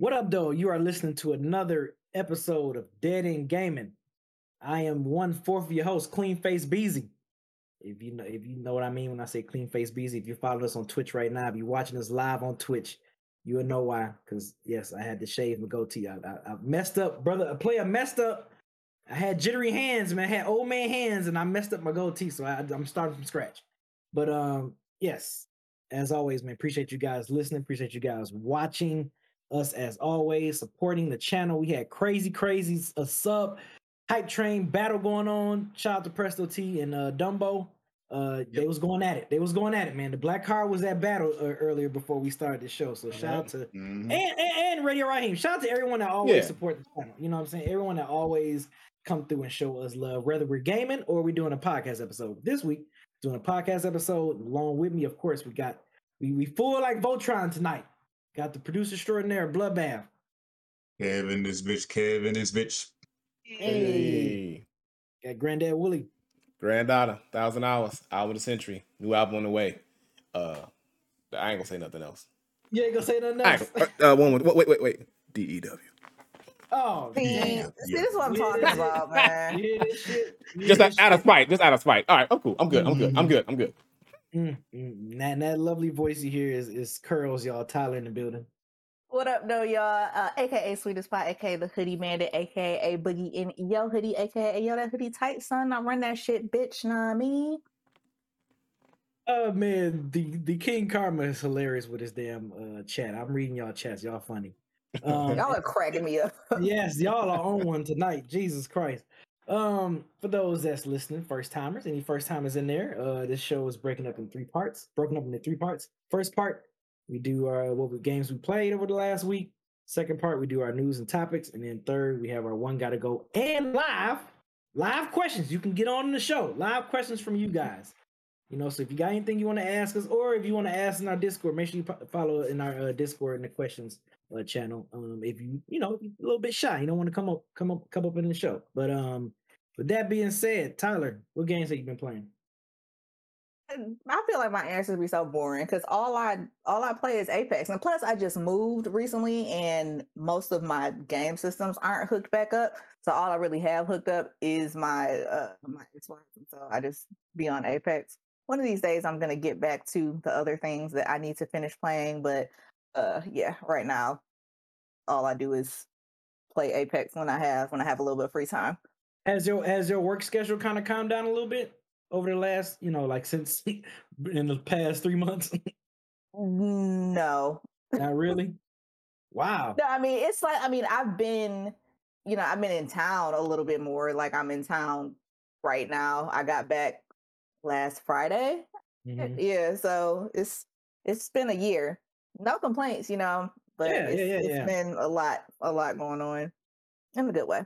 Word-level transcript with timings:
What 0.00 0.14
up, 0.14 0.30
though? 0.30 0.50
You 0.50 0.70
are 0.70 0.78
listening 0.78 1.14
to 1.16 1.34
another 1.34 1.96
episode 2.14 2.78
of 2.78 2.86
Dead 3.02 3.26
End 3.26 3.50
Gaming. 3.50 3.92
I 4.62 4.80
am 4.84 5.04
one 5.04 5.34
fourth 5.34 5.66
of 5.66 5.72
your 5.72 5.84
host, 5.84 6.10
Clean 6.10 6.36
Face 6.36 6.64
Beezy. 6.64 7.10
If 7.82 8.02
you 8.02 8.12
know, 8.12 8.24
if 8.24 8.46
you 8.46 8.56
know 8.56 8.72
what 8.72 8.82
I 8.82 8.88
mean 8.88 9.10
when 9.10 9.20
I 9.20 9.26
say 9.26 9.42
Clean 9.42 9.68
Face 9.68 9.90
Beezy, 9.90 10.16
if 10.16 10.26
you 10.26 10.34
follow 10.34 10.64
us 10.64 10.74
on 10.74 10.86
Twitch 10.86 11.12
right 11.12 11.30
now, 11.30 11.48
if 11.48 11.54
you're 11.54 11.66
watching 11.66 11.98
us 11.98 12.08
live 12.08 12.42
on 12.42 12.56
Twitch, 12.56 12.98
you 13.44 13.56
will 13.56 13.64
know 13.64 13.82
why. 13.82 14.08
Because 14.24 14.54
yes, 14.64 14.94
I 14.94 15.02
had 15.02 15.20
to 15.20 15.26
shave 15.26 15.60
my 15.60 15.68
goatee. 15.68 16.08
I, 16.08 16.14
I, 16.14 16.52
I 16.52 16.54
messed 16.62 16.96
up, 16.96 17.22
brother. 17.22 17.44
A 17.48 17.54
player 17.54 17.84
messed 17.84 18.20
up. 18.20 18.52
I 19.10 19.16
had 19.16 19.38
jittery 19.38 19.70
hands, 19.70 20.14
man. 20.14 20.32
I 20.32 20.34
had 20.34 20.46
old 20.46 20.66
man 20.66 20.88
hands, 20.88 21.26
and 21.26 21.36
I 21.36 21.44
messed 21.44 21.74
up 21.74 21.82
my 21.82 21.92
goatee, 21.92 22.30
so 22.30 22.46
I, 22.46 22.64
I'm 22.72 22.86
starting 22.86 23.16
from 23.16 23.24
scratch. 23.24 23.60
But 24.14 24.30
um, 24.30 24.72
yes, 24.98 25.46
as 25.90 26.10
always, 26.10 26.42
man. 26.42 26.54
Appreciate 26.54 26.90
you 26.90 26.96
guys 26.96 27.28
listening. 27.28 27.60
Appreciate 27.60 27.92
you 27.92 28.00
guys 28.00 28.32
watching 28.32 29.10
us 29.50 29.72
as 29.72 29.96
always, 29.96 30.58
supporting 30.58 31.08
the 31.08 31.18
channel. 31.18 31.58
We 31.58 31.68
had 31.68 31.90
crazy, 31.90 32.30
crazy 32.30 32.84
a 32.96 33.06
sub 33.06 33.58
hype 34.10 34.28
train 34.28 34.66
battle 34.66 34.98
going 34.98 35.28
on. 35.28 35.70
Shout 35.76 35.98
out 35.98 36.04
to 36.04 36.10
Presto 36.10 36.46
T 36.46 36.80
and 36.80 36.94
uh, 36.94 37.12
Dumbo. 37.12 37.68
Uh, 38.10 38.38
yep. 38.38 38.52
they 38.52 38.66
was 38.66 38.80
going 38.80 39.04
at 39.04 39.16
it. 39.16 39.30
They 39.30 39.38
was 39.38 39.52
going 39.52 39.72
at 39.72 39.86
it, 39.86 39.94
man. 39.94 40.10
The 40.10 40.16
Black 40.16 40.44
Car 40.44 40.66
was 40.66 40.82
at 40.82 41.00
battle 41.00 41.32
uh, 41.40 41.44
earlier 41.44 41.88
before 41.88 42.18
we 42.18 42.28
started 42.28 42.60
the 42.60 42.68
show. 42.68 42.92
So 42.94 43.12
shout 43.12 43.34
out 43.34 43.48
to 43.48 43.58
mm-hmm. 43.58 44.10
and, 44.10 44.12
and, 44.12 44.78
and 44.78 44.84
Radio 44.84 45.06
Raheem. 45.06 45.36
Shout 45.36 45.58
out 45.58 45.62
to 45.62 45.70
everyone 45.70 46.00
that 46.00 46.10
always 46.10 46.34
yeah. 46.34 46.42
support 46.42 46.78
the 46.78 46.84
channel. 46.96 47.14
You 47.20 47.28
know 47.28 47.36
what 47.36 47.42
I'm 47.42 47.48
saying? 47.48 47.68
Everyone 47.68 47.96
that 47.96 48.08
always 48.08 48.66
come 49.04 49.26
through 49.26 49.44
and 49.44 49.52
show 49.52 49.78
us 49.78 49.94
love, 49.94 50.24
whether 50.24 50.44
we're 50.44 50.58
gaming 50.58 51.02
or 51.02 51.22
we're 51.22 51.34
doing 51.34 51.52
a 51.52 51.56
podcast 51.56 52.02
episode. 52.02 52.44
This 52.44 52.64
week, 52.64 52.80
doing 53.22 53.36
a 53.36 53.40
podcast 53.40 53.86
episode 53.86 54.40
along 54.40 54.78
with 54.78 54.92
me. 54.92 55.04
Of 55.04 55.16
course, 55.16 55.46
we 55.46 55.52
got 55.52 55.78
we 56.20 56.32
we 56.32 56.46
full 56.46 56.80
like 56.80 57.00
Voltron 57.00 57.52
tonight. 57.52 57.84
Got 58.36 58.52
the 58.52 58.60
producer 58.60 58.94
extraordinaire, 58.94 59.50
Bloodbath. 59.52 60.04
Kevin, 61.00 61.42
this 61.42 61.62
bitch. 61.62 61.88
Kevin, 61.88 62.34
this 62.34 62.52
bitch. 62.52 62.86
Hey. 63.42 64.66
Got 65.24 65.38
Granddad 65.38 65.74
Willie. 65.74 66.06
Granddaughter, 66.60 67.18
Thousand 67.32 67.64
Hours, 67.64 68.02
Hour 68.12 68.28
of 68.28 68.34
the 68.34 68.40
Century, 68.40 68.84
new 68.98 69.14
album 69.14 69.36
on 69.36 69.42
the 69.44 69.50
way. 69.50 69.78
Uh, 70.34 70.56
I 71.32 71.50
ain't 71.52 71.58
gonna 71.58 71.64
say 71.66 71.78
nothing 71.78 72.02
else. 72.02 72.26
You 72.70 72.84
ain't 72.84 72.92
gonna 72.94 73.06
say 73.06 73.18
nothing 73.18 73.40
else. 73.40 73.70
uh, 74.00 74.14
one 74.14 74.30
more. 74.30 74.54
Wait, 74.54 74.68
wait, 74.68 74.82
wait. 74.82 75.00
D 75.32 75.42
E 75.42 75.60
W. 75.60 75.78
Oh, 76.72 77.10
see, 77.16 77.24
damn. 77.34 77.72
see, 77.84 77.94
this 77.94 78.10
is 78.10 78.14
what 78.16 78.28
I'm 78.28 78.34
talking 78.36 78.62
about, 78.62 79.10
man. 79.10 79.60
just 80.60 80.80
out, 80.80 80.96
out 81.00 81.12
of 81.12 81.20
spite, 81.22 81.48
just 81.48 81.60
out 81.60 81.72
of 81.72 81.80
spite. 81.80 82.04
All 82.08 82.16
right, 82.16 82.28
I'm 82.30 82.38
cool. 82.38 82.54
I'm 82.60 82.68
good. 82.68 82.86
I'm 82.86 82.96
good. 82.96 83.12
I'm 83.16 83.26
good. 83.26 83.44
I'm 83.48 83.56
good. 83.56 83.74
Mm, 84.34 84.56
mm, 84.72 85.18
that, 85.18 85.40
that 85.40 85.58
lovely 85.58 85.90
voice 85.90 86.22
you 86.22 86.30
hear 86.30 86.52
is, 86.52 86.68
is 86.68 86.98
curls, 86.98 87.44
y'all. 87.44 87.64
Tyler 87.64 87.96
in 87.96 88.04
the 88.04 88.10
building. 88.10 88.46
What 89.08 89.26
up, 89.26 89.48
though, 89.48 89.64
y'all? 89.64 90.08
Uh, 90.14 90.30
AKA 90.36 90.76
Sweetest 90.76 91.06
Spot, 91.06 91.26
AKA 91.26 91.56
the 91.56 91.66
Hoodie 91.66 91.96
Bandit, 91.96 92.30
AKA 92.32 92.96
Boogie 92.98 93.32
in 93.32 93.52
Yo 93.56 93.88
Hoodie, 93.88 94.14
AKA 94.16 94.62
Yo 94.62 94.76
that 94.76 94.90
hoodie 94.90 95.10
tight, 95.10 95.42
son. 95.42 95.72
I 95.72 95.80
run 95.80 95.98
that 96.00 96.16
shit, 96.16 96.52
bitch. 96.52 96.84
nah, 96.84 97.12
me. 97.14 97.58
Oh 99.26 99.52
man, 99.52 100.10
the 100.12 100.36
the 100.44 100.56
King 100.56 100.88
Karma 100.88 101.24
is 101.24 101.40
hilarious 101.40 101.88
with 101.88 102.00
his 102.00 102.12
damn 102.12 102.52
uh, 102.52 102.82
chat. 102.84 103.14
I'm 103.14 103.32
reading 103.32 103.56
y'all 103.56 103.72
chats. 103.72 104.02
Y'all 104.02 104.20
funny. 104.20 104.54
Um, 105.04 105.36
y'all 105.38 105.54
are 105.54 105.62
cracking 105.62 106.04
me 106.04 106.18
up. 106.18 106.34
yes, 106.60 106.98
y'all 106.98 107.30
are 107.30 107.40
on 107.40 107.60
one 107.64 107.84
tonight. 107.84 108.26
Jesus 108.26 108.66
Christ. 108.66 109.04
Um, 109.50 110.04
for 110.20 110.28
those 110.28 110.62
that's 110.62 110.86
listening, 110.86 111.24
first 111.24 111.50
timers, 111.50 111.84
any 111.84 112.00
first 112.00 112.28
timers 112.28 112.54
in 112.54 112.68
there, 112.68 112.96
uh, 113.00 113.26
this 113.26 113.40
show 113.40 113.66
is 113.66 113.76
breaking 113.76 114.06
up 114.06 114.16
in 114.18 114.28
three 114.28 114.44
parts, 114.44 114.90
broken 114.94 115.16
up 115.16 115.24
into 115.24 115.40
three 115.40 115.56
parts. 115.56 115.88
First 116.08 116.36
part, 116.36 116.66
we 117.08 117.18
do 117.18 117.46
our 117.48 117.74
what 117.74 117.90
we, 117.90 117.98
games 117.98 118.30
we 118.30 118.38
played 118.38 118.72
over 118.72 118.86
the 118.86 118.94
last 118.94 119.24
week. 119.24 119.52
Second 119.86 120.20
part, 120.20 120.38
we 120.38 120.46
do 120.46 120.60
our 120.60 120.72
news 120.72 121.00
and 121.00 121.08
topics, 121.08 121.50
and 121.50 121.64
then 121.64 121.80
third, 121.84 122.22
we 122.22 122.28
have 122.28 122.46
our 122.46 122.54
one 122.54 122.78
gotta 122.78 122.96
go 122.96 123.26
and 123.34 123.72
live, 123.72 124.18
live 124.76 125.10
questions. 125.10 125.50
You 125.50 125.58
can 125.58 125.72
get 125.72 125.88
on 125.88 126.12
the 126.12 126.20
show, 126.20 126.54
live 126.56 126.88
questions 126.88 127.20
from 127.20 127.34
you 127.34 127.48
guys. 127.48 127.92
You 128.50 128.56
know, 128.56 128.68
so 128.68 128.82
if 128.84 128.90
you 128.92 128.96
got 128.96 129.10
anything 129.10 129.40
you 129.40 129.46
want 129.46 129.58
to 129.58 129.68
ask 129.68 129.96
us, 129.96 130.06
or 130.06 130.34
if 130.34 130.44
you 130.44 130.54
want 130.54 130.68
to 130.68 130.76
ask 130.76 131.00
in 131.00 131.08
our 131.08 131.16
Discord, 131.16 131.56
make 131.56 131.68
sure 131.68 131.78
you 131.78 131.86
follow 132.12 132.42
in 132.42 132.60
our 132.60 132.78
uh, 132.78 132.92
Discord 132.92 133.36
in 133.36 133.42
the 133.42 133.48
questions 133.48 133.98
uh, 134.36 134.44
channel. 134.44 134.86
Um, 134.92 135.22
if 135.24 135.40
you, 135.40 135.60
you 135.68 135.80
know, 135.80 135.98
a 136.02 136.22
little 136.22 136.38
bit 136.38 136.54
shy, 136.54 136.80
you 136.80 136.86
don't 136.86 136.96
want 136.96 137.08
to 137.08 137.14
come 137.14 137.28
up, 137.28 137.44
come 137.56 137.72
up, 137.72 137.88
come 137.90 138.06
up 138.06 138.16
in 138.16 138.28
the 138.28 138.34
show. 138.34 138.62
But 138.74 138.90
um, 138.90 139.32
with 139.76 139.88
that 139.88 140.08
being 140.08 140.30
said, 140.30 140.78
Tyler, 140.78 141.22
what 141.34 141.46
games 141.46 141.70
have 141.70 141.78
you 141.78 141.84
been 141.84 141.96
playing? 141.96 142.28
I 144.08 144.22
feel 144.28 144.38
like 144.38 144.50
my 144.50 144.64
answers 144.64 144.98
be 144.98 145.06
so 145.06 145.24
boring 145.24 145.64
because 145.64 145.84
all 145.88 146.16
I 146.16 146.38
all 146.66 146.82
I 146.82 146.92
play 146.92 147.18
is 147.18 147.28
Apex, 147.28 147.68
and 147.68 147.80
plus 147.80 148.02
I 148.02 148.14
just 148.14 148.36
moved 148.36 148.86
recently, 148.88 149.46
and 149.48 150.04
most 150.16 150.50
of 150.52 150.62
my 150.62 150.90
game 151.08 151.36
systems 151.36 151.78
aren't 151.78 152.08
hooked 152.08 152.30
back 152.30 152.52
up. 152.52 152.74
So 153.02 153.12
all 153.12 153.30
I 153.30 153.36
really 153.36 153.60
have 153.60 153.86
hooked 153.86 154.08
up 154.08 154.32
is 154.40 154.74
my 154.74 155.20
uh 155.20 155.52
my 155.66 155.84
Xbox, 155.96 156.22
and 156.36 156.46
so 156.50 156.58
I 156.70 156.80
just 156.80 157.06
be 157.36 157.48
on 157.48 157.64
Apex. 157.64 158.18
One 158.46 158.58
of 158.58 158.64
these 158.64 158.80
days, 158.80 159.04
I'm 159.04 159.20
gonna 159.20 159.36
get 159.36 159.60
back 159.60 159.86
to 159.92 160.20
the 160.24 160.32
other 160.32 160.56
things 160.56 160.92
that 160.92 161.08
I 161.08 161.18
need 161.18 161.36
to 161.38 161.46
finish 161.46 161.78
playing, 161.80 162.22
but 162.22 162.50
uh 162.94 163.20
yeah, 163.30 163.54
right 163.62 163.86
now, 163.86 164.20
all 165.06 165.24
I 165.24 165.34
do 165.34 165.52
is 165.52 165.86
play 166.52 166.72
Apex 166.72 167.14
when 167.14 167.28
I 167.28 167.38
have 167.38 167.70
when 167.70 167.80
I 167.80 167.84
have 167.84 168.00
a 168.00 168.02
little 168.02 168.16
bit 168.16 168.26
of 168.26 168.32
free 168.32 168.46
time. 168.46 168.76
Has 169.26 169.46
your 169.46 169.64
has 169.64 169.90
your 169.90 170.00
work 170.00 170.22
schedule 170.22 170.56
kind 170.56 170.78
of 170.78 170.84
calmed 170.84 171.10
down 171.10 171.24
a 171.24 171.28
little 171.28 171.48
bit 171.48 171.72
over 172.10 172.30
the 172.30 172.36
last, 172.36 172.78
you 172.80 172.90
know, 172.90 173.04
like 173.04 173.26
since 173.26 173.62
in 174.32 174.46
the 174.46 174.56
past 174.56 175.02
three 175.02 175.14
months? 175.14 175.52
no, 176.34 177.60
not 177.92 178.16
really. 178.16 178.54
Wow. 179.32 179.74
No, 179.78 179.84
I 179.86 179.98
mean 179.98 180.18
it's 180.24 180.42
like 180.42 180.62
I 180.62 180.68
mean 180.68 180.86
I've 180.90 181.16
been, 181.16 181.74
you 182.24 182.36
know, 182.36 182.42
I've 182.42 182.60
been 182.60 182.72
in 182.72 182.86
town 182.86 183.34
a 183.34 183.40
little 183.40 183.64
bit 183.64 183.80
more. 183.80 184.12
Like 184.12 184.34
I'm 184.34 184.50
in 184.50 184.64
town 184.64 185.14
right 185.62 185.88
now. 185.88 186.30
I 186.32 186.42
got 186.42 186.68
back 186.68 187.02
last 187.62 188.02
Friday. 188.04 188.64
Mm-hmm. 189.06 189.38
Yeah, 189.38 189.74
so 189.76 190.30
it's 190.34 190.66
it's 191.04 191.28
been 191.30 191.50
a 191.50 191.54
year. 191.54 192.00
No 192.38 192.58
complaints, 192.58 193.10
you 193.10 193.16
know, 193.16 193.50
but 193.76 193.90
yeah, 193.90 194.08
it's, 194.08 194.18
yeah, 194.18 194.24
yeah, 194.24 194.62
it's 194.62 194.66
been 194.66 194.94
a 194.98 195.08
lot, 195.08 195.44
a 195.60 195.72
lot 195.72 195.98
going 195.98 196.20
on 196.20 196.52
in 197.16 197.28
a 197.28 197.32
good 197.32 197.48
way. 197.48 197.62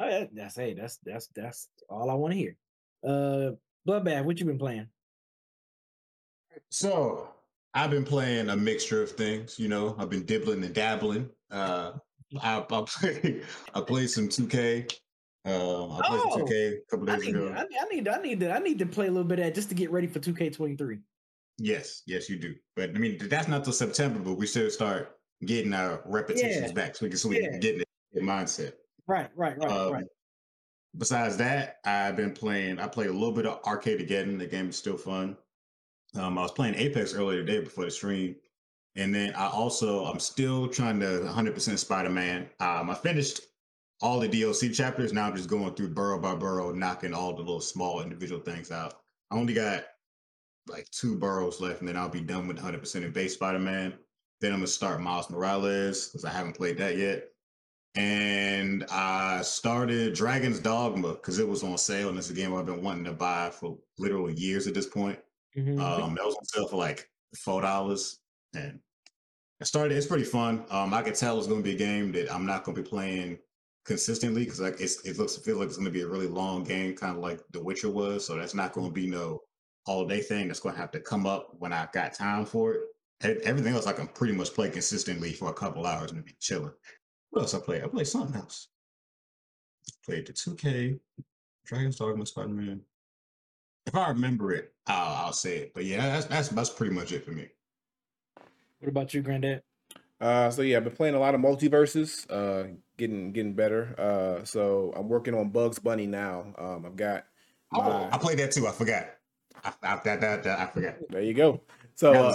Oh, 0.00 0.26
that's 0.32 0.56
hey, 0.56 0.72
that's 0.72 0.98
that's 1.04 1.28
that's 1.36 1.68
all 1.90 2.10
I 2.10 2.14
want 2.14 2.32
to 2.32 2.38
hear. 2.38 2.56
Uh, 3.06 3.52
Bloodbath, 3.86 4.24
what 4.24 4.40
you 4.40 4.46
been 4.46 4.58
playing? 4.58 4.86
So 6.70 7.28
I've 7.74 7.90
been 7.90 8.04
playing 8.04 8.48
a 8.48 8.56
mixture 8.56 9.02
of 9.02 9.10
things. 9.10 9.58
You 9.58 9.68
know, 9.68 9.94
I've 9.98 10.08
been 10.08 10.24
dibbling 10.24 10.64
and 10.64 10.74
dabbling. 10.74 11.28
Uh, 11.50 11.92
I, 12.40 12.58
I 12.58 12.84
play 12.86 13.42
I 13.74 13.80
played 13.82 14.08
some 14.08 14.28
2K. 14.28 14.90
Uh, 15.44 15.98
I 15.98 16.02
played 16.08 16.20
oh, 16.32 16.44
2K 16.46 16.72
a 16.72 16.80
couple 16.90 17.06
days 17.06 17.16
I 17.16 17.26
need, 17.26 17.36
ago. 17.36 17.54
I, 17.54 17.60
I 17.60 17.84
need 17.94 18.08
I 18.08 18.22
need 18.22 18.40
to 18.40 18.52
I 18.54 18.58
need 18.58 18.78
to 18.78 18.86
play 18.86 19.06
a 19.06 19.10
little 19.10 19.28
bit 19.28 19.38
of 19.38 19.44
that 19.44 19.54
just 19.54 19.68
to 19.68 19.74
get 19.74 19.90
ready 19.90 20.06
for 20.06 20.18
2K23. 20.18 21.00
Yes, 21.58 22.02
yes, 22.06 22.30
you 22.30 22.38
do. 22.38 22.54
But 22.74 22.90
I 22.90 22.92
mean, 22.94 23.18
that's 23.28 23.48
not 23.48 23.64
till 23.64 23.74
September, 23.74 24.18
but 24.18 24.38
we 24.38 24.46
still 24.46 24.70
start 24.70 25.18
getting 25.44 25.74
our 25.74 26.02
repetitions 26.06 26.70
Yeah. 26.70 26.72
back 26.72 26.96
so 26.96 27.04
we 27.04 27.10
can 27.10 27.18
so 27.18 27.28
we 27.28 27.42
Yeah. 27.42 27.50
can 27.50 27.60
get 27.60 27.74
in 27.74 27.84
the 28.14 28.20
mindset. 28.20 28.72
Right, 29.10 29.28
right, 29.34 29.58
right, 29.58 29.70
Um, 29.72 29.92
right. 29.92 30.04
Besides 30.96 31.36
that, 31.38 31.80
I've 31.84 32.14
been 32.14 32.32
playing. 32.32 32.78
I 32.78 32.86
played 32.86 33.08
a 33.08 33.12
little 33.12 33.32
bit 33.32 33.44
of 33.44 33.60
Arcade 33.64 34.00
again. 34.00 34.38
The 34.38 34.46
game 34.46 34.68
is 34.68 34.78
still 34.78 34.96
fun. 34.96 35.36
Um, 36.14 36.38
I 36.38 36.42
was 36.42 36.52
playing 36.52 36.76
Apex 36.76 37.12
earlier 37.12 37.44
today 37.44 37.58
before 37.58 37.84
the 37.84 37.90
stream, 37.90 38.36
and 38.94 39.12
then 39.12 39.34
I 39.34 39.48
also 39.48 40.04
I'm 40.04 40.20
still 40.20 40.68
trying 40.68 41.00
to 41.00 41.06
100% 41.06 41.78
Spider 41.78 42.08
Man. 42.08 42.48
Um, 42.60 42.88
I 42.88 42.94
finished 42.94 43.40
all 44.00 44.20
the 44.20 44.28
DLC 44.28 44.72
chapters. 44.72 45.12
Now 45.12 45.26
I'm 45.26 45.36
just 45.36 45.50
going 45.50 45.74
through 45.74 45.88
borough 45.88 46.20
by 46.20 46.36
borough, 46.36 46.72
knocking 46.72 47.12
all 47.12 47.32
the 47.32 47.40
little 47.40 47.60
small 47.60 48.02
individual 48.02 48.40
things 48.40 48.70
out. 48.70 49.00
I 49.32 49.36
only 49.36 49.54
got 49.54 49.86
like 50.68 50.88
two 50.92 51.16
boroughs 51.16 51.60
left, 51.60 51.80
and 51.80 51.88
then 51.88 51.96
I'll 51.96 52.08
be 52.08 52.20
done 52.20 52.46
with 52.46 52.58
100% 52.58 53.02
in 53.02 53.10
base 53.10 53.34
Spider 53.34 53.58
Man. 53.58 53.92
Then 54.40 54.52
I'm 54.52 54.60
gonna 54.60 54.68
start 54.68 55.00
Miles 55.00 55.30
Morales 55.30 56.06
because 56.06 56.24
I 56.24 56.30
haven't 56.30 56.56
played 56.56 56.78
that 56.78 56.96
yet 56.96 57.30
and 57.94 58.84
I 58.90 59.42
started 59.42 60.14
Dragon's 60.14 60.60
Dogma 60.60 61.14
because 61.14 61.38
it 61.38 61.48
was 61.48 61.62
on 61.64 61.78
sale, 61.78 62.08
and 62.08 62.18
it's 62.18 62.30
a 62.30 62.34
game 62.34 62.54
I've 62.54 62.66
been 62.66 62.82
wanting 62.82 63.04
to 63.04 63.12
buy 63.12 63.50
for 63.50 63.78
literally 63.98 64.34
years 64.34 64.66
at 64.66 64.74
this 64.74 64.86
point. 64.86 65.20
Mhm. 65.56 65.80
Um, 65.80 66.14
that 66.14 66.24
was 66.24 66.36
on 66.36 66.44
sale 66.46 66.68
for 66.68 66.76
like 66.76 67.10
four 67.36 67.62
dollars, 67.62 68.20
and 68.54 68.80
I 69.60 69.64
started. 69.64 69.96
It's 69.96 70.06
pretty 70.06 70.24
fun. 70.24 70.64
Um, 70.70 70.94
I 70.94 71.02
could 71.02 71.14
tell 71.14 71.38
it's 71.38 71.46
going 71.46 71.60
to 71.60 71.64
be 71.64 71.74
a 71.74 71.78
game 71.78 72.12
that 72.12 72.32
I'm 72.32 72.46
not 72.46 72.64
going 72.64 72.76
to 72.76 72.82
be 72.82 72.88
playing 72.88 73.40
consistently 73.84 74.44
because 74.44 74.60
like 74.60 74.80
it's, 74.80 75.04
it 75.04 75.18
looks 75.18 75.36
it 75.36 75.44
feels 75.44 75.58
like 75.58 75.68
it's 75.68 75.76
going 75.76 75.86
to 75.86 75.90
be 75.92 76.02
a 76.02 76.08
really 76.08 76.28
long 76.28 76.64
game, 76.64 76.94
kind 76.96 77.16
of 77.16 77.22
like 77.22 77.40
The 77.50 77.62
Witcher 77.62 77.90
was. 77.90 78.26
So 78.26 78.36
that's 78.36 78.54
not 78.54 78.72
going 78.72 78.88
to 78.88 78.92
be 78.92 79.08
no 79.08 79.40
all 79.86 80.06
day 80.06 80.20
thing. 80.20 80.48
That's 80.48 80.60
going 80.60 80.74
to 80.74 80.80
have 80.80 80.90
to 80.92 81.00
come 81.00 81.26
up 81.26 81.54
when 81.58 81.72
I 81.72 81.88
got 81.92 82.14
time 82.14 82.46
for 82.46 82.74
it. 82.74 82.82
Everything 83.44 83.74
else 83.74 83.86
I 83.86 83.92
can 83.92 84.08
pretty 84.08 84.32
much 84.34 84.54
play 84.54 84.70
consistently 84.70 85.32
for 85.34 85.50
a 85.50 85.54
couple 85.54 85.84
hours 85.86 86.10
and 86.10 86.24
be 86.24 86.34
chilling. 86.40 86.72
What 87.30 87.42
else 87.42 87.54
I 87.54 87.60
play? 87.60 87.82
I 87.82 87.86
play 87.86 88.04
something 88.04 88.36
else. 88.36 88.68
Played 90.04 90.26
the 90.26 90.32
2K, 90.32 90.98
Dragon's 91.64 91.96
Dogma, 91.96 92.26
Spider 92.26 92.48
Man. 92.48 92.80
If 93.86 93.94
I 93.94 94.08
remember 94.08 94.52
it, 94.52 94.72
I'll, 94.86 95.26
I'll 95.26 95.32
say 95.32 95.58
it. 95.58 95.74
But 95.74 95.84
yeah, 95.84 96.06
that's, 96.06 96.26
that's 96.26 96.48
that's 96.48 96.70
pretty 96.70 96.94
much 96.94 97.12
it 97.12 97.24
for 97.24 97.32
me. 97.32 97.48
What 98.80 98.88
about 98.88 99.14
you, 99.14 99.22
Granddad? 99.22 99.62
Uh, 100.20 100.50
so 100.50 100.62
yeah, 100.62 100.76
I've 100.76 100.84
been 100.84 100.94
playing 100.94 101.14
a 101.14 101.18
lot 101.18 101.34
of 101.34 101.40
MultiVersus, 101.40 102.26
uh, 102.30 102.74
getting 102.98 103.32
getting 103.32 103.54
better. 103.54 103.94
Uh, 103.98 104.44
so 104.44 104.92
I'm 104.96 105.08
working 105.08 105.34
on 105.34 105.50
Bugs 105.50 105.78
Bunny 105.78 106.06
now. 106.06 106.54
Um, 106.58 106.84
I've 106.84 106.96
got 106.96 107.24
Oh, 107.72 108.08
I 108.10 108.18
played 108.18 108.38
that 108.38 108.52
too. 108.52 108.66
I 108.66 108.72
forgot. 108.72 109.06
I, 109.62 109.72
I, 109.82 110.00
that, 110.04 110.20
that, 110.20 110.42
that, 110.42 110.58
I 110.58 110.66
forgot. 110.66 110.94
there 111.08 111.22
you 111.22 111.34
go. 111.34 111.60
So 111.94 112.34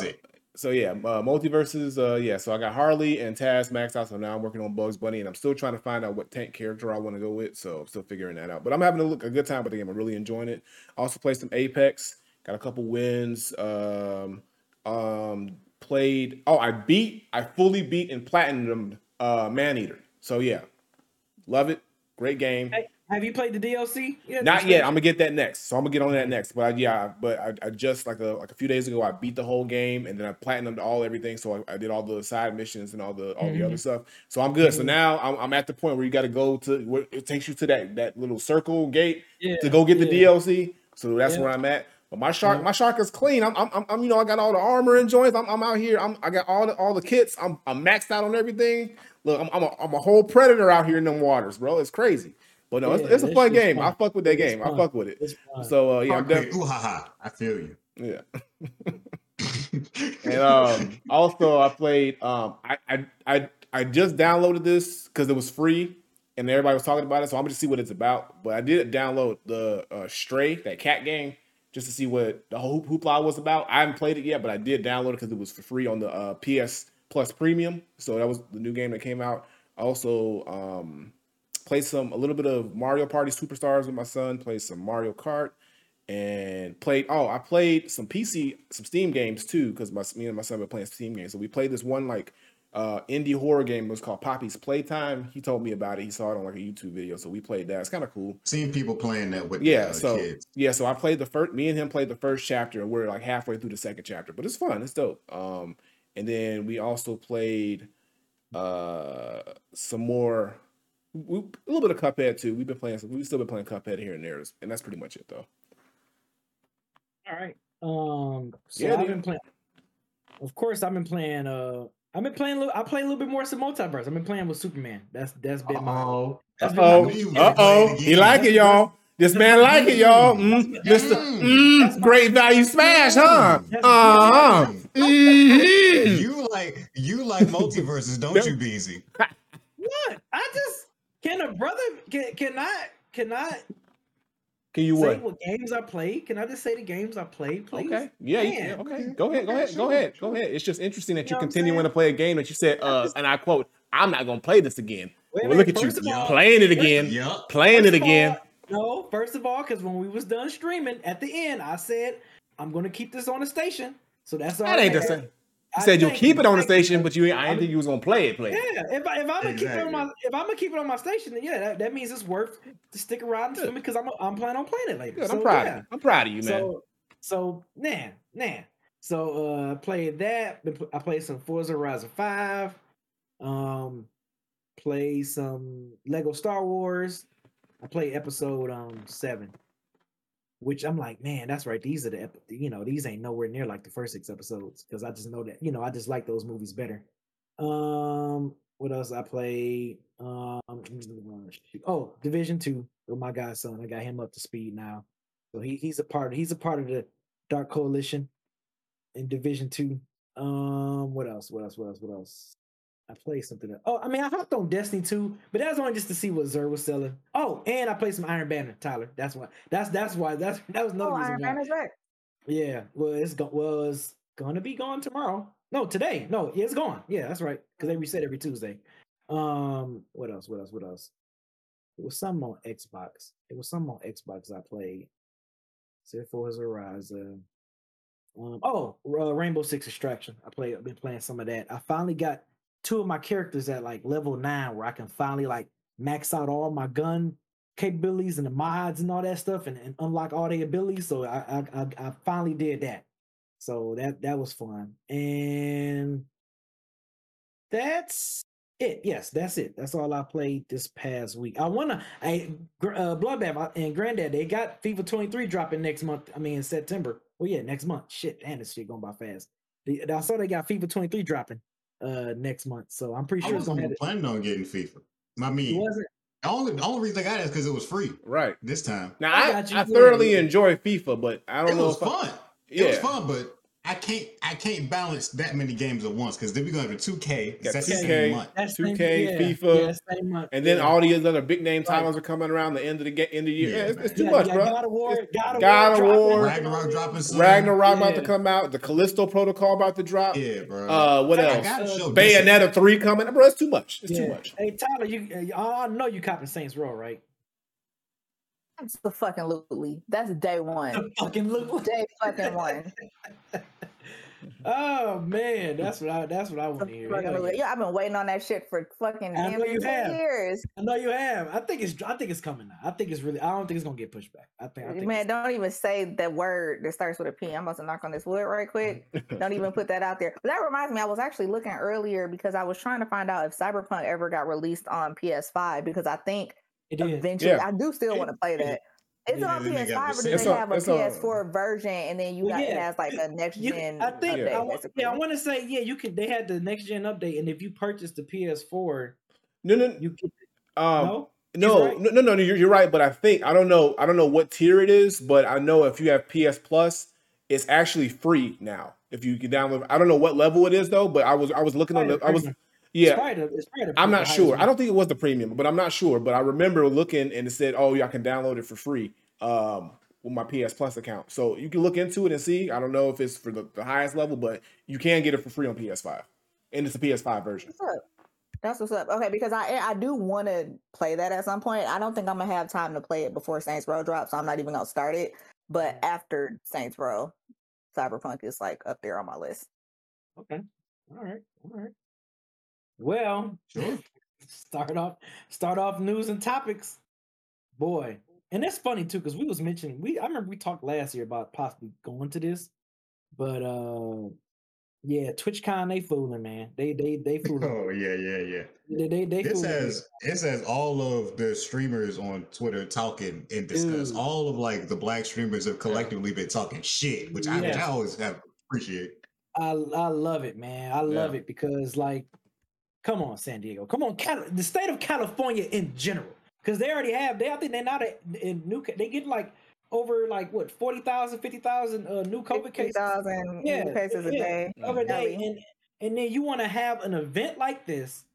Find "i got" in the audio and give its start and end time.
2.54-2.74, 44.20-44.40, 46.24-46.48, 203.82-204.04, 277.20-277.40, 279.48-279.72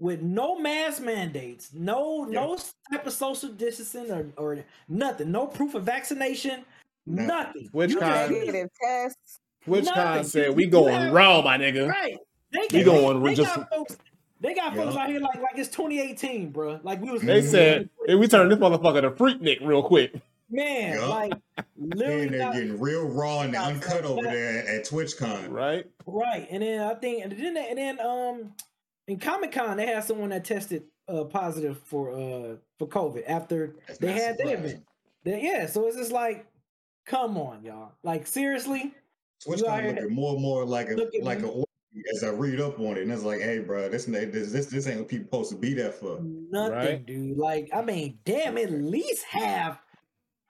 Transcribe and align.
with 0.00 0.22
no 0.22 0.58
mask 0.58 1.02
mandates, 1.02 1.70
no 1.74 2.24
no 2.24 2.56
type 2.90 3.06
of 3.06 3.12
social 3.12 3.50
distancing 3.50 4.10
or 4.10 4.26
or 4.36 4.64
nothing, 4.88 5.30
no 5.30 5.46
proof 5.46 5.74
of 5.74 5.84
vaccination, 5.84 6.64
Nothing. 7.06 7.26
nothing. 7.28 7.68
Which 7.72 7.90
You 7.92 8.00
kind- 8.00 8.32
Negative 8.32 8.68
tests. 8.82 9.40
TwitchCon 9.66 9.94
Nothing. 9.96 10.24
said, 10.24 10.56
"We 10.56 10.66
going 10.66 10.94
have- 10.94 11.12
raw, 11.12 11.42
my 11.42 11.58
nigga." 11.58 11.88
Right. 11.88 12.16
They, 12.52 12.60
We 12.60 12.68
they- 12.78 12.84
going 12.84 13.18
They, 13.22 13.30
with 13.30 13.36
just- 13.36 13.54
got 13.54 13.70
folks. 13.70 13.96
They 14.40 14.54
got 14.54 14.76
folks 14.76 14.94
out 14.94 15.08
here 15.08 15.18
like 15.18 15.34
like 15.42 15.56
it's 15.58 15.68
2018, 15.70 16.50
bro. 16.50 16.78
Like 16.84 17.00
we 17.02 17.10
was. 17.10 17.22
They 17.22 17.42
said, 17.42 17.88
"Hey, 18.06 18.14
we 18.14 18.28
turned 18.28 18.52
this 18.52 18.58
motherfucker 18.60 19.00
to 19.02 19.10
freak 19.10 19.40
Freaknik 19.42 19.66
real 19.66 19.82
quick." 19.82 20.14
man, 20.50 20.94
Yeah. 20.94 21.06
like 21.08 21.32
literally, 21.76 22.22
And 22.22 22.30
they're 22.32 22.38
got- 22.38 22.54
getting 22.54 22.80
real 22.80 23.04
raw 23.06 23.40
and 23.40 23.52
Got 23.52 23.72
uncut 23.72 24.04
over 24.04 24.22
fat- 24.22 24.32
there 24.32 24.58
at 24.78 24.84
TwitchCon. 24.86 25.50
Right? 25.50 25.86
right. 26.06 26.46
And 26.50 26.62
then 26.62 26.80
I 26.80 26.94
think, 26.94 27.22
and 27.24 27.32
then 27.32 27.56
and 27.56 27.76
then 27.78 28.00
um, 28.00 28.54
in 29.08 29.18
Comic 29.18 29.52
Con 29.52 29.76
they 29.76 29.86
had 29.86 30.04
someone 30.04 30.30
that 30.30 30.44
tested 30.44 30.84
uh 31.08 31.24
positive 31.24 31.78
for 31.84 32.12
uh 32.12 32.56
for 32.78 32.86
COVID 32.88 33.24
after 33.26 33.74
That's 33.88 33.98
they 33.98 34.12
had 34.12 34.38
their 34.38 34.54
event. 34.56 34.84
They- 35.24 35.42
yeah, 35.42 35.66
so 35.66 35.86
it's 35.88 35.96
just 35.96 36.12
like, 36.12 36.46
come 37.06 37.36
on, 37.36 37.62
y'all. 37.64 37.92
Like 38.04 38.26
seriously, 38.28 38.94
You 39.46 39.52
out 39.54 39.58
TwitchCon 39.58 39.80
here- 39.82 39.94
looking 39.96 40.14
more 40.14 40.32
and 40.34 40.42
more 40.42 40.64
like 40.64 40.88
a 40.90 41.08
like 41.22 41.40
me. 41.40 41.64
A 41.94 41.98
orgy 41.98 42.08
as 42.14 42.24
I 42.24 42.30
read 42.30 42.60
up 42.60 42.78
on 42.78 42.96
it, 42.96 43.02
and 43.02 43.12
it's 43.12 43.22
like, 43.24 43.40
hey, 43.40 43.58
bro, 43.60 43.88
this 43.88 44.04
this 44.06 44.52
this, 44.52 44.66
this 44.66 44.86
ain't 44.86 44.98
what 45.00 45.08
people 45.08 45.26
supposed 45.26 45.50
to 45.50 45.56
be 45.56 45.74
there 45.74 45.92
for. 45.92 46.20
nothing, 46.22 46.72
Right. 46.76 47.06
dude. 47.06 47.36
Like 47.38 47.70
I 47.74 47.82
mean, 47.82 48.18
damn, 48.24 48.58
at 48.58 48.70
least 48.70 49.24
have. 49.24 49.78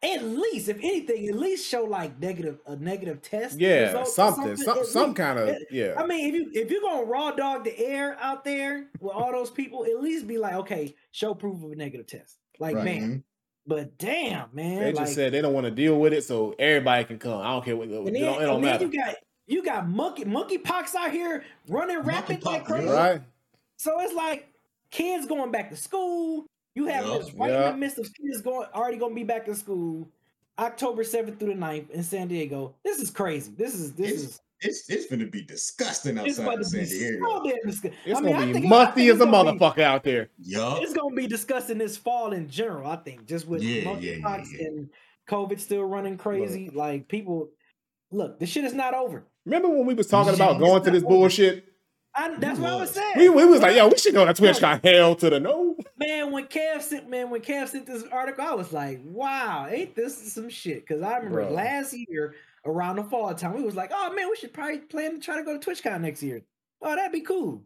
At 0.01 0.23
least, 0.23 0.69
if 0.69 0.77
anything, 0.79 1.29
at 1.29 1.35
least 1.35 1.67
show 1.69 1.83
like 1.83 2.21
negative 2.21 2.61
a 2.67 2.77
negative 2.77 3.21
test. 3.21 3.59
Yeah, 3.59 3.87
result 3.99 4.07
or 4.07 4.11
something, 4.13 4.57
some 4.57 4.79
at 4.79 4.87
some 4.87 5.13
kind 5.13 5.41
of 5.41 5.49
Yeah, 5.49 5.57
yeah. 5.73 5.95
I 6.01 6.07
mean, 6.07 6.29
if 6.29 6.35
you 6.37 6.51
if 6.63 6.71
you're 6.71 6.83
gonna 6.83 7.03
raw 7.05 7.33
dog 7.33 7.65
the 7.65 7.77
air 7.77 8.17
out 8.21 8.45
there 8.45 8.91
with 9.01 9.13
all 9.13 9.33
those 9.33 9.51
people, 9.51 9.85
at 9.87 10.01
least 10.01 10.29
be 10.29 10.39
like, 10.39 10.55
okay, 10.55 10.95
show 11.11 11.35
proof 11.35 11.65
of 11.65 11.73
a 11.73 11.75
negative 11.75 12.07
test. 12.07 12.39
Like, 12.61 12.77
Right. 12.77 12.85
man, 12.85 13.01
Mhm. 13.01 13.23
but 13.67 13.99
damn, 13.99 14.51
man, 14.55 14.79
They 14.85 14.91
just 14.93 15.01
like, 15.01 15.09
said 15.09 15.33
they 15.33 15.41
don't 15.41 15.53
want 15.53 15.65
to 15.65 15.73
deal 15.73 15.99
with 15.99 16.13
it, 16.13 16.23
so 16.23 16.55
everybody 16.61 17.03
can 17.03 17.19
come. 17.19 17.41
I 17.41 17.51
don't 17.51 17.65
care 17.65 17.77
what 17.77 17.89
it 17.89 17.91
don't, 17.91 18.07
it 18.07 18.21
don't 18.47 18.55
and 18.55 18.65
then 18.65 18.71
matter. 18.71 18.85
you 18.85 18.93
got 18.93 19.17
you 19.49 19.63
got 19.65 19.89
monkey 19.89 20.25
monkey 20.25 20.59
pox 20.59 20.95
out 20.95 21.11
here 21.11 21.45
running 21.69 22.01
rapid 22.01 22.45
like 22.45 22.65
crazy. 22.65 22.87
Right? 22.89 23.21
So 23.77 24.01
it's 24.01 24.15
like 24.15 24.49
kids 24.91 25.27
going 25.27 25.51
back 25.51 25.71
to 25.71 25.77
school. 25.77 26.47
You 26.75 26.87
have 26.87 27.05
Yup, 27.07 27.21
this 27.23 27.35
right 27.35 27.51
in 27.51 27.63
the 27.73 27.77
midst 27.77 27.99
of 27.99 28.07
kids 28.15 28.41
going 28.43 28.69
already 28.75 28.99
going 28.99 29.13
to 29.13 29.17
be 29.17 29.25
back 29.25 29.49
in 29.49 29.55
school, 29.57 30.09
October 30.59 31.03
seventh 31.03 31.39
through 31.39 31.49
the 31.55 31.61
9th 31.61 31.91
in 31.91 32.03
San 32.05 32.29
Diego. 32.29 32.75
This 32.85 32.99
is 33.01 33.11
crazy. 33.11 33.53
This 33.57 33.75
is 33.75 33.95
this 33.95 34.13
It's, 34.13 34.23
is 34.23 34.41
it's 34.61 34.91
it's 34.91 35.07
gonna 35.07 35.27
be 35.27 35.43
disgusting 35.43 36.19
outside 36.19 36.43
about 36.43 36.59
of 36.61 36.67
San 36.67 36.83
be 36.83 36.87
Diego. 36.89 37.19
so 37.29 37.43
damn 37.45 37.55
disgusting. 37.65 37.93
It's 38.05 38.19
I 38.19 38.23
mean, 38.23 38.33
gonna 38.33 38.45
think 38.53 38.57
be 38.57 38.63
it- 38.63 38.67
I 38.67 38.85
musty 38.85 39.09
as 39.09 39.21
a 39.21 39.23
it's 39.23 39.31
gonna 39.31 39.53
be- 39.53 39.59
motherfucker 39.59 39.81
out 39.83 40.03
there. 40.05 40.29
Yup. 40.41 40.83
It's 40.83 40.93
gonna 40.93 41.15
be 41.15 41.27
disgusting 41.29 41.79
this 41.79 41.97
fall 41.97 42.33
in 42.33 42.49
general. 42.49 42.91
I 42.91 42.97
think 42.97 43.27
just 43.27 43.47
with 43.47 43.63
Yeah, 43.63 43.83
monkeypox 43.85 44.03
yeah, 44.03 44.21
yeah, 44.21 44.45
yeah. 44.61 44.67
and 44.67 44.91
COVID 45.29 45.61
still 45.61 45.85
running 45.85 46.17
crazy. 46.19 46.71
Like 46.75 47.07
people, 47.09 47.51
look, 48.11 48.39
this 48.41 48.51
shit 48.51 48.65
is 48.65 48.75
not 48.75 48.95
over. 48.95 49.25
Remember 49.49 49.69
when 49.71 49.87
we 49.87 49.95
was 49.95 50.07
talking 50.07 50.37
Yeah, 50.37 50.45
about 50.51 50.59
going 50.61 50.83
to 50.83 50.91
this 50.91 51.03
over. 51.03 51.09
bullshit? 51.15 51.65
I, 52.15 52.35
that's 52.39 52.59
what 52.59 52.71
I 52.71 52.77
was 52.77 52.89
was. 52.89 52.97
saying. 52.97 53.13
We, 53.17 53.29
we 53.31 53.47
was 53.47 53.61
like, 53.61 53.77
yo, 53.77 53.89
we 53.89 53.97
should 53.97 54.13
go 54.13 54.25
to 54.25 54.33
TwitchCon. 54.35 54.85
Hell 54.85 55.15
to 55.17 55.31
the 55.31 55.41
no. 55.41 55.77
Man, 55.97 56.33
when 56.33 56.47
Kev 56.47 56.83
sent 56.83 57.09
man, 57.09 57.31
when 57.31 57.41
Kev 57.41 57.69
sent 57.69 57.87
this 57.87 58.03
article, 58.11 58.45
I 58.45 58.55
was 58.55 58.73
like, 58.73 59.01
"Wow, 59.05 59.67
ain't 59.71 59.95
this 59.95 60.33
some 60.33 60.49
shit?" 60.51 60.87
Because 60.87 61.03
I 61.03 61.17
remember 61.17 61.45
Bro. 61.45 61.53
last 61.53 61.95
year 61.97 62.35
around 62.65 62.97
the 62.97 63.05
fall 63.05 63.33
time, 63.35 63.55
we 63.55 63.63
was 63.63 63.77
like, 63.77 63.91
"Oh 63.95 64.13
man, 64.15 64.29
we 64.29 64.37
should 64.37 64.53
probably 64.53 64.79
plan 64.79 65.13
to 65.13 65.19
try 65.21 65.37
to 65.37 65.45
go 65.45 65.57
to 65.57 65.71
TwitchCon 65.71 66.01
next 66.01 66.23
year." 66.23 66.43
Oh, 66.83 66.95
that'd 66.95 67.13
be 67.13 67.21
cool. 67.21 67.63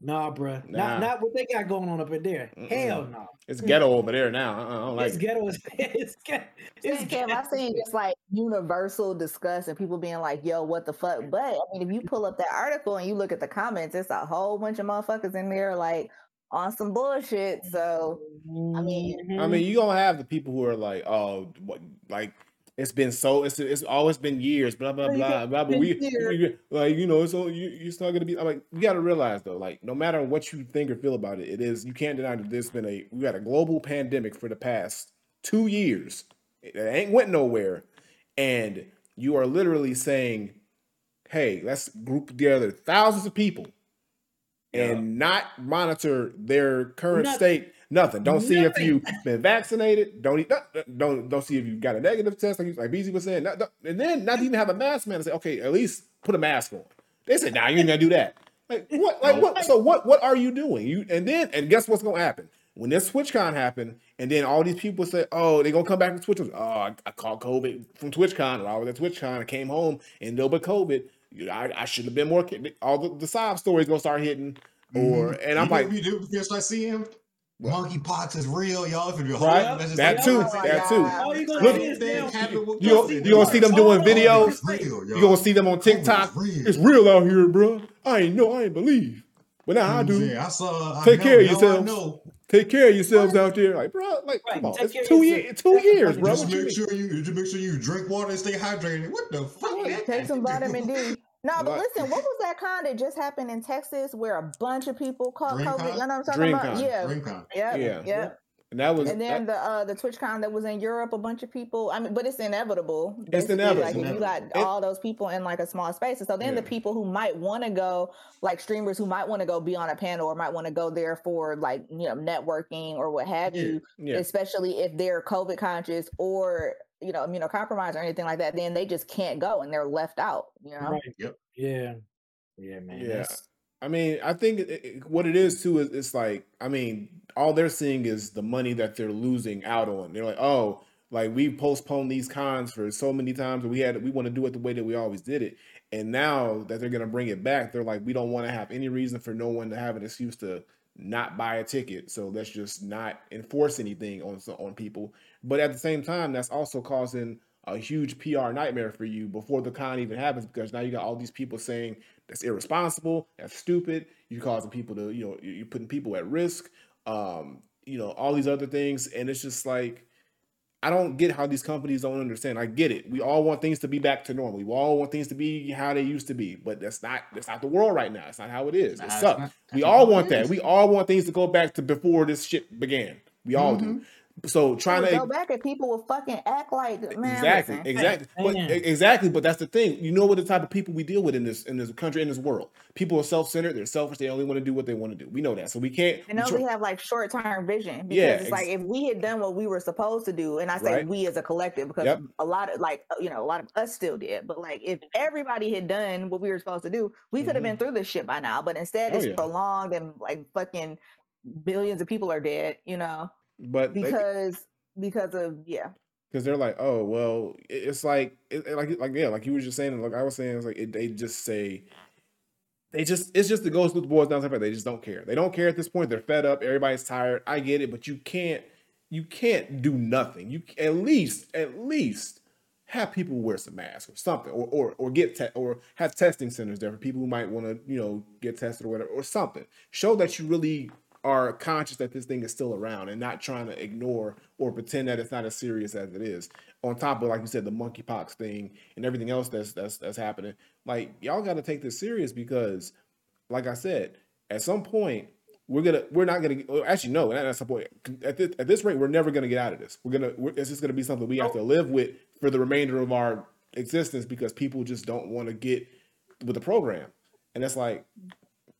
Nah, 0.00 0.30
bruh. 0.34 0.68
Nah. 0.68 0.78
Not 0.78 1.00
not 1.00 1.22
what 1.22 1.32
they 1.34 1.46
got 1.50 1.66
going 1.68 1.88
on 1.88 2.00
up 2.00 2.10
in 2.10 2.22
there. 2.22 2.50
Hell 2.68 3.06
no. 3.06 3.26
It's 3.48 3.60
ghetto 3.60 3.86
over 3.92 4.12
there 4.12 4.30
now. 4.30 4.58
Uh-uh, 4.60 4.66
I 4.66 4.78
don't 4.86 4.96
like 4.96 5.06
It's 5.08 5.16
it. 5.16 5.20
ghetto. 5.20 5.48
as- 5.48 5.58
It's 5.78 6.16
ghetto. 6.24 6.44
It's 6.82 7.02
It's 7.02 7.14
Kev, 7.14 7.30
I've 7.30 7.46
seen 7.46 7.74
just 7.76 7.94
like 7.94 8.14
universal 8.30 9.14
disgust 9.14 9.68
and 9.68 9.78
people 9.78 9.96
being 9.98 10.18
like, 10.18 10.44
yo, 10.44 10.62
what 10.62 10.84
the 10.84 10.92
fuck? 10.92 11.30
But 11.30 11.54
I 11.54 11.58
mean, 11.78 11.88
if 11.88 11.94
you 11.94 12.02
pull 12.02 12.26
up 12.26 12.36
that 12.38 12.48
article 12.52 12.96
and 12.96 13.06
you 13.08 13.14
look 13.14 13.32
at 13.32 13.40
the 13.40 13.48
comments, 13.48 13.94
it's 13.94 14.10
a 14.10 14.26
whole 14.26 14.58
bunch 14.58 14.78
of 14.78 14.86
motherfuckers 14.86 15.34
in 15.34 15.48
there 15.48 15.74
like 15.76 16.10
on 16.50 16.70
some 16.70 16.92
bullshit. 16.92 17.64
So 17.70 18.20
I 18.76 18.80
mean, 18.82 19.18
I 19.40 19.44
Mhm. 19.44 19.50
mean, 19.50 19.62
you 19.66 19.76
gonna 19.76 19.98
have 19.98 20.18
the 20.18 20.24
people 20.24 20.52
who 20.52 20.64
are 20.64 20.76
like, 20.76 21.04
oh, 21.06 21.52
what, 21.64 21.80
like 22.10 22.32
it's 22.76 22.92
been 22.92 23.12
so, 23.12 23.44
it's 23.44 23.58
it's 23.58 23.82
always 23.84 24.16
been 24.18 24.40
years, 24.40 24.74
blah 24.74 24.92
blah 24.92 25.06
Well, 25.06 25.12
you 25.16 25.18
blah 25.18 25.46
blah. 25.46 25.64
But 25.64 25.78
we, 25.78 25.94
we- 26.00 26.56
like, 26.70 26.96
you 26.96 27.06
know, 27.06 27.22
it's 27.22 27.32
all 27.34 27.50
you, 27.50 27.70
it's 27.80 28.00
not 28.00 28.10
gonna 28.10 28.24
be. 28.24 28.36
I'm 28.38 28.44
like, 28.44 28.62
you 28.72 28.80
gotta 28.80 29.00
realize 29.00 29.42
though, 29.42 29.56
like, 29.56 29.82
no 29.84 29.94
matter 29.94 30.22
what 30.22 30.52
you 30.52 30.64
think 30.64 30.90
or 30.90 30.96
feel 30.96 31.14
about 31.14 31.38
it, 31.38 31.48
it 31.48 31.60
is 31.60 31.84
you 31.84 31.92
can't 31.92 32.16
deny 32.16 32.34
that 32.36 32.50
there's 32.50 32.70
been 32.70 32.86
a 32.86 33.06
we 33.10 33.22
got 33.22 33.34
a 33.36 33.40
global 33.40 33.80
pandemic 33.80 34.34
for 34.38 34.48
the 34.48 34.56
past 34.56 35.12
two 35.42 35.66
years. 35.68 36.24
It 36.62 36.76
ain't 36.76 37.12
went 37.12 37.28
nowhere, 37.28 37.84
and 38.36 38.86
you 39.16 39.36
are 39.36 39.46
literally 39.46 39.94
saying, 39.94 40.54
hey, 41.28 41.60
let's 41.64 41.88
group 41.90 42.28
together 42.28 42.70
thousands 42.72 43.26
of 43.26 43.34
people 43.34 43.66
and 44.72 45.18
not 45.20 45.44
monitor 45.58 46.32
their 46.36 46.86
current 46.86 47.24
Nothing. 47.24 47.36
state. 47.36 47.72
Nothing. 47.90 48.22
Don't 48.22 48.40
see 48.40 48.58
if 48.58 48.78
you've 48.78 49.04
been 49.24 49.42
vaccinated. 49.42 50.22
Don't 50.22 50.40
eat, 50.40 50.48
don't, 50.48 50.98
don't 50.98 51.28
don't 51.28 51.42
see 51.44 51.58
if 51.58 51.66
you 51.66 51.76
got 51.76 51.96
a 51.96 52.00
negative 52.00 52.38
test, 52.38 52.58
like 52.58 52.68
you- 52.68 52.74
like 52.74 52.90
Beezy 52.90 53.10
was 53.12 53.24
saying. 53.24 53.42
Not- 53.44 53.58
not- 53.58 53.72
and 53.84 53.98
then 54.00 54.24
not 54.24 54.40
even 54.40 54.54
have 54.54 54.68
a 54.70 54.74
mask 54.74 55.06
man 55.06 55.16
and 55.16 55.24
say, 55.24 55.32
okay, 55.32 55.60
at 55.60 55.72
least 55.72 56.04
put 56.22 56.34
a 56.34 56.38
mask 56.38 56.72
on. 56.72 56.82
They 57.26 57.36
said, 57.38 57.54
nah, 57.54 57.68
you 57.68 57.78
ain't 57.78 57.86
gonna 57.88 57.98
do 57.98 58.08
that. 58.10 58.36
Like 58.68 58.86
what? 58.90 59.22
Like 59.22 59.40
what? 59.42 59.64
So 59.64 59.76
what? 59.78 60.06
What 60.06 60.22
are 60.22 60.36
you 60.36 60.50
doing? 60.50 60.86
You 60.86 61.04
and 61.10 61.28
then 61.28 61.50
and 61.52 61.68
guess 61.68 61.86
what's 61.86 62.02
gonna 62.02 62.18
happen 62.18 62.48
when 62.76 62.90
this 62.90 63.10
TwitchCon 63.10 63.52
happened, 63.54 64.00
and 64.18 64.30
then 64.30 64.44
all 64.44 64.64
these 64.64 64.76
people 64.76 65.04
say, 65.06 65.26
oh, 65.30 65.62
they're 65.62 65.70
gonna 65.70 65.84
come 65.84 65.98
back 65.98 66.14
to 66.16 66.20
Twitch. 66.20 66.40
Oh, 66.40 66.58
I, 66.58 66.94
I 67.06 67.10
caught 67.12 67.40
COVID 67.40 67.84
from 67.96 68.10
TwitchCon, 68.10 68.62
or 68.64 68.66
I 68.68 68.76
was 68.78 68.88
at 68.88 68.96
TwitchCon, 68.96 69.40
I 69.40 69.44
came 69.44 69.68
home 69.68 70.00
and 70.20 70.34
no 70.34 70.48
but 70.48 70.62
COVID. 70.62 71.04
You 71.30 71.46
know, 71.46 71.52
I, 71.52 71.70
I 71.76 71.84
should 71.84 72.04
have 72.06 72.14
been 72.14 72.28
more. 72.28 72.46
All 72.80 72.96
the, 72.98 73.14
the 73.18 73.26
sob 73.26 73.58
stories 73.58 73.86
gonna 73.86 74.00
start 74.00 74.22
hitting, 74.22 74.56
or 74.94 75.34
Mhm. 75.34 75.40
and 75.46 75.58
I'm 75.58 75.66
you 75.66 75.70
like, 75.70 75.84
what 75.86 75.94
we 75.94 76.00
do 76.00 76.20
before 76.20 76.56
I 76.56 76.60
see 76.60 76.84
him. 76.86 77.06
Monkeypox 77.62 78.36
is 78.36 78.46
real, 78.46 78.86
y'all. 78.86 79.10
If 79.16 79.26
you're 79.26 79.38
Right? 79.38 79.78
That 79.96 80.24
too, 80.24 80.40
Oh 80.44 80.50
my 80.54 80.68
that 80.68 80.88
too. 80.88 81.02
God. 81.02 81.24
All 81.24 81.36
you 81.36 81.46
gonna 81.46 81.60
Look, 81.60 81.76
see 81.76 81.84
is 81.84 81.98
Thing 81.98 82.16
now- 82.16 82.30
happened 82.30 82.66
with 82.66 82.82
You 82.82 82.90
gonna, 82.90 83.12
you 83.14 83.30
gonna 83.30 83.46
see 83.50 83.58
them 83.60 83.72
doing 83.72 84.00
Oh, 84.00 84.04
videos. 84.04 84.48
It's 84.48 84.64
real, 84.64 85.04
You 85.06 85.20
gonna 85.20 85.36
see 85.36 85.52
them 85.52 85.68
on 85.68 85.78
oh, 85.78 85.80
TikTok. 85.80 86.32
real. 86.34 86.66
It's 86.66 86.78
real 86.78 87.08
out 87.08 87.22
here, 87.22 87.46
bro. 87.46 87.80
I 88.04 88.18
ain't 88.20 88.34
know. 88.34 88.52
I 88.52 88.64
ain't 88.64 88.74
believe. 88.74 89.22
But 89.66 89.76
now 89.76 89.98
I 89.98 90.02
mm, 90.02 90.06
do. 90.08 90.26
Yeah, 90.26 90.44
I 90.44 90.48
saw. 90.48 91.00
I 91.00 91.04
Take 91.04 91.20
know, 91.20 91.24
care 91.24 91.40
of 91.40 91.46
now 91.46 91.48
I 91.48 91.52
yourselves. 91.52 91.86
know. 91.86 92.22
Take 92.48 92.68
care 92.70 92.88
of 92.90 92.94
yourselves 92.94 93.34
out 93.34 93.54
there, 93.54 93.74
like 93.76 93.92
bro. 93.92 94.04
Like, 94.26 94.42
Right, 94.46 94.54
come 94.54 94.66
on, 94.66 94.74
it's 94.78 95.08
two 95.08 95.22
years. 95.22 95.62
Two 95.62 95.80
years, 95.82 96.18
bro. 96.18 96.30
Just 96.32 96.48
make 96.50 96.70
sure 96.70 96.92
you 96.92 97.22
just 97.22 97.34
make 97.36 97.46
sure 97.46 97.58
you 97.58 97.78
drink 97.78 98.10
water 98.10 98.30
and 98.30 98.38
stay 98.38 98.52
hydrated. 98.52 99.10
What 99.10 99.30
the 99.32 99.44
fuck? 99.44 100.04
take 100.06 100.26
some 100.26 100.42
vitamin 100.46 100.86
D. 100.86 101.16
No, 101.44 101.52
but 101.58 101.72
Like- 101.72 101.80
listen, 101.82 102.10
what 102.10 102.22
was 102.22 102.36
that 102.40 102.58
con 102.58 102.84
that 102.84 102.96
just 102.96 103.16
happened 103.16 103.50
in 103.50 103.62
Texas 103.62 104.14
where 104.14 104.36
a 104.38 104.50
bunch 104.58 104.86
of 104.86 104.98
people 104.98 105.30
caught? 105.30 105.58
COVID? 105.58 105.92
You 105.92 105.98
know 106.00 106.06
what 106.06 106.10
I'm 106.10 106.24
talking 106.24 106.40
DreamCon. 106.42 106.48
about? 106.64 106.78
Yeah. 106.78 107.04
DreamCon. 107.04 107.46
Yep, 107.54 107.76
Yeah. 107.78 108.02
Yep. 108.04 108.38
And 108.70 108.80
that 108.80 108.96
was 108.96 109.08
And 109.08 109.20
then 109.20 109.46
that- 109.46 109.62
the 109.62 109.70
uh 109.70 109.84
the 109.84 109.94
TwitchCon 109.94 110.40
that 110.40 110.50
was 110.50 110.64
in 110.64 110.80
Europe, 110.80 111.12
a 111.12 111.18
bunch 111.18 111.44
of 111.44 111.50
people. 111.52 111.90
I 111.92 112.00
mean, 112.00 112.12
but 112.12 112.26
it's 112.26 112.38
inevitable. 112.40 113.14
It's 113.30 113.48
inevitable. 113.48 113.82
Like 113.86 113.94
if 113.94 114.14
you 114.14 114.18
got 114.18 114.42
It- 114.42 114.56
all 114.56 114.80
those 114.80 114.98
people 114.98 115.28
in 115.28 115.44
like 115.44 115.60
a 115.60 115.66
small 115.66 115.92
space, 115.92 116.18
and 116.18 116.26
so 116.26 116.36
then 116.36 116.56
the 116.56 116.62
people 116.62 116.92
who 116.92 117.04
might 117.04 117.36
want 117.36 117.62
to 117.62 117.70
go, 117.70 118.10
like 118.42 118.58
streamers 118.58 118.98
who 118.98 119.06
might 119.06 119.28
want 119.28 119.40
to 119.40 119.46
go 119.46 119.60
be 119.60 119.76
on 119.76 119.90
a 119.90 119.94
panel 119.96 120.26
or 120.26 120.34
might 120.34 120.52
want 120.52 120.66
to 120.66 120.72
go 120.72 120.90
there 120.90 121.14
for 121.14 121.54
like 121.54 121.84
you 121.88 122.08
know 122.08 122.16
networking 122.16 122.94
or 122.96 123.10
what 123.12 123.28
have 123.28 123.54
Yeah. 123.54 123.62
you, 123.62 123.82
yeah. 123.98 124.16
especially 124.16 124.80
if 124.80 124.96
they're 124.96 125.22
COVID 125.22 125.56
conscious 125.58 126.08
or 126.18 126.74
you 127.00 127.12
know 127.12 127.26
immunocompromised 127.26 127.94
or 127.94 127.98
anything 128.02 128.24
like 128.24 128.38
that, 128.38 128.56
then 128.56 128.74
they 128.74 128.86
just 128.86 129.08
can't 129.08 129.38
go 129.38 129.62
and 129.62 129.72
they're 129.72 129.86
left 129.86 130.18
out. 130.18 130.46
You 130.64 130.72
know. 130.72 130.90
Right. 130.90 131.02
Yep. 131.18 131.36
Yeah. 131.56 131.94
Yeah, 132.56 132.80
man. 132.80 133.00
Yeah. 133.00 133.06
that's- 133.08 133.48
I 133.82 133.88
mean, 133.88 134.18
I 134.24 134.32
think 134.32 134.60
it, 134.60 134.70
it- 134.70 135.10
what 135.10 135.26
it 135.26 135.36
is 135.36 135.62
too 135.62 135.78
is 135.78 135.92
it's 135.92 136.14
like, 136.14 136.46
I 136.60 136.68
mean, 136.68 137.08
all 137.36 137.52
they're 137.52 137.68
seeing 137.68 138.06
is 138.06 138.30
the 138.30 138.42
money 138.42 138.72
that 138.74 138.96
they're 138.96 139.12
losing 139.12 139.62
out 139.64 139.88
on. 139.90 140.12
They're 140.14 140.24
like, 140.24 140.38
oh, 140.40 140.80
like 141.10 141.34
we 141.34 141.54
postponed 141.54 142.10
these 142.10 142.26
cons 142.28 142.72
for 142.72 142.90
so 142.90 143.12
many 143.12 143.34
times, 143.34 143.64
we 143.66 143.80
had 143.80 144.02
we 144.02 144.10
want 144.10 144.26
to 144.26 144.30
do 144.32 144.46
it 144.46 144.52
the 144.54 144.58
way 144.58 144.72
that 144.72 144.84
we 144.84 144.94
always 144.94 145.20
did 145.20 145.42
it. 145.42 145.56
And 145.92 146.10
now 146.10 146.64
that 146.68 146.80
they're 146.80 146.88
gonna 146.88 147.06
bring 147.06 147.28
it 147.28 147.44
back, 147.44 147.72
they're 147.72 147.84
like, 147.84 148.00
we 148.06 148.12
don't 148.14 148.30
want 148.30 148.46
to 148.46 148.52
have 148.52 148.70
any 148.70 148.88
reason 148.88 149.20
for 149.20 149.34
no 149.34 149.48
one 149.48 149.68
to 149.70 149.76
have 149.76 149.96
an 149.96 150.02
excuse 150.04 150.36
to 150.36 150.64
not 150.96 151.36
buy 151.36 151.56
a 151.56 151.64
ticket. 151.64 152.10
So 152.10 152.28
let's 152.28 152.50
just 152.50 152.82
not 152.82 153.20
enforce 153.32 153.78
anything 153.80 154.22
on 154.22 154.40
on 154.58 154.74
people. 154.74 155.12
But 155.44 155.60
at 155.60 155.72
the 155.72 155.78
same 155.78 156.02
time, 156.02 156.32
that's 156.32 156.50
also 156.50 156.80
causing 156.80 157.38
a 157.66 157.76
huge 157.78 158.18
PR 158.18 158.52
nightmare 158.52 158.90
for 158.90 159.04
you 159.04 159.26
before 159.28 159.62
the 159.62 159.70
con 159.70 159.98
even 160.00 160.18
happens 160.18 160.44
because 160.46 160.72
now 160.72 160.80
you 160.80 160.90
got 160.90 161.02
all 161.04 161.16
these 161.16 161.30
people 161.30 161.58
saying 161.58 161.96
that's 162.28 162.42
irresponsible, 162.42 163.28
that's 163.38 163.56
stupid. 163.56 164.06
You're 164.28 164.42
causing 164.42 164.70
people 164.70 164.94
to, 164.96 165.10
you 165.10 165.24
know, 165.26 165.36
you- 165.42 165.52
you're 165.52 165.66
putting 165.66 165.88
people 165.88 166.16
at 166.16 166.26
risk. 166.26 166.70
Um, 167.06 167.62
you 167.86 167.98
know, 167.98 168.10
all 168.12 168.32
these 168.34 168.48
other 168.48 168.66
things, 168.66 169.06
and 169.08 169.28
it's 169.30 169.42
just 169.42 169.64
like 169.66 170.06
I 170.82 170.90
don't 170.90 171.16
get 171.16 171.30
how 171.30 171.46
these 171.46 171.62
companies 171.62 172.02
don't 172.02 172.20
understand. 172.20 172.58
I 172.58 172.66
get 172.66 172.90
it. 172.92 173.08
We 173.10 173.22
all 173.22 173.42
want 173.42 173.62
things 173.62 173.78
to 173.78 173.88
be 173.88 173.98
back 173.98 174.24
to 174.24 174.34
normal. 174.34 174.58
We 174.58 174.64
all 174.70 174.98
want 174.98 175.12
things 175.12 175.28
to 175.28 175.34
be 175.34 175.70
how 175.70 175.94
they 175.94 176.02
used 176.02 176.26
to 176.26 176.34
be, 176.34 176.56
but 176.56 176.78
that's 176.78 177.02
not 177.02 177.22
that's 177.32 177.48
not 177.48 177.62
the 177.62 177.68
world 177.68 177.94
right 177.94 178.12
now. 178.12 178.26
It's 178.28 178.38
not 178.38 178.50
how 178.50 178.68
it 178.68 178.74
is. 178.74 178.98
Nah, 179.00 179.06
It 179.06 179.10
sucks. 179.12 179.40
not- 179.40 179.52
We 179.72 179.82
all 179.82 180.06
want 180.06 180.28
that. 180.28 180.48
We 180.50 180.60
all 180.60 180.90
want 180.90 181.06
things 181.06 181.24
to 181.24 181.32
go 181.32 181.46
back 181.46 181.72
to 181.74 181.82
before 181.82 182.26
this 182.26 182.44
shit 182.44 182.78
began. 182.78 183.16
We 183.46 183.54
all 183.54 183.76
do. 183.76 184.02
So 184.46 184.74
trying 184.74 185.04
to 185.04 185.10
go 185.12 185.26
back 185.26 185.48
and 185.50 185.62
people 185.62 185.88
will 185.88 186.04
fucking 186.06 186.40
act 186.44 186.72
like 186.72 187.00
man. 187.16 187.36
exactly, 187.36 187.76
listen. 187.76 187.86
exactly, 187.86 188.26
but, 188.36 188.56
exactly. 188.70 189.28
But 189.30 189.42
that's 189.44 189.58
the 189.58 189.66
thing. 189.66 189.96
You 190.04 190.10
know 190.10 190.26
what 190.26 190.36
the 190.38 190.44
type 190.44 190.62
of 190.62 190.70
people 190.70 190.92
we 190.92 191.04
deal 191.04 191.22
with 191.22 191.34
in 191.36 191.44
this 191.44 191.62
in 191.62 191.76
this 191.76 191.92
country 191.92 192.20
in 192.20 192.28
this 192.28 192.38
world. 192.38 192.70
People 192.94 193.18
are 193.18 193.22
self 193.22 193.48
centered. 193.48 193.74
They're 193.76 193.86
selfish. 193.86 194.18
They 194.18 194.28
only 194.28 194.44
want 194.44 194.58
to 194.58 194.64
do 194.64 194.74
what 194.74 194.86
they 194.86 194.92
want 194.94 195.16
to 195.16 195.24
do. 195.24 195.30
We 195.30 195.40
know 195.40 195.54
that. 195.54 195.70
So 195.70 195.78
we 195.78 195.88
can't. 195.88 196.20
I 196.28 196.32
know 196.32 196.42
we 196.46 196.50
they 196.50 196.58
try- 196.64 196.70
have 196.72 196.80
like 196.82 197.00
short 197.00 197.30
term 197.30 197.64
vision 197.66 198.08
because 198.08 198.16
Yeah, 198.16 198.30
it's 198.34 198.50
like 198.50 198.66
if 198.66 198.82
we 198.82 199.06
had 199.06 199.22
done 199.22 199.38
what 199.40 199.54
we 199.54 199.66
were 199.68 199.80
supposed 199.80 200.26
to 200.26 200.32
do, 200.32 200.58
and 200.58 200.70
I 200.70 200.78
say 200.78 200.92
Right. 200.96 201.06
we 201.08 201.26
as 201.28 201.36
a 201.36 201.42
collective 201.42 201.88
because 201.88 202.04
Yep. 202.04 202.20
a 202.40 202.44
lot 202.44 202.74
of 202.74 202.80
like 202.80 203.04
you 203.20 203.30
know 203.30 203.42
a 203.42 203.46
lot 203.46 203.60
of 203.62 203.68
us 203.76 203.94
still 203.94 204.18
did, 204.18 204.46
but 204.48 204.60
like 204.60 204.80
if 204.84 204.98
everybody 205.14 205.72
had 205.72 205.86
done 205.86 206.28
what 206.28 206.40
we 206.40 206.50
were 206.50 206.58
supposed 206.58 206.82
to 206.82 206.90
do, 206.90 207.12
we 207.30 207.44
could 207.44 207.54
have 207.54 207.62
Mhm. 207.62 207.68
been 207.68 207.76
through 207.78 207.92
this 207.92 208.08
shit 208.08 208.26
by 208.26 208.40
now. 208.40 208.60
But 208.60 208.76
instead, 208.76 209.12
Oh, 209.14 209.16
it's 209.16 209.26
yeah. 209.26 209.34
prolonged 209.36 209.94
and 209.94 210.12
like 210.18 210.44
fucking 210.52 210.98
billions 211.64 212.00
of 212.00 212.08
people 212.08 212.32
are 212.32 212.40
dead, 212.40 212.78
you 212.84 212.96
know, 212.96 213.30
but 213.58 213.94
they- 213.94 214.02
because 214.02 214.66
because 214.98 215.34
of 215.34 215.58
yeah. 215.66 215.88
because 216.30 216.44
they're 216.44 216.56
like, 216.56 216.76
oh 216.78 217.04
well, 217.04 217.56
it's 217.68 218.04
like, 218.04 218.36
it, 218.50 218.68
like, 218.76 218.98
like 218.98 219.14
yeah, 219.14 219.28
like 219.28 219.46
you 219.46 219.52
were 219.52 219.60
just 219.60 219.76
saying, 219.76 220.00
like 220.02 220.14
I 220.14 220.22
was 220.22 220.36
saying, 220.36 220.56
it's 220.56 220.66
like 220.66 220.76
it, 220.78 220.92
they 220.92 221.08
just 221.08 221.44
say, 221.44 221.84
they 222.92 223.04
just, 223.04 223.36
it's 223.36 223.48
just 223.48 223.64
the 223.64 223.70
goes 223.70 223.92
with 223.92 224.04
the 224.04 224.08
boys 224.08 224.28
down 224.28 224.40
the 224.40 224.58
they 224.58 224.72
just 224.72 224.84
don't 224.84 225.02
care. 225.02 225.24
They 225.26 225.34
don't 225.34 225.52
care 225.52 225.68
at 225.68 225.76
this 225.76 225.88
point. 225.88 226.10
They're 226.10 226.20
fed 226.20 226.46
up. 226.46 226.62
Everybody's 226.62 227.04
tired. 227.04 227.42
I 227.46 227.60
get 227.60 227.80
it, 227.80 227.90
but 227.90 228.06
you 228.06 228.16
can't, 228.16 228.62
you 229.10 229.24
can't 229.24 229.82
do 229.82 229.92
nothing. 229.92 230.50
You 230.50 230.62
at 230.78 230.94
least, 230.94 231.54
at 231.54 231.78
least 231.78 232.40
have 232.86 233.12
people 233.12 233.36
wear 233.36 233.56
some 233.56 233.74
masks 233.74 234.08
or 234.08 234.16
something, 234.16 234.52
or 234.52 234.68
or 234.70 234.94
or 234.98 235.10
get 235.10 235.36
te- 235.36 235.48
or 235.54 235.78
have 235.96 236.14
testing 236.14 236.50
centers 236.50 236.78
there 236.78 236.92
for 236.92 236.96
people 236.96 237.20
who 237.20 237.26
might 237.26 237.48
want 237.48 237.66
to, 237.66 237.92
you 237.92 237.98
know, 237.98 238.22
get 238.40 238.58
tested 238.58 238.86
or 238.86 238.90
whatever, 238.90 239.10
or 239.10 239.22
something. 239.22 239.66
Show 239.90 240.14
that 240.16 240.38
you 240.38 240.46
really 240.46 240.90
are 241.24 241.54
conscious 241.54 241.96
that 241.96 242.12
this 242.12 242.26
thing 242.26 242.42
is 242.42 242.52
still 242.52 242.74
around 242.74 243.08
and 243.08 243.18
not 243.18 243.40
trying 243.40 243.66
to 243.66 243.82
ignore 243.82 244.36
or 244.58 244.70
pretend 244.70 245.08
that 245.08 245.18
it's 245.18 245.32
not 245.32 245.46
as 245.46 245.56
serious 245.56 245.94
as 245.94 246.14
it 246.14 246.20
is. 246.20 246.50
On 246.82 246.94
top 246.94 247.22
of, 247.22 247.28
like 247.28 247.40
you 247.40 247.46
said, 247.46 247.64
the 247.64 247.72
monkeypox 247.72 248.32
thing 248.32 248.70
and 248.94 249.06
everything 249.06 249.30
else 249.30 249.48
that's 249.48 249.72
that's 249.72 249.96
that's 249.96 250.18
happening. 250.18 250.52
Like 250.84 251.14
y'all 251.22 251.42
got 251.42 251.54
to 251.54 251.62
take 251.62 251.80
this 251.80 251.98
serious 251.98 252.30
because, 252.30 252.92
like 253.48 253.66
I 253.66 253.72
said, 253.72 254.18
at 254.50 254.62
some 254.62 254.82
point 254.82 255.28
we're 255.66 255.80
gonna 255.80 256.02
we're 256.10 256.26
not 256.26 256.42
gonna 256.42 256.62
well, 256.68 256.84
actually 256.86 257.14
no 257.14 257.30
that's 257.30 257.58
the 257.58 257.64
point. 257.64 257.88
At 258.22 258.36
this, 258.36 258.50
at 258.58 258.66
this 258.66 258.84
rate 258.84 258.98
we're 258.98 259.08
never 259.08 259.30
gonna 259.30 259.48
get 259.48 259.58
out 259.58 259.72
of 259.72 259.78
this. 259.78 259.98
We're 260.04 260.12
gonna 260.12 260.32
we're, 260.36 260.52
it's 260.56 260.68
just 260.68 260.82
gonna 260.82 260.92
be 260.92 261.02
something 261.02 261.26
we 261.26 261.38
have 261.38 261.52
to 261.52 261.62
live 261.62 261.88
with 261.88 262.10
for 262.38 262.50
the 262.50 262.60
remainder 262.60 263.00
of 263.00 263.12
our 263.12 263.46
existence 263.72 264.26
because 264.26 264.52
people 264.52 264.84
just 264.84 265.06
don't 265.06 265.28
want 265.28 265.48
to 265.48 265.54
get 265.54 265.88
with 266.44 266.54
the 266.54 266.60
program. 266.60 267.06
And 267.54 267.64
it's 267.64 267.76
like 267.76 268.04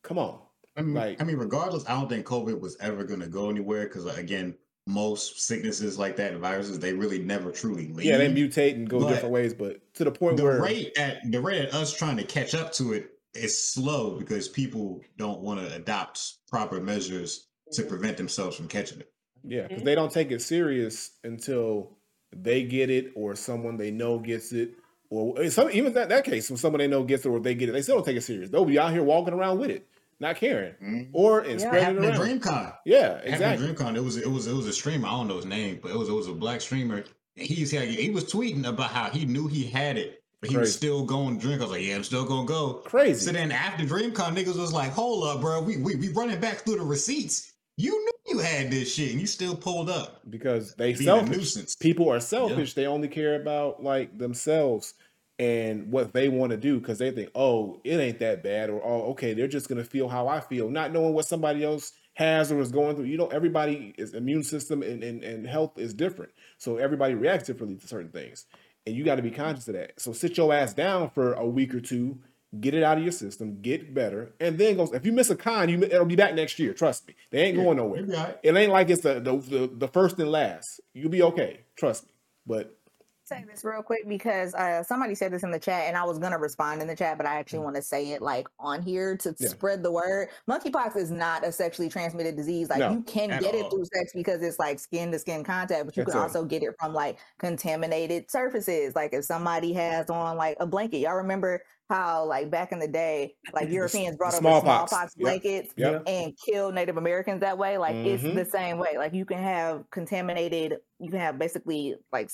come 0.03 0.19
on 0.19 0.39
I 0.75 0.81
mean, 0.81 0.93
Like- 0.93 1.21
I 1.21 1.23
mean, 1.25 1.37
regardless, 1.37 1.83
I 1.87 1.93
don't 1.99 2.09
think 2.09 2.25
COVID 2.25 2.59
was 2.59 2.75
ever 2.79 3.03
going 3.03 3.21
to 3.21 3.27
go 3.27 3.49
anywhere 3.49 3.83
because, 3.87 4.05
again, 4.17 4.55
most 4.87 5.41
sicknesses 5.41 5.97
like 5.97 6.15
that, 6.17 6.35
viruses, 6.37 6.77
they 6.79 6.93
really 6.93 7.19
never 7.19 7.51
truly 7.51 7.87
leave. 7.87 8.05
yeah 8.05 8.17
they 8.17 8.27
mutate 8.31 8.75
and 8.75 8.87
go 8.87 8.99
But 8.99 9.09
different 9.09 9.33
ways 9.33 9.51
but 9.53 9.81
to 9.95 10.03
the 10.03 10.11
point 10.11 10.37
the 10.37 10.43
where 10.43 10.61
rate 10.61 10.95
at 10.95 11.19
the 11.31 11.41
rate 11.41 11.61
at 11.65 11.73
us 11.73 11.91
trying 11.91 12.17
to 12.17 12.23
catch 12.23 12.53
up 12.53 12.71
to 12.73 12.93
it 12.93 13.09
is 13.33 13.57
slow 13.73 14.11
because 14.19 14.47
people 14.47 15.01
don't 15.17 15.41
want 15.41 15.59
to 15.59 15.75
adopt 15.75 16.35
proper 16.51 16.79
measures 16.79 17.47
to 17.71 17.81
prevent 17.81 18.15
themselves 18.17 18.55
from 18.55 18.67
catching 18.67 18.99
it. 18.99 19.11
Yeah, 19.43 19.67
because 19.67 19.81
they 19.83 19.95
don't 19.95 20.11
take 20.11 20.29
it 20.31 20.41
serious 20.43 21.11
until 21.23 21.97
they 22.35 22.61
get 22.63 22.91
it 22.91 23.11
or 23.15 23.35
someone 23.35 23.77
they 23.77 23.89
know 23.91 24.19
gets 24.19 24.51
it. 24.53 24.75
Or 25.09 25.49
some 25.49 25.69
even 25.71 25.93
that, 25.93 26.09
that 26.09 26.25
case, 26.25 26.49
when 26.49 26.57
someone 26.57 26.79
they 26.79 26.87
know 26.87 27.03
gets 27.03 27.25
it 27.25 27.29
or 27.29 27.39
they 27.39 27.55
get 27.55 27.69
it, 27.69 27.71
they 27.71 27.81
still 27.81 27.95
don't 27.95 28.05
take 28.05 28.17
it 28.17 28.21
serious. 28.21 28.49
They'll 28.51 28.65
be 28.65 28.77
out 28.77 28.91
here 28.91 29.03
walking 29.03 29.33
around 29.33 29.59
with 29.59 29.69
it, 29.71 29.87
not 30.19 30.37
caring. 30.37 30.73
Mhm. 30.83 31.09
Or 31.13 31.41
and 31.41 31.59
Yeah. 31.59 31.67
spreading 31.67 31.83
Happened 31.85 32.05
it 32.05 32.13
at 32.13 32.19
around. 32.19 32.41
DreamCon. 32.41 32.73
Yeah, 32.85 33.17
Exactly. 33.23 33.31
exactly. 33.31 33.67
DreamCon. 33.67 33.95
It 33.97 34.03
was 34.03 34.17
it 34.17 34.29
was 34.31 34.47
it 34.47 34.53
was 34.53 34.67
a 34.67 34.73
streamer. 34.73 35.07
I 35.07 35.11
don't 35.11 35.27
know 35.27 35.35
his 35.37 35.45
name, 35.45 35.79
but 35.81 35.91
it 35.91 35.97
was 35.97 36.09
it 36.09 36.13
was 36.13 36.27
a 36.27 36.33
black 36.33 36.61
streamer. 36.61 37.03
He's 37.35 37.71
he 37.71 38.09
was 38.11 38.23
tweeting 38.25 38.65
about 38.65 38.91
how 38.91 39.09
he 39.09 39.25
knew 39.25 39.47
he 39.47 39.65
had 39.65 39.97
it, 39.97 40.23
but 40.39 40.49
he 40.49 40.55
was 40.57 40.73
still 40.73 41.03
going 41.05 41.37
to 41.37 41.41
drink. 41.45 41.59
I 41.59 41.65
was 41.65 41.71
like, 41.71 41.83
yeah, 41.83 41.95
I'm 41.95 42.03
still 42.05 42.23
gonna 42.25 42.47
go. 42.47 42.75
Crazy. 42.85 43.25
So 43.25 43.31
then 43.33 43.51
after 43.51 43.83
DreamCon, 43.83 44.35
niggas 44.37 44.57
was 44.57 44.71
like, 44.71 44.91
hold 44.91 45.25
up, 45.27 45.41
bro. 45.41 45.61
We 45.61 45.77
we 45.77 45.95
we 45.95 46.09
running 46.09 46.39
back 46.39 46.59
through 46.65 46.77
the 46.77 46.85
receipts. 46.85 47.51
You 47.77 47.91
knew 47.91 48.11
you 48.35 48.39
had 48.39 48.71
this 48.71 48.93
shit, 48.95 49.11
and 49.11 49.19
you 49.19 49.27
still 49.27 49.53
pulled 49.53 49.89
up. 49.89 50.21
because 50.29 50.75
they 50.75 50.93
Being 50.93 51.09
a 51.09 51.17
selfish. 51.17 51.35
nuisance. 51.37 51.75
People 51.75 52.09
are 52.09 52.21
selfish. 52.21 52.73
They 52.73 52.87
only 52.87 53.09
care 53.09 53.35
about 53.41 53.83
like 53.83 54.17
themselves 54.17 54.93
and 55.37 55.91
what 55.91 56.13
they 56.13 56.29
want 56.29 56.51
to 56.51 56.57
do 56.57 56.79
because 56.79 56.97
they 56.97 57.11
think, 57.11 57.29
oh, 57.35 57.81
it 57.83 57.97
ain't 57.97 58.19
that 58.19 58.43
bad, 58.43 58.69
or 58.69 58.81
oh, 58.83 59.11
okay, 59.11 59.33
they're 59.33 59.47
just 59.47 59.67
gonna 59.67 59.83
feel 59.83 60.07
how 60.07 60.27
I 60.27 60.39
feel, 60.39 60.69
not 60.69 60.91
knowing 60.91 61.13
what 61.13 61.25
somebody 61.25 61.63
else 61.63 61.91
has 62.15 62.51
or 62.51 62.59
is 62.59 62.71
going 62.71 62.95
through. 62.95 63.05
You 63.05 63.17
know, 63.17 63.27
everybody 63.27 63.93
is 63.97 64.13
immune 64.13 64.43
system 64.43 64.81
and, 64.81 65.03
and, 65.03 65.23
and 65.23 65.45
health 65.45 65.77
is 65.77 65.93
different. 65.93 66.31
So 66.57 66.77
everybody 66.77 67.13
reacts 67.13 67.47
differently 67.47 67.77
to 67.77 67.87
certain 67.87 68.11
things. 68.11 68.45
And 68.87 68.95
you 68.95 69.03
got 69.03 69.15
to 69.15 69.21
be 69.21 69.31
conscious 69.31 69.67
of 69.67 69.73
that. 69.73 69.99
So 69.99 70.13
sit 70.13 70.37
your 70.37 70.53
ass 70.53 70.73
down 70.73 71.09
for 71.09 71.33
a 71.33 71.45
week 71.45 71.73
or 71.73 71.81
two, 71.81 72.19
get 72.59 72.73
it 72.73 72.83
out 72.83 72.97
of 72.97 73.03
your 73.03 73.11
system, 73.11 73.61
get 73.61 73.93
better, 73.93 74.33
and 74.39 74.57
then 74.57 74.77
goes. 74.77 74.93
If 74.93 75.05
you 75.05 75.11
miss 75.11 75.29
a 75.29 75.35
con, 75.35 75.69
you 75.69 75.81
it'll 75.83 76.05
be 76.05 76.15
back 76.15 76.35
next 76.35 76.57
year. 76.59 76.73
Trust 76.73 77.07
me, 77.07 77.15
they 77.31 77.43
ain't 77.43 77.57
going 77.57 77.77
nowhere. 77.77 77.99
You'll 77.99 78.09
be 78.09 78.15
all 78.15 78.23
right. 78.23 78.37
It 78.43 78.55
ain't 78.55 78.71
like 78.71 78.89
it's 78.89 79.01
the, 79.01 79.15
the 79.15 79.37
the 79.37 79.71
the 79.75 79.87
first 79.87 80.19
and 80.19 80.31
last. 80.31 80.79
You'll 80.93 81.09
be 81.09 81.23
okay. 81.23 81.61
Trust 81.75 82.05
me. 82.05 82.11
But 82.45 82.77
say 83.25 83.43
this 83.51 83.63
real 83.65 83.81
quick 83.81 84.07
because 84.07 84.53
uh, 84.53 84.83
somebody 84.83 85.15
said 85.15 85.31
this 85.33 85.43
in 85.43 85.51
the 85.51 85.59
chat 85.59 85.85
and 85.87 85.97
I 85.97 86.03
was 86.03 86.19
gonna 86.19 86.37
respond 86.37 86.81
in 86.81 86.87
the 86.87 86.95
chat, 86.95 87.17
but 87.17 87.25
I 87.25 87.35
actually 87.39 87.59
want 87.59 87.75
to 87.75 87.81
say 87.81 88.11
it 88.11 88.21
like 88.21 88.47
on 88.59 88.81
here 88.81 89.17
to. 89.17 89.35
Yeah. 89.39 89.49
spread 89.49 89.83
the 89.83 89.91
word. 89.91 90.29
Monkeypox 90.49 90.95
is 90.95 91.11
not 91.11 91.45
a 91.45 91.51
sexually 91.51 91.89
transmitted 91.89 92.35
disease. 92.35 92.69
Like 92.69 92.79
No, 92.79 92.91
you 92.91 93.01
can 93.03 93.29
get 93.39 93.55
all. 93.55 93.61
it 93.65 93.69
through 93.69 93.85
sex 93.85 94.11
because 94.13 94.41
it's 94.41 94.59
like 94.59 94.79
skin 94.79 95.11
to 95.11 95.19
skin 95.19 95.43
contact, 95.43 95.85
but 95.85 95.97
you 95.97 96.03
That's 96.03 96.13
can 96.13 96.21
it. 96.21 96.23
also 96.23 96.45
get 96.45 96.63
it 96.63 96.75
from 96.79 96.93
like 96.93 97.17
contaminated 97.37 98.29
surfaces. 98.29 98.95
Like 98.95 99.13
if 99.13 99.25
somebody 99.25 99.73
has 99.73 100.09
on 100.09 100.37
like 100.37 100.57
a 100.59 100.65
blanket, 100.67 100.97
y'all 100.99 101.15
remember 101.15 101.61
how 101.89 102.25
like 102.25 102.49
back 102.49 102.71
in 102.71 102.79
the 102.79 102.87
day, 102.87 103.35
like 103.53 103.67
The 103.67 103.73
Europeans 103.73 104.15
brought 104.17 104.31
the 104.31 104.37
over 104.37 104.59
smallpox. 104.61 104.89
smallpox 104.91 105.13
Yep. 105.17 105.23
blankets 105.23 105.73
Yep. 105.77 106.03
and 106.07 106.33
killed 106.37 106.73
Native 106.73 106.97
Americans 106.97 107.41
that 107.41 107.57
way. 107.57 107.77
Like 107.77 107.95
it's 107.95 108.23
Mhm. 108.23 108.35
the 108.35 108.45
same 108.45 108.77
way. 108.79 108.97
Like 108.97 109.13
you 109.13 109.25
can 109.25 109.37
have 109.37 109.83
contaminated, 109.91 110.77
you 110.99 111.09
can 111.11 111.19
have 111.19 111.37
basically 111.37 111.95
like 112.11 112.29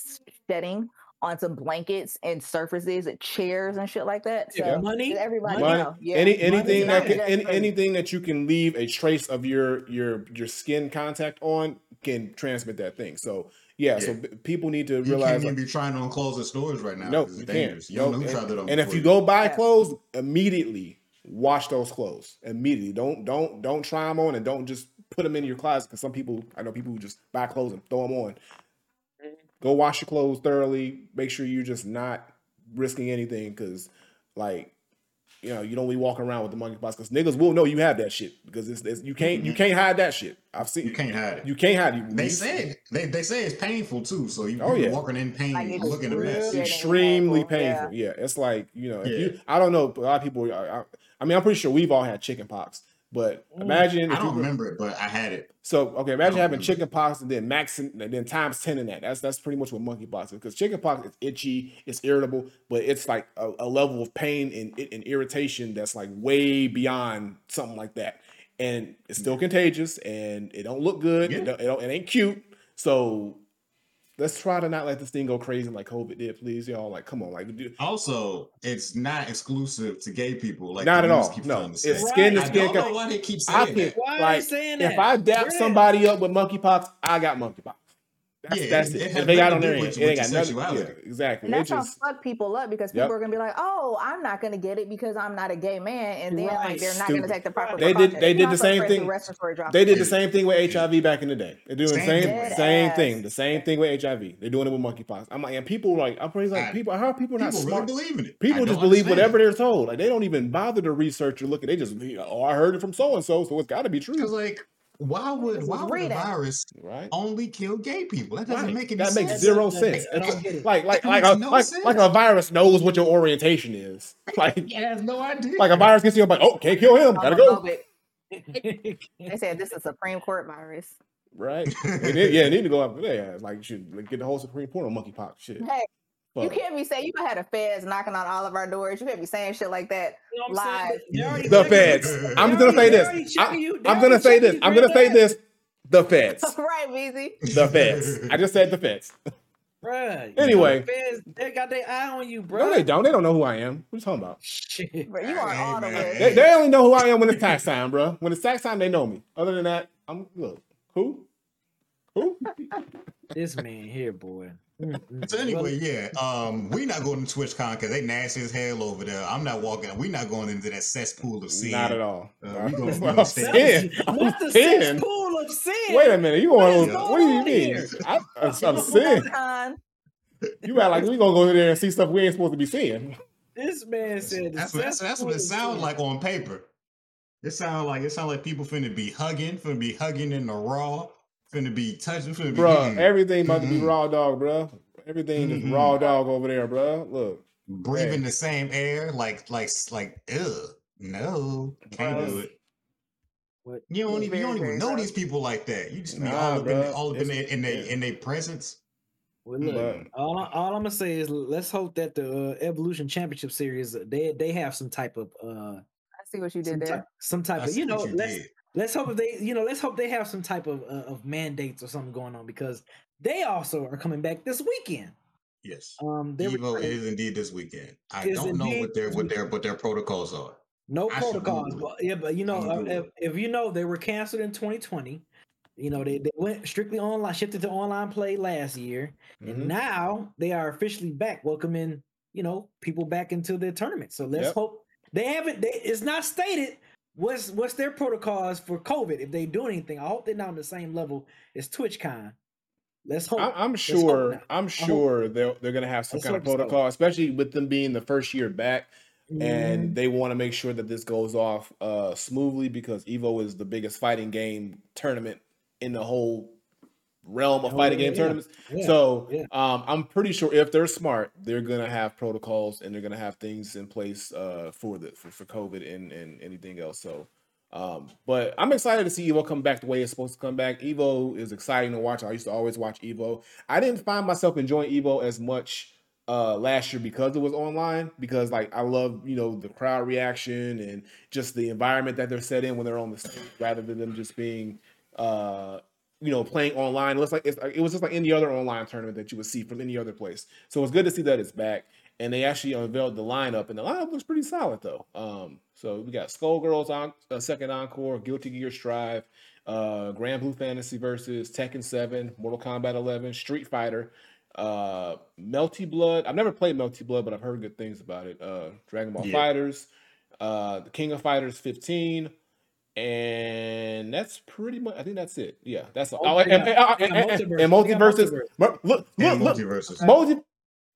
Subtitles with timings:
[0.50, 0.88] shedding
[1.24, 4.52] on some blankets and surfaces, and chairs and shit like that.
[4.54, 4.78] So Yeah.
[4.78, 5.96] Money, just everybody Money- know.
[6.00, 6.16] Yeah.
[6.16, 9.88] any anything is that can any, anything that you can leave a trace of your
[9.90, 13.18] your your skin contact on can transmit that thing.
[13.18, 15.32] So yeah, so b- people need to You realize.
[15.32, 17.10] can't like, even be trying on clothes in stores right now.
[17.10, 17.58] No, 'cause you it's can't.
[17.67, 17.89] dangerous.
[17.89, 19.56] You don't know who and, tried that on and if before you go buy Yeah.
[19.56, 22.38] clothes, immediately wash those clothes.
[22.44, 25.89] Immediately, don't don't don't try them on and don't just put them in your closet
[25.89, 28.32] because some people I know people who just buy clothes and throw them on.
[28.34, 29.34] Mm-hmm.
[29.62, 31.02] Go wash your clothes thoroughly.
[31.15, 32.28] Make sure you're just not
[32.76, 33.89] risking anything because,
[34.36, 34.74] like,
[35.42, 37.80] you know, you don't be walking around with the monkeypox because niggas will know you
[37.80, 39.58] have that shit because it's, it's you can't you mm-hmm.
[39.58, 40.38] can't hide that shit.
[40.54, 41.46] I've seen you can't hide it.
[41.48, 42.16] you can't hide it.
[42.16, 44.28] They You- say they they say it's painful too.
[44.30, 44.92] So you Oh, you yeah.
[44.92, 46.54] walking in pain, Like, it's looking a mess.
[46.54, 47.80] extremely painful, yeah.
[47.82, 47.94] painful.
[47.98, 48.24] Yeah.
[48.24, 49.18] it's like you know, if Yeah.
[49.18, 50.54] you I don't know, a lot of people.
[50.54, 50.84] I, I,
[51.20, 54.26] I mean, I'm pretty sure we've all had chicken pox, but imagine I if you
[54.26, 55.54] don't remember it, but I had it.
[55.63, 56.63] So okay, imagine having remember.
[56.63, 59.02] chicken pox and then max and then times ten in that.
[59.02, 62.84] That's that's pretty much what monkeypox is because chicken pox is itchy, it's irritable, but
[62.84, 67.78] it's like a, a level of pain and, and irritation that's like way beyond something
[67.78, 68.21] like that,
[68.60, 71.34] and it's still contagious and it don't look good.
[71.34, 72.41] It, don't, it, don't, it ain't cute.
[72.76, 73.38] So
[74.22, 76.90] let's try to not let this thing go crazy like COVID did, please, y'all.
[76.90, 77.54] Like, come on, like.
[77.56, 80.74] do- Also, it's not exclusive to gay people.
[80.74, 81.28] Like Not at all.
[81.30, 81.98] keeps No, trying to it's say.
[82.12, 83.94] skin to I don't know why they keep I saying can, that.
[83.98, 85.00] Why are you like, saying if that?
[85.00, 87.74] I dap Where- somebody up with monkeypox, I got monkeypox.
[88.44, 89.18] That's, Yeah, that's it- it.
[89.18, 90.58] it they got on to there, do it ain't got nothing.
[90.58, 91.46] Yeah, exactly.
[91.48, 93.04] And It that's just gonna fuck people up because Yep.
[93.06, 95.56] people are gonna be like, "Oh, I'm not gonna get it because I'm not a
[95.56, 96.70] gay man," and then Right.
[96.72, 97.22] like they're not Stupid.
[97.22, 97.78] gonna take the proper.
[97.78, 99.06] They did- they did the same thing.
[99.06, 99.74] Respiratory droplets.
[99.74, 101.58] they did the same thing with HIV back in the day.
[101.68, 102.50] They're doing the Same same thing.
[102.56, 103.22] same Dead thing.
[103.22, 104.38] The same thing with HIV.
[104.40, 105.28] They're doing it with monkeypox.
[105.30, 106.94] I'm like, and people like I'm pretty like I- people.
[106.94, 107.90] How are people not People smart?
[107.90, 108.40] really believe in it.
[108.40, 109.88] People just don't believe understand whatever they're told.
[109.88, 111.68] Like they don't even bother to research or look at.
[111.68, 114.00] They just oh, I heard it from so and so, so it's got to be
[114.00, 114.04] it.
[114.04, 114.66] true, 'Cause, like,
[115.02, 117.10] why would why would a virus right?
[117.12, 118.38] only kill gay people?
[118.38, 118.74] That doesn't Right.
[118.74, 119.14] make any sense.
[119.16, 119.30] that sense.
[119.32, 120.06] makes zero That sense.
[120.06, 120.66] doesn't- I don't get it.
[120.66, 121.84] Like like like a, no like, sense.
[121.84, 124.16] like a virus knows what your orientation is.
[124.38, 125.54] Like It has no idea.
[125.58, 127.16] like a virus gets you, like, oh, can't kill him.
[127.16, 127.68] Gotta go.
[128.30, 128.98] They
[129.38, 130.88] said this is a Supreme Court virus.
[131.36, 131.68] Right.
[131.84, 133.38] And then, yeah, need to go up there.
[133.40, 135.62] Like you should like, get the whole Supreme Court on monkeypox shit.
[135.64, 135.82] Hey,
[136.36, 139.02] you can't be saying you had a feds knocking on all of our doors.
[139.02, 140.15] You can't be saying shit like that.
[140.34, 141.00] You know what I'm saying?
[141.13, 141.41] Live.
[141.44, 142.08] They The feds.
[142.08, 142.34] you.
[142.38, 143.08] I'm just gonna say this.
[143.38, 143.80] I, checking you.
[143.82, 144.56] They am gonna say this.
[144.62, 145.36] I'm gonna say this.
[145.89, 146.44] The feds.
[146.58, 147.34] right, Beezy.
[147.54, 148.20] The feds.
[148.30, 149.12] I just said the feds.
[149.84, 150.80] Bruh, Anyway.
[150.82, 152.60] the feds, they got their eye on you, bro.
[152.60, 153.02] No, they don't.
[153.04, 153.84] They don't know who I am.
[153.89, 154.38] What you talking about?
[154.41, 155.10] Shit.
[155.12, 156.04] Bro, you are Hey, on the man.
[156.04, 156.20] list.
[156.20, 158.15] They, they only know who I am when it's tax time, bro.
[158.20, 159.24] When it's tax time, they know me.
[159.36, 160.62] Other than that, I'm look.
[160.94, 161.26] Who?
[162.13, 162.38] Who?
[163.34, 164.52] This man here, boy.
[164.82, 165.30] Mm-mm.
[165.30, 169.04] So anyway, yeah, um, we not going to TwitchCon because they nasty as hell over
[169.06, 169.24] there.
[169.26, 169.96] I'm not walking.
[169.98, 171.72] We not going into that cesspool of sin.
[171.72, 172.30] Not at all.
[172.44, 173.91] Uh, we gonna- That's we what gonna I'm stay- saying.
[174.08, 175.74] I'm What's the cesspool of sin?
[175.96, 176.41] Wait a minute.
[176.41, 176.89] You What going?
[176.89, 177.76] is What, going do you on mean?
[177.76, 177.88] here?
[178.06, 179.24] I, I'm, I'm saying.
[179.24, 179.78] Con.
[180.63, 182.58] You act like we gonna go in there and see stuff we ain't supposed to
[182.58, 183.15] be seeing.
[183.56, 186.63] This man said the That's what, that's, that's what it sounds like on paper.
[187.44, 190.54] It sounds like it sounds like people finna be hugging, finna be hugging in the
[190.54, 191.08] raw,
[191.54, 194.70] finna be touching, finna be Bruh, everything about to be raw dog, bro.
[195.08, 195.74] Everything just Mm-mm.
[195.74, 197.08] raw dog over there, bro.
[197.10, 197.46] Look.
[197.68, 198.26] breathing Hey.
[198.26, 202.52] the same air, like like like ugh, no, can't do it.
[203.64, 203.82] What?
[203.90, 205.92] You don't even you don't even know these people like that.
[205.92, 206.94] You just be Nah, all up in bruh.
[206.94, 208.78] all up in It's- their in their in their presence.
[209.44, 213.08] Well, look, all, I- all I'm gonna say is let's hope that the uh, Evolution
[213.08, 216.80] Championship Series uh, they they have some type of uh I see what you some
[216.80, 216.98] did there.
[216.98, 218.50] type, some type I of you know let's did.
[218.74, 221.26] Let's hope if they you know let's hope they have some type of uh, of
[221.26, 222.84] mandates or something going on because
[223.20, 225.12] they also are coming back this weekend.
[225.64, 225.96] Yes.
[226.02, 227.96] Um, Evo is indeed this weekend.
[228.12, 230.58] I don't know what their what their what their protocols are.
[230.90, 233.98] No I protocols, but yeah, but you know, uh, if, if you know they were
[233.98, 235.22] canceled in 2020,
[235.78, 239.52] you know they, they went strictly online, shifted to online play last year, Mhm.
[239.52, 242.02] and now they are officially back, welcoming
[242.34, 244.12] you know people back into the tournament.
[244.12, 244.56] So let's Yep.
[244.56, 245.62] hope they haven't.
[245.62, 246.78] They, it's not stated
[247.15, 250.00] what's what's their protocols for COVID if they do anything.
[250.00, 252.34] I hope they're not on the same level as TwitchCon.
[253.06, 253.39] Let's hope.
[253.39, 254.41] I- I'm sure.
[254.50, 257.93] I'm sure they're they're gonna have some Let's kind of protocol, especially with them being
[257.93, 258.88] the first year back,
[259.32, 259.41] Mhm.
[259.41, 263.56] and they want to make sure that this goes off uh, smoothly because Evo is
[263.58, 265.41] the biggest fighting game tournament
[265.80, 266.51] in the whole
[267.24, 268.50] realm of Oh, fighting yeah, game yeah, tournaments.
[268.74, 273.02] yeah, so um, I'm pretty sure if they're smart, they're gonna have protocols and they're
[273.02, 277.00] gonna have things in place uh, for the for, for COVID and, and anything else.
[277.00, 277.28] So,
[277.74, 280.56] um, but I'm excited to see Evo come back the way it's supposed to come
[280.56, 280.82] back.
[280.82, 282.24] Evo is exciting to watch.
[282.24, 283.44] I used to always watch Evo.
[283.70, 285.94] I didn't find myself enjoying Evo as much
[286.28, 290.06] uh last year because it was online because like I love you know the crowd
[290.08, 293.82] reaction and just the environment that they're set in when they're on the stage rather
[293.82, 294.78] than them just being
[295.16, 295.80] uh
[296.22, 297.18] you know, playing online.
[297.18, 299.46] It looks like it's it was just like any other online tournament that you would
[299.48, 300.46] see from any other place.
[300.70, 301.86] So it's good to see that it's back.
[302.20, 305.06] And they actually unveiled the lineup, and the lineup looks pretty solid though.
[305.16, 309.24] Um, so we got Skullgirls on uh, second encore, Guilty Gear Strive,
[309.66, 314.12] uh, Granblue Fantasy versus Tekken 7, Mortal Kombat 11, Street Fighter,
[314.54, 316.28] uh, Melty Blood.
[316.28, 318.40] I've never played Melty Blood, but I've heard good things about it.
[318.40, 319.32] Uh, Dragon Ball Yeah.
[319.32, 319.88] Fighters,
[320.40, 322.30] uh, the King of Fighters 15,
[322.98, 324.96] and that's pretty much.
[324.98, 325.58] I think that's it.
[325.64, 326.22] Yeah, that's all.
[326.24, 327.62] Oh, Oh, and, they and, got- and, and, multiverse.
[327.64, 328.30] and MultiVersus.
[328.32, 328.42] multiverse.
[328.58, 330.06] Look, look, And look, look, MultiVersus.
[330.06, 330.42] Multi,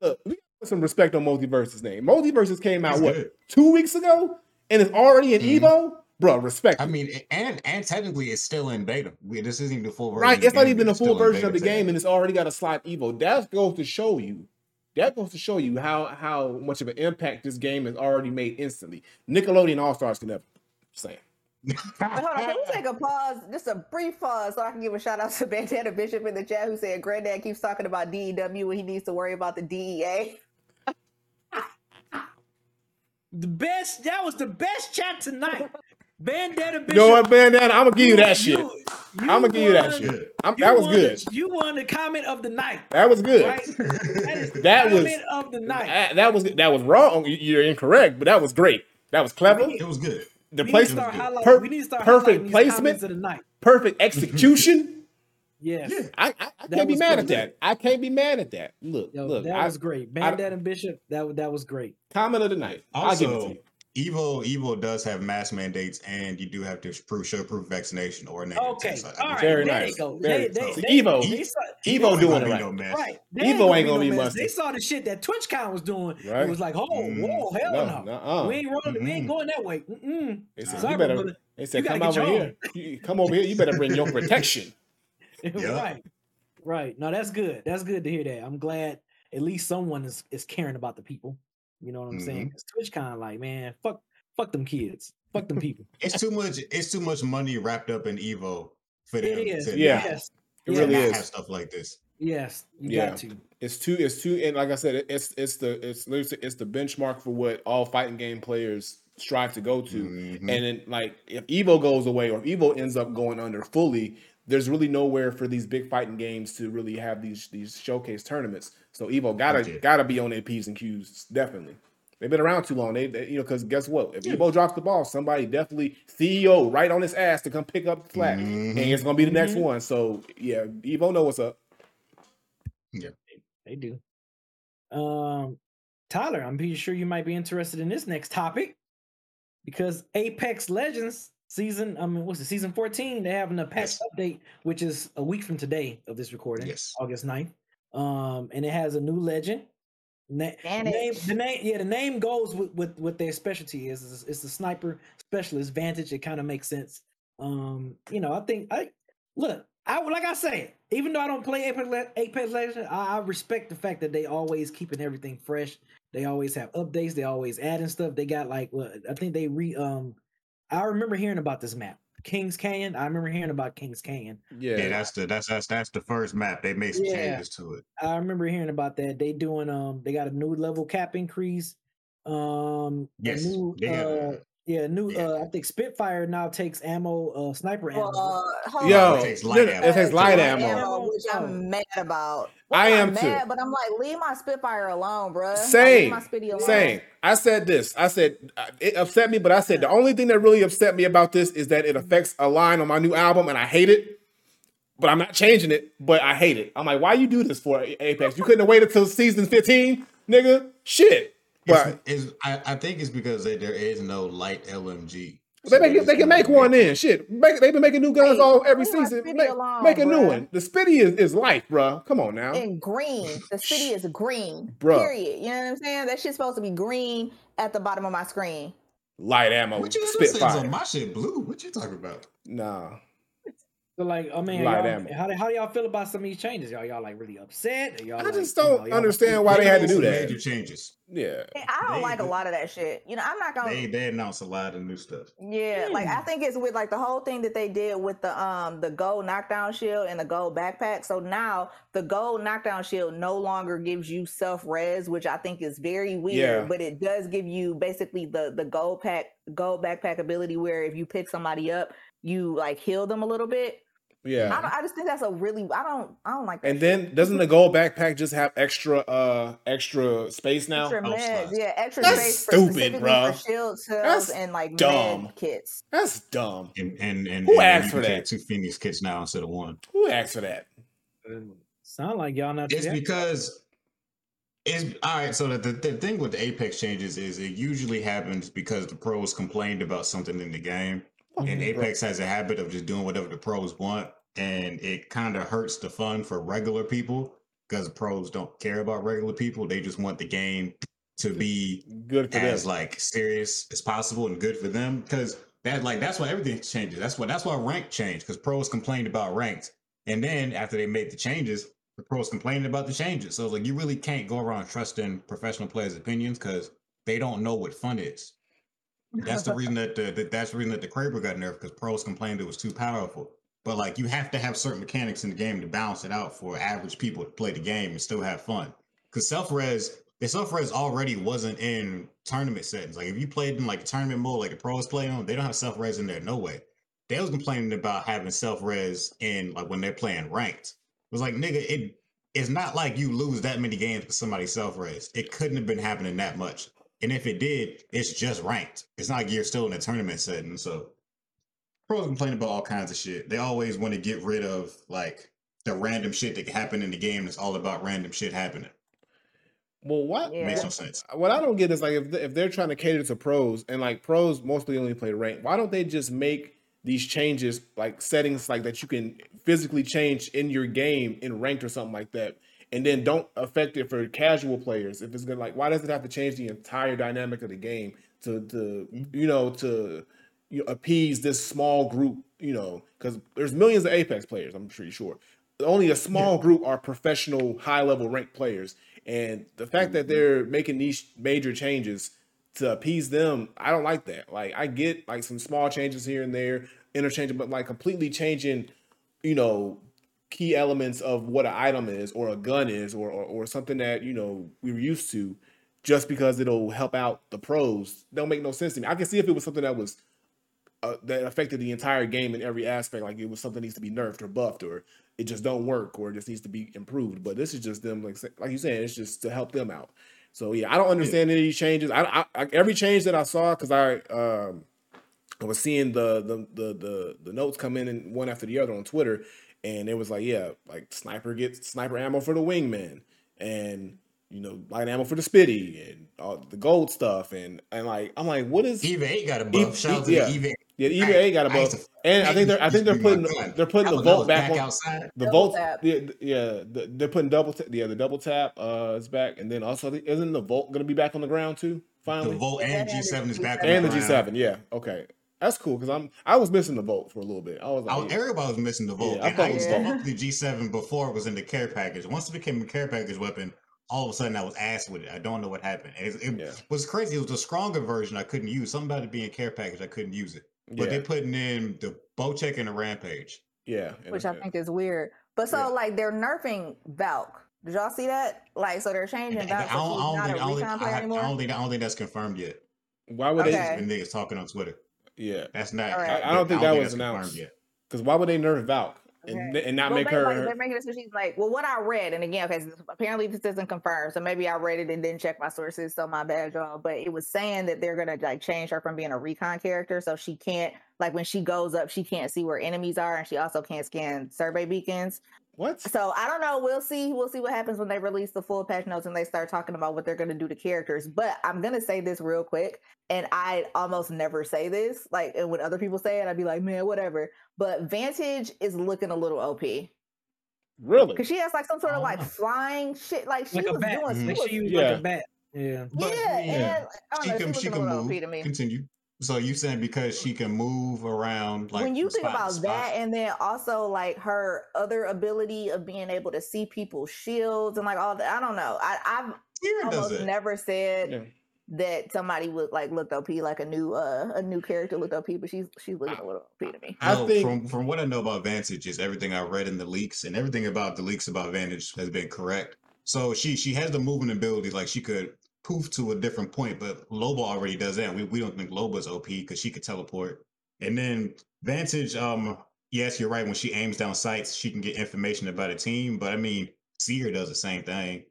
[0.01, 2.03] look, we got put some respect on Multiverse's name.
[2.05, 3.31] MultiVersus came out It's what good.
[3.47, 4.37] two weeks ago,
[4.69, 5.59] and it's already in Mhm.
[5.61, 6.37] Evo, bro.
[6.37, 6.81] Respect.
[6.81, 9.13] I mean, and and technically, it's still in beta.
[9.25, 10.21] We, this isn't even the full version.
[10.21, 10.43] right?
[10.43, 12.83] It's not even the full version of the game, and it's already got a slot
[12.85, 13.17] Evo.
[13.19, 14.45] That goes to show you.
[14.95, 18.29] That goes to show you how how much of an impact this game has already
[18.29, 19.03] made instantly.
[19.29, 20.43] Nickelodeon All Stars can never.
[20.93, 21.17] Saying.
[21.99, 24.81] But hold on, can we take a pause, just a brief pause, so I can
[24.81, 27.85] give a shout out to Bandana Bishop in the chat who said Granddad keeps talking
[27.85, 30.37] about DEW when he needs to worry about the E DEA.
[33.33, 34.03] The best.
[34.05, 35.69] That was the best chat tonight.
[36.19, 36.89] Bandana Bishop.
[36.89, 37.73] You know what, bandana?
[37.73, 38.57] I'm gonna give you that shit.
[38.57, 38.85] you
[39.19, 40.33] I'm gonna give you that shit.
[40.43, 41.17] I'm, you that was good.
[41.17, 42.79] the- you won the comment of the night.
[42.91, 43.45] That was good.
[43.45, 43.65] Right?
[43.65, 45.87] That, is the That was- comment of the night.
[45.87, 47.25] That, that was that was wrong.
[47.27, 48.85] You're incorrect, but that was great.
[49.11, 49.61] That was clever.
[49.67, 50.25] It was good.
[50.55, 53.03] The we, need place, start Per- we need to start perfect placement.
[53.03, 53.41] of the night.
[53.61, 54.91] perfect execution.
[55.61, 55.91] Yes.
[56.15, 57.57] I, I, I can't be was mad at that.
[57.59, 58.73] I can't be mad at that.
[58.83, 59.45] Look, Yo, look.
[59.45, 60.13] that I, was great.
[60.13, 61.95] Bandana Bishop, that, that was great.
[62.13, 62.83] comment of the night.
[62.93, 63.57] I'll give it to Also,
[63.95, 64.11] you.
[64.11, 67.69] Evo Evo does have mask mandates, and you do have to prove show proof of
[67.69, 68.89] vaccination or a negative Okay.
[68.89, 69.05] test.
[69.05, 69.41] I- I All right.
[69.41, 69.95] Very there nice.
[69.95, 70.17] go.
[70.17, 71.21] Very They, they, they, Evo.
[71.29, 72.59] they saw, Evo doing it right.
[72.59, 72.97] no mask.
[72.97, 73.19] right.
[73.31, 74.17] They Evo ain't gonna no be mess.
[74.17, 74.41] mustard.
[74.43, 76.17] They saw the shit that TwitchCon was doing.
[76.25, 76.43] Right.
[76.43, 77.21] It was like, oh, Mm.
[77.21, 78.03] whoa, hell No, no.
[78.03, 78.47] nuh-uh.
[78.47, 79.03] We ain't rolling.
[79.03, 79.79] We ain't going that way.
[79.81, 80.41] Mm-mm.
[80.55, 81.13] They said, Sorry, you better.
[81.15, 81.37] brother.
[81.57, 82.55] They said, You come over here.
[82.73, 83.43] You, come over here.
[83.43, 84.73] You better bring your protection.
[85.53, 86.03] right.
[86.63, 86.97] Right.
[86.99, 87.61] No, that's good.
[87.65, 88.43] That's good to hear that.
[88.43, 88.99] I'm glad
[89.31, 91.37] at least someone is, is caring about the people.
[91.81, 92.51] You know what I'm saying?
[92.51, 94.01] 'Cause TwitchCon, like, man, fuck,
[94.35, 95.13] fuck them kids.
[95.33, 95.85] Fuck them people.
[96.01, 96.59] It's too much.
[96.71, 98.71] It's too much money wrapped up in Evo
[99.05, 99.65] for them it is.
[99.65, 100.03] to Yeah.
[100.03, 100.31] Yes.
[100.65, 100.79] It Yeah.
[100.79, 101.11] really not is.
[101.17, 101.97] have stuff like this.
[102.19, 102.65] Yes.
[102.79, 103.09] You Yeah.
[103.09, 103.37] got to.
[103.59, 103.97] It's too.
[103.99, 104.41] It's too.
[104.43, 107.85] And like I said, it's it's the it's literally- it's the benchmark for what all
[107.85, 110.03] fighting game players strive to go to.
[110.03, 110.39] Mhm.
[110.39, 114.17] And then, like, if Evo goes away or if Evo ends up going under fully,
[114.47, 118.71] there's really nowhere for these big fighting games to really have these these showcase tournaments.
[118.91, 119.79] So Evo gotta Yeah.
[119.79, 121.25] gotta be on their p's and q's.
[121.25, 121.75] Definitely,
[122.19, 122.93] they've been around too long.
[122.93, 124.15] They, they you know because guess what?
[124.15, 127.87] If Evo drops the ball, somebody definitely CEO right on his ass to come pick
[127.87, 128.91] up the slack, and Mhm.
[128.93, 129.61] it's gonna be the next Mhm.
[129.61, 129.81] one.
[129.81, 131.57] So yeah, Evo know what's up.
[132.93, 133.09] Yeah,
[133.65, 133.99] they do.
[134.91, 135.57] Um,
[136.09, 138.77] Tyler, I'm pretty sure you might be interested in this next topic
[139.65, 143.23] because Apex Legends season, I mean, what's it, season 14?
[143.23, 144.01] They're having a patch Yes.
[144.13, 146.93] update, which is a week from today of this recording, Yes.
[146.99, 147.51] August 9th.
[147.93, 149.63] Um, and it has a new legend.
[150.27, 154.03] Na- name, the name, yeah, the name goes with, with what their specialty is.
[154.03, 156.11] It's, it's the sniper specialist vantage.
[156.11, 157.03] It kind of makes sense.
[157.37, 158.89] Um, you know, I think I
[159.35, 163.19] look, I like I say, even though I don't play Apex, Apex Legends, I, I
[163.19, 165.77] respect the fact that they always keeping everything fresh.
[166.11, 167.13] They always have updates.
[167.13, 168.15] They always adding stuff.
[168.15, 170.15] They got like what I think they re um.
[170.71, 172.95] I remember hearing about this map, Kings Canyon.
[172.95, 174.41] I remember hearing about Kings Canyon.
[174.57, 176.61] Yeah, Yeah, that's the that's that's that's the first map.
[176.63, 177.37] They made some Yeah.
[177.37, 177.85] changes to it.
[178.01, 179.19] I remember hearing about that.
[179.19, 180.01] They doing um.
[180.03, 181.75] They got a new level cap increase.
[182.25, 183.09] Um.
[183.19, 185.11] Yes, new, they uh, a- yeah, new.
[185.11, 185.27] yeah.
[185.27, 187.29] Uh, I think Spitfire now takes ammo.
[187.29, 188.11] Uh, sniper ammo.
[188.11, 189.15] Well, hold Yo.
[189.15, 189.91] It takes light it ammo.
[189.93, 191.09] takes light Light ammo.
[191.11, 191.37] which Oh.
[191.37, 192.49] I'm mad about.
[192.71, 193.25] I Well, am I'm too.
[193.27, 195.55] mad, But I'm like, leave my Spitfire alone, bruh.
[195.55, 196.61] Same, Leave my Spitty alone.
[196.61, 197.01] same.
[197.21, 197.95] I said this.
[197.95, 200.95] I said uh, it upset me, but I said the only thing that really upset
[200.95, 203.65] me about this is that it affects a line on my new album, and I
[203.65, 204.19] hate it.
[204.97, 205.91] But I'm not changing it.
[205.99, 206.71] But I hate it.
[206.75, 208.37] I'm like, why you do this for Apex?
[208.37, 210.67] You couldn't have waited till season 15, nigga.
[210.83, 211.34] Shit.
[211.65, 215.39] But It's, it's, I, I think it's because they, there is no light LMG.
[215.69, 216.93] they make they can make one then.
[216.95, 219.23] Shit, make, they've been making new guns Hey, all every season.
[219.25, 220.47] Make, alone, make a new one.
[220.51, 222.01] The Spitty is, is life, bro.
[222.07, 222.53] Come on now.
[222.53, 223.25] And green.
[223.49, 224.75] The Spitty is green.
[224.79, 224.99] Bruh.
[224.99, 225.39] Period.
[225.39, 226.05] You know what I'm saying?
[226.05, 228.73] That shit's supposed to be green at the bottom of my screen.
[229.17, 230.57] Light ammo, What you just said Spitfire.
[230.59, 231.39] on my shit blue?
[231.39, 232.27] What you talking about?
[232.45, 232.97] Nah.
[233.97, 235.13] So like, I mean, Light ammo.
[235.13, 236.69] how do- how do y'all feel about some of these changes?
[236.69, 238.03] Y'all y'all like really upset?
[238.05, 240.23] Y'all I like, just you don't y'all like- understand why they had to do that.
[240.23, 240.97] Major changes.
[241.07, 241.43] Yeah.
[241.55, 243.03] And I don't They- like a lot of that shit.
[243.07, 245.27] You know, I'm not gonna They they announced a lot of new stuff.
[245.39, 248.37] Yeah, like I think it's with like the whole thing that they did with the
[248.37, 251.05] um the gold knockdown shield and the gold backpack.
[251.05, 255.61] So now the gold knockdown shield no longer gives you self res, which I think
[255.61, 256.35] is very weird.
[256.37, 256.65] Yeah.
[256.67, 260.97] But it does give you basically the the gold pack gold backpack ability where if
[260.97, 263.79] you pick somebody up, you like heal them a little bit.
[264.25, 264.49] I, Yeah.
[264.49, 266.67] don't, I just think that's a really I don't I don't like that.
[266.69, 266.81] And shit.
[267.05, 270.83] then doesn't the gold backpack just have extra uh extra space now?
[270.85, 271.57] extra Oh, meds, slides.
[271.57, 273.31] yeah, extra That's space for, stupid, specifically bruh.
[273.33, 275.23] for shield cells That's and like dumb.
[275.25, 275.83] med kits.
[275.91, 276.71] That's dumb.
[276.77, 278.25] And and and, Who and asked you for that?
[278.25, 279.77] Two Phoenix kits now instead of one.
[279.93, 280.67] Who asked for that?
[281.83, 282.71] Sound like y'all not.
[282.71, 283.61] It's because
[284.65, 285.35] it's all right.
[285.35, 288.95] So the, the the thing with the Apex changes is it usually happens because the
[288.95, 291.03] pros complained about something in the game,
[291.37, 291.61] and.
[291.61, 295.43] Apex has a habit of just doing whatever the pros want, and it kind of
[295.43, 297.35] hurts the fun for regular people
[297.67, 299.67] because pros don't care about regular people.
[299.67, 300.73] They just want the game
[301.17, 302.45] to be Good for them.
[302.45, 306.59] as like serious as possible and good for them because that like that's why everything
[306.61, 306.99] changes.
[306.99, 309.71] That's why that's why rank changed because pros complained about ranked,
[310.05, 311.67] and then after they made the changes,
[311.97, 313.35] the pros complained about the changes.
[313.35, 316.71] So it's like you really can't go around trusting professional players' opinions because
[317.05, 318.33] they don't know what fun is.
[319.13, 321.71] That's the reason that the that, that's the reason that the Kraber got nerfed because
[321.71, 323.31] pros complained it was too powerful.
[323.65, 326.37] But like you have to have certain mechanics in the game to balance it out
[326.37, 328.71] for average people to play the game and still have fun.
[329.11, 332.95] Because self res, the self res already wasn't in tournament settings.
[332.95, 335.45] Like if you played in like tournament mode, like the pros play on, they don't
[335.45, 336.21] have self res in there.
[336.21, 336.61] No way.
[337.09, 340.67] They was complaining about having self res in like when they're playing ranked.
[340.67, 341.99] It was like nigga, it
[342.35, 345.09] it's not like you lose that many games with somebody self res.
[345.15, 346.69] It couldn't have been happening that much.
[347.01, 348.85] And if it did, it's just ranked.
[348.97, 350.57] It's not like you're still in a tournament setting.
[350.57, 350.89] So
[351.87, 353.29] pros complain about all kinds of shit.
[353.29, 355.29] They always want to get rid of like
[355.63, 358.69] the random shit that can happen in the game that's all about random shit happening.
[359.83, 360.45] Well, what Yeah.
[360.47, 361.03] Makes no sense.
[361.13, 363.65] what I don't get is like if they- if they're trying to cater to pros
[363.69, 368.01] and like pros mostly only play rank, why don't they just make these changes like
[368.01, 372.11] settings like that you can physically change in your game in ranked or something like
[372.11, 372.37] that,
[372.71, 375.01] and then don't affect it for casual players?
[375.03, 377.55] If it's gonna like, why does it have to change the entire dynamic of the
[377.55, 377.93] game
[378.23, 380.05] to to you know to
[380.55, 382.17] you know, appease this small group?
[382.39, 384.55] You know, because there's millions of Apex players.
[384.55, 385.17] I'm pretty sure.
[385.59, 388.75] Only a small group are professional, high level ranked players.
[389.05, 390.13] And the fact that mm-hmm.
[390.13, 392.11] they're making these major changes
[392.55, 394.31] to appease them, I don't like that.
[394.31, 398.69] Like I get like some small changes here and there, interchangeable, but like completely changing,
[399.23, 399.77] you know,
[400.29, 403.77] key elements of what an item is or a gun is or, or or something
[403.77, 405.35] that you know we were used to,
[405.83, 408.87] just because it'll help out the pros, don't make no sense to me.
[408.87, 409.97] I can see if it was something that was
[410.85, 413.81] uh, that affected the entire game in every aspect, like it was something needs to
[413.81, 414.83] be nerfed or buffed or
[415.17, 417.23] it just don't work or it just needs to be improved.
[417.23, 419.89] But this is just them, like like you said, it's just to help them out.
[420.33, 421.91] So yeah, I don't understand any of these changes.
[421.91, 424.65] I, I, I every change that I saw because I um
[425.41, 428.59] I was seeing the, the the the the notes come in and one after the
[428.59, 429.23] other on Twitter,
[429.63, 433.01] and it was like yeah, like sniper gets sniper ammo for the wingman.
[433.37, 433.97] and
[434.29, 438.13] you know, light ammo for the spitty and all the gold stuff, and and like
[438.17, 439.77] I'm like, what is Eva eight got a E- buff.
[439.77, 440.25] Shout out to yeah.
[440.25, 440.47] the Eva.
[440.77, 442.85] yeah, the I- got a I used buff, to- and I think they're I think
[442.85, 445.11] they're used to be putting my they're putting the Volt was back on outside.
[445.15, 445.55] the Double vault.
[445.55, 445.79] tap.
[445.83, 447.67] Yeah, yeah, the, they're putting double tap.
[447.71, 450.79] Yeah, the double tap uh is back, and then also I isn't the Volt going
[450.79, 451.81] to be back on the ground too?
[452.03, 453.59] Finally, the Volt and and G seven is back.
[453.61, 453.63] G7.
[453.63, 453.89] on and the.
[453.89, 454.35] G seven.
[454.35, 455.07] Yeah, okay,
[455.39, 457.59] that's cool because I'm I was missing the Volt for a little bit.
[457.63, 459.17] I was I like, was, everybody was missing the Volt.
[459.17, 459.95] Yeah, I and thought I it was used to Volt.
[459.97, 462.05] love the G7 before it was in the care package.
[462.05, 463.51] Once it became a care package weapon,
[463.89, 465.09] all of a sudden I was ass with it.
[465.11, 465.93] I don't know what happened.
[465.99, 466.51] It, it Yeah.
[466.69, 467.17] was crazy.
[467.17, 468.71] It was a stronger version I couldn't use.
[468.71, 470.43] Something about it being care package, I couldn't use it.
[470.69, 473.41] But yeah, they're putting in the Bocek and the Rampage.
[473.67, 475.11] yeah, which I it- think is weird.
[475.35, 475.65] But so Yeah.
[475.67, 477.41] like they're nerfing Valk.
[477.63, 478.43] Did y'all see that?
[478.55, 479.69] Like so they're changing And I Valk.
[479.71, 481.37] So don't, she's I don't think, a I don't, think, recon I, have- I don't
[481.37, 482.57] think, I don't think that's confirmed yet.
[483.09, 483.51] why would Okay.
[483.51, 483.57] they?
[483.57, 484.75] That's been niggas talking on Twitter.
[485.17, 485.91] Yeah, That's not.
[485.93, 486.23] All right.
[486.23, 487.51] I, I don't think that was announced yet.
[487.89, 489.63] because why would they nerf Valk and, Okay.
[489.65, 490.45] and not Well, make like, her?
[490.45, 493.27] they're making it so she's like, well, what I read, and again, okay, so apparently
[493.27, 496.23] this isn't confirmed, so maybe I read it and didn't check my sources, so my
[496.23, 496.77] bad, y'all.
[496.77, 500.01] But it was saying that they're gonna like change her from being a recon character,
[500.01, 503.27] so she can't like when she goes up, she can't see where enemies are, and
[503.27, 505.21] she also can't scan survey beacons.
[505.57, 505.79] What?
[505.81, 506.59] So I don't know.
[506.59, 507.13] We'll see.
[507.13, 509.75] We'll see what happens when they release the full patch notes and they start talking
[509.75, 511.07] about what they're going to do to characters.
[511.07, 512.79] But I'm going to say this real quick,
[513.09, 515.07] and I almost never say this.
[515.11, 517.29] Like, and when other people say it, I'd be like, man, whatever.
[517.57, 519.61] But Vantage is looking a little OP
[520.81, 521.07] Really?
[521.07, 522.25] because she has like some sort of Oh, like wow.
[522.25, 523.27] flying shit.
[523.27, 523.99] Like she like a was bat.
[524.01, 524.15] doing.
[524.15, 524.89] She Like was, she used Yeah.
[524.89, 525.25] like a bat.
[525.53, 525.85] Yeah.
[525.93, 526.77] But, yeah, yeah.
[526.77, 527.37] and I don't She know.
[527.37, 528.05] can, She she can move.
[528.11, 528.43] OP to me.
[528.43, 528.83] Continue.
[529.21, 532.63] So you saying because she can move around like when you think about spot?
[532.63, 537.77] that, and then also like her other ability of being able to see people's shields
[537.77, 538.77] and like all that, I don't know.
[538.81, 541.19] I, I've Tyrion almost never said Yeah.
[541.69, 545.27] that somebody would like looked OP like a new uh a new character looked OP,
[545.39, 546.97] but she's she's looking a little OP to me.
[546.99, 549.77] I No, think- from from what I know about Vantage is everything I read in
[549.77, 552.75] the leaks and everything about the leaks about Vantage has been correct.
[553.05, 555.35] So she she has the movement ability, like she could
[555.65, 558.13] poof to a different point, but Loba already does that.
[558.13, 560.45] We we don't think Loba's OP because she could teleport.
[560.79, 562.57] And then Vantage, um,
[562.91, 563.45] yes, you're right.
[563.45, 566.19] When she aims down sights, she can get information about a team.
[566.19, 568.25] But I mean, Seer does the same thing.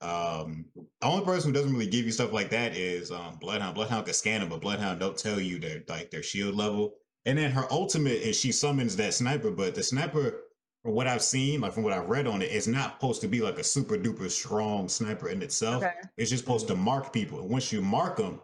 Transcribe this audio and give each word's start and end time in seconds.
Um, 0.00 0.66
the 0.74 1.06
only 1.06 1.24
person 1.24 1.50
who 1.50 1.54
doesn't 1.54 1.72
really 1.72 1.86
give 1.86 2.04
you 2.04 2.12
stuff 2.12 2.32
like 2.32 2.50
that 2.50 2.76
is 2.76 3.12
um 3.12 3.36
Bloodhound. 3.40 3.76
Bloodhound 3.76 4.06
can 4.06 4.14
scan 4.14 4.40
them, 4.40 4.50
but 4.50 4.60
Bloodhound 4.60 4.98
don't 4.98 5.16
tell 5.16 5.40
you 5.40 5.60
their 5.60 5.82
like 5.88 6.10
their 6.10 6.24
shield 6.24 6.56
level. 6.56 6.94
And 7.26 7.38
then 7.38 7.52
her 7.52 7.66
ultimate 7.70 8.20
is 8.20 8.38
she 8.38 8.52
summons 8.52 8.96
that 8.96 9.14
sniper, 9.14 9.50
but 9.50 9.74
the 9.74 9.82
sniper, 9.82 10.42
from 10.84 10.92
what 10.92 11.06
I've 11.06 11.22
seen, 11.22 11.62
like 11.62 11.72
from 11.72 11.82
what 11.82 11.94
I've 11.94 12.10
read 12.10 12.26
on 12.26 12.42
it, 12.42 12.50
it, 12.50 12.52
is 12.52 12.68
not 12.68 12.96
supposed 12.96 13.22
to 13.22 13.26
be 13.26 13.40
like 13.40 13.58
a 13.58 13.64
super 13.64 13.96
duper 13.96 14.30
strong 14.30 14.86
sniper 14.86 15.30
in 15.30 15.40
itself. 15.40 15.82
Okay. 15.82 15.94
It's 16.18 16.28
just 16.28 16.44
supposed 16.44 16.68
to 16.68 16.76
mark 16.76 17.10
people. 17.10 17.40
And 17.40 17.48
once 17.48 17.72
you 17.72 17.80
mark 17.80 18.18
them, 18.18 18.38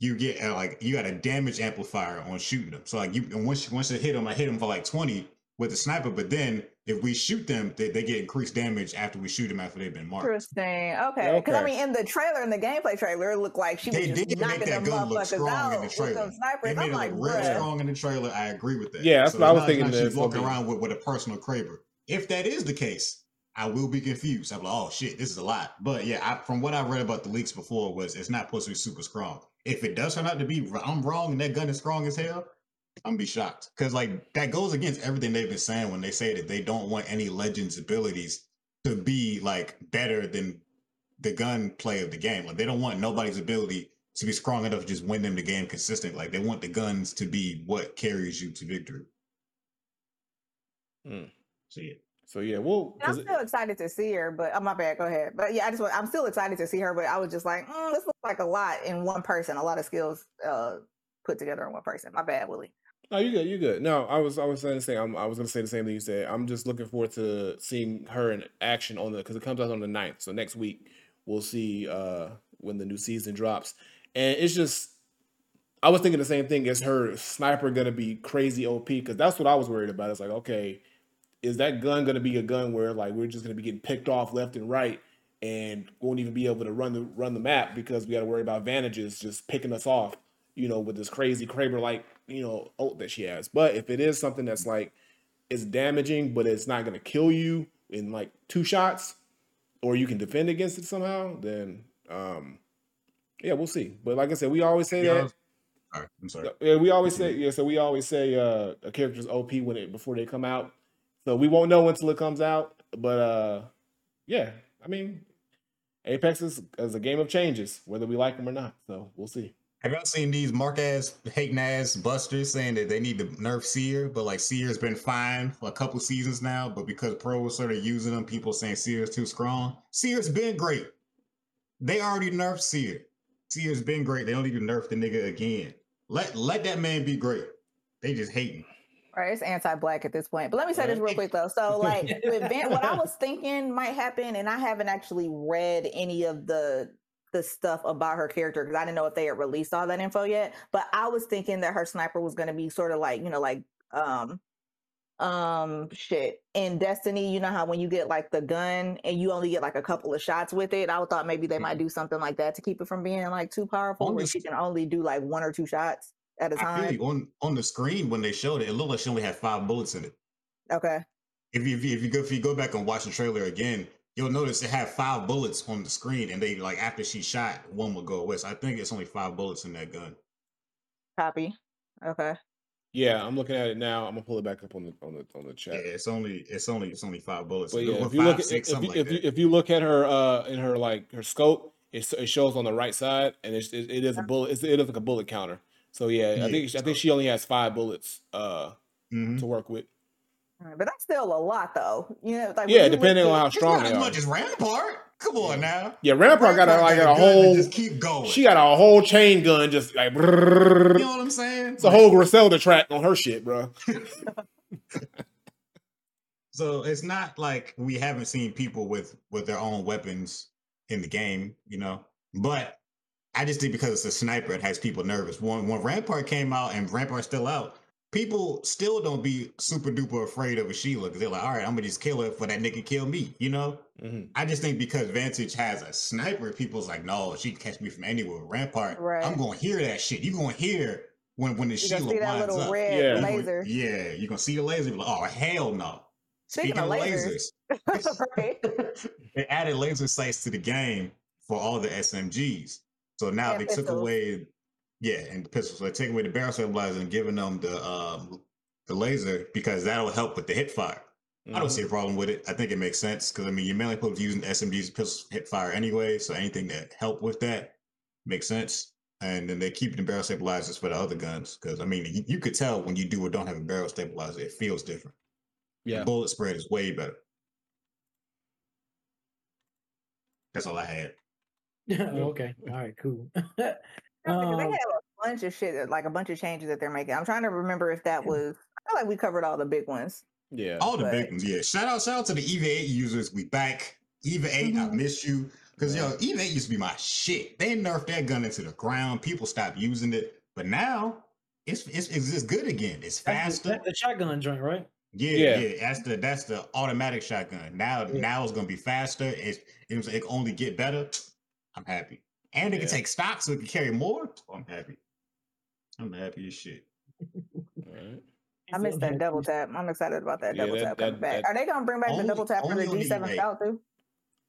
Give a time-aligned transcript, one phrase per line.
[0.00, 2.80] you get uh, like you got a damage amplifier on shooting them.
[2.84, 4.84] So like you and once you, once you hit them, I hit them for like
[4.84, 5.28] twenty
[5.58, 6.08] with the sniper.
[6.08, 9.58] But then if we shoot them, they, they get increased damage after we shoot them
[9.58, 10.24] after they've been marked.
[10.26, 10.94] Interesting.
[10.94, 11.32] Okay.
[11.42, 13.98] Because I mean, in the trailer, in the gameplay trailer, it looked like she was
[13.98, 15.94] They just did knocking make that them gun look motherfuckers strong out in the with
[15.96, 16.14] trailer.
[16.14, 16.60] them snipers.
[16.62, 17.54] They made I'm it like, look real bruh.
[17.54, 18.30] strong in the trailer.
[18.30, 19.02] I agree with that.
[19.02, 20.78] Yeah, that's So what I was not- thinking it's not that She's walking around with,
[20.80, 21.76] with a personal Kraber.
[22.06, 23.22] If that is the case,
[23.56, 24.52] I will be confused.
[24.52, 25.76] I'm like, oh shit, this is a lot.
[25.80, 28.66] But yeah, I, from what I read about the leaks before, was it's not supposed
[28.66, 29.40] to be super strong.
[29.64, 32.16] If it does turn out to be, I'm wrong, and that gun is strong as
[32.16, 32.44] hell.
[33.04, 36.10] I'm gonna be shocked because like that goes against everything they've been saying when they
[36.10, 38.46] say that they don't want any legends abilities
[38.84, 40.60] to be like better than
[41.20, 42.46] the gun play of the game.
[42.46, 45.42] Like they don't want nobody's ability to be strong enough to just win them the
[45.42, 46.14] game consistent.
[46.16, 49.04] Like they want the guns to be what carries you to victory.
[51.06, 51.24] Hmm.
[51.68, 51.94] So yeah.
[52.26, 54.96] So yeah, well, I'm still excited to see her, but oh my bad.
[54.96, 55.32] Go ahead.
[55.36, 57.44] But yeah, I just want, I'm still excited to see her, but I was just
[57.44, 60.76] like, mm, this looks like a lot in one person, a lot of skills uh
[61.24, 62.12] put together in one person.
[62.14, 62.72] My bad, Willie.
[63.10, 63.46] No, you good.
[63.46, 63.82] You good.
[63.82, 64.98] No, I was I was saying the same.
[64.98, 66.26] I'm, I was gonna say the same thing you said.
[66.26, 69.70] I'm just looking forward to seeing her in action on the because it comes out
[69.70, 70.16] on the 9th.
[70.18, 70.86] So next week
[71.26, 73.74] we'll see uh when the new season drops.
[74.14, 74.90] And it's just
[75.82, 76.66] I was thinking the same thing.
[76.66, 78.86] Is her sniper gonna be crazy OP?
[78.86, 80.10] Because that's what I was worried about.
[80.10, 80.80] It's like, okay,
[81.42, 84.08] is that gun gonna be a gun where like we're just gonna be getting picked
[84.08, 85.00] off left and right
[85.44, 88.24] and won't even be able to run the run the map because we got to
[88.24, 90.16] worry about vantages just picking us off,
[90.54, 93.48] you know, with this crazy Kraber like you know ult that she has.
[93.48, 94.92] But if it is something that's like
[95.50, 99.16] it's damaging, but it's not gonna kill you in like two shots,
[99.82, 102.58] or you can defend against it somehow, then um
[103.42, 103.96] yeah, we'll see.
[104.02, 105.28] But like I said, we always say Yeah,
[105.92, 106.08] that.
[106.20, 106.48] I'm sorry.
[106.60, 107.50] Yeah, we always say yeah.
[107.50, 110.72] So we always say uh, a character's OP when it before they come out.
[111.24, 112.82] So we won't know until it comes out.
[112.96, 113.62] But uh,
[114.26, 114.50] yeah,
[114.84, 115.22] I mean,
[116.04, 118.74] Apex is, is a game of changes, whether we like them or not.
[118.86, 119.54] So we'll see.
[119.84, 123.64] Have y'all seen these mark ass, hating ass busters saying that they need to nerf
[123.64, 127.84] Seer, but like Seer's been fine for a couple seasons now, but because pros started
[127.84, 129.76] using them, people saying Seer's too strong.
[129.90, 130.86] Seer's been great.
[131.82, 133.02] They already nerfed Seer.
[133.50, 134.24] Seer's been great.
[134.24, 135.74] They don't need to nerf the nigga again.
[136.08, 137.44] Let let that man be great.
[138.00, 138.64] They just hating.
[139.14, 140.50] Right, it's anti-black at this point.
[140.50, 141.48] But let me say this real quick though.
[141.48, 145.86] So, like, with Van, what I was thinking might happen, and I haven't actually read
[145.92, 146.90] any of the
[147.34, 150.00] the stuff about her character because I didn't know if they had released all that
[150.00, 150.54] info yet.
[150.72, 153.30] But I was thinking that her sniper was going to be sort of like, you
[153.30, 154.40] know, like um
[155.20, 159.30] um shit in destiny you know how when you get like the gun and you
[159.30, 161.78] only get like a couple of shots with it i thought maybe they might Mhm.
[161.78, 164.26] do something like that to keep it from being like too powerful On where the
[164.26, 167.62] she can only do like one or two shots at a time on on the
[167.62, 170.18] screen when they showed it, it looked like she only had five bullets in it.
[170.70, 171.04] okay
[171.52, 173.44] If you if you, if you go if you go back and watch the trailer
[173.44, 177.22] again, you'll notice it had five bullets on the screen, and they like after she
[177.22, 178.36] shot, one would go away.
[178.38, 180.16] So I think it's only five bullets in that gun.
[181.18, 181.54] copy
[182.04, 182.36] okay
[182.92, 184.06] Yeah, I'm looking at it now.
[184.06, 185.72] I'm gonna pull it back up on the on the on the chat.
[185.72, 185.94] Yeah, chat.
[185.94, 187.76] it's only it's only it's only five bullets.
[187.76, 189.48] But yeah, if five, you look at six, if you, like if you if you
[189.50, 192.94] look at her uh in her like her scope, it, it shows on the right
[192.94, 194.52] side, and it's, it, it is a bullet.
[194.52, 195.60] It's, it is like a bullet counter.
[195.90, 198.74] So yeah, I Yeah, think I think she only has five bullets uh
[199.10, 199.38] Mhm.
[199.38, 199.86] to work with.
[200.64, 203.56] Alright, but that's still a lot though you know like Yeah, depending on how It's
[203.56, 204.00] strong not they as are.
[204.00, 204.94] much as Rampart.
[205.18, 205.94] Come on now.
[206.02, 207.54] Yeah, Rampart got a, like got a gun whole.
[207.54, 208.28] just keep going.
[208.30, 211.74] She got a whole chain gun, just like you know what I'm saying?
[211.74, 213.70] it's a whole Griselda track on her shit, bro.
[216.50, 220.50] So it's not like we haven't seen people with with their own weapons
[220.88, 222.04] in the game, you know.
[222.32, 222.78] But
[223.34, 225.40] I just think because it's a sniper, it has people nervous.
[225.40, 227.78] When when Rampart came out and Rampart's still out,
[228.14, 231.66] people still don't be super duper afraid of a Sheila because they're like, all right,
[231.66, 233.78] I'm gonna just kill her for that nigga kill me, you know.
[234.02, 234.28] Mhm.
[234.36, 237.90] I just think because Vantage has a sniper, people's like, no, she can catch me
[237.90, 238.42] from anywhere.
[238.44, 239.24] Rampart, Right.
[239.24, 240.20] I'm gonna hear that shit.
[240.20, 241.06] You gonna hear
[241.36, 242.70] when when the you Sheila see that winds little up.
[242.72, 243.08] red Yeah.
[243.16, 244.90] You gonna- laser yeah, you're gonna see the laser.
[244.92, 246.00] Be like, oh hell no.
[246.46, 247.42] Speaking of lasers.
[248.36, 248.62] right
[249.34, 251.10] they added laser sights to the game
[251.48, 252.78] for all the SMGs.
[253.18, 254.46] So now And they took away,
[255.04, 255.78] yeah, and the pistols.
[255.78, 258.42] So they take away the barrel stabilizer and giving them the um
[258.86, 261.02] the laser because that'll help with the hip fire.
[261.52, 261.72] I don't Mhm.
[261.72, 262.42] see a problem with it.
[262.48, 265.26] I think it makes sense because I mean you're mainly supposed to using SMGs pistols
[265.30, 266.18] hip fire anyway.
[266.18, 267.80] So anything that help with that
[268.24, 268.92] makes sense.
[269.20, 272.24] And then they keep the barrel stabilizers for the other guns because I mean you,
[272.26, 275.16] you could tell when you do or don't have a barrel stabilizer, it feels different.
[275.84, 276.00] Yeah.
[276.00, 277.16] The bullet spread is way better.
[280.54, 281.14] That's all I had.
[281.90, 282.54] okay.
[282.68, 282.96] All right.
[282.96, 283.30] Cool.
[284.26, 284.93] Yeah, because they Um, have a
[285.24, 287.14] bunch of shit, like a bunch of changes that they're making.
[287.14, 288.30] I'm trying to remember if that mm-hmm.
[288.30, 288.56] was.
[288.78, 290.24] I feel like we covered all the big ones.
[290.50, 290.78] Yeah.
[290.80, 291.62] All the But- big ones, yeah.
[291.62, 293.32] Shout out, shout out to the EVA 8 users.
[293.32, 293.96] We back.
[294.22, 294.96] EVA 8, I mm-hmm.
[294.96, 295.50] miss you.
[295.74, 297.58] Because yo, EVA 8 used to be my shit.
[297.58, 299.22] They nerfed that gun into the ground.
[299.22, 300.40] People stopped using it.
[300.54, 301.24] But now
[301.66, 303.00] it's it's, it's just good again.
[303.02, 303.82] It's that's the, faster.
[303.84, 304.86] the shotgun joint, right?
[305.12, 305.56] Yeah, Yeah.
[305.58, 307.76] yeah, That's the that's the automatic shotgun.
[307.76, 308.20] Now Yeah.
[308.20, 309.32] now it's gonna be faster.
[309.36, 309.58] It's
[309.88, 311.08] it, was, it can only get better.
[311.74, 312.20] I'm happy.
[312.52, 314.30] And it can take stock so it can carry more.
[314.52, 314.96] I'm happy.
[315.98, 316.84] I'm happy as shit.
[317.86, 318.20] Alright.
[318.72, 319.68] I missed that double tap.
[319.74, 321.42] I'm excited about that Yeah, double that- tap coming that- back.
[321.42, 323.04] that- Are they gonna bring back Only- the double tap for the only on the
[323.04, 323.34] G7 EVA.
[323.34, 323.80] Scout too?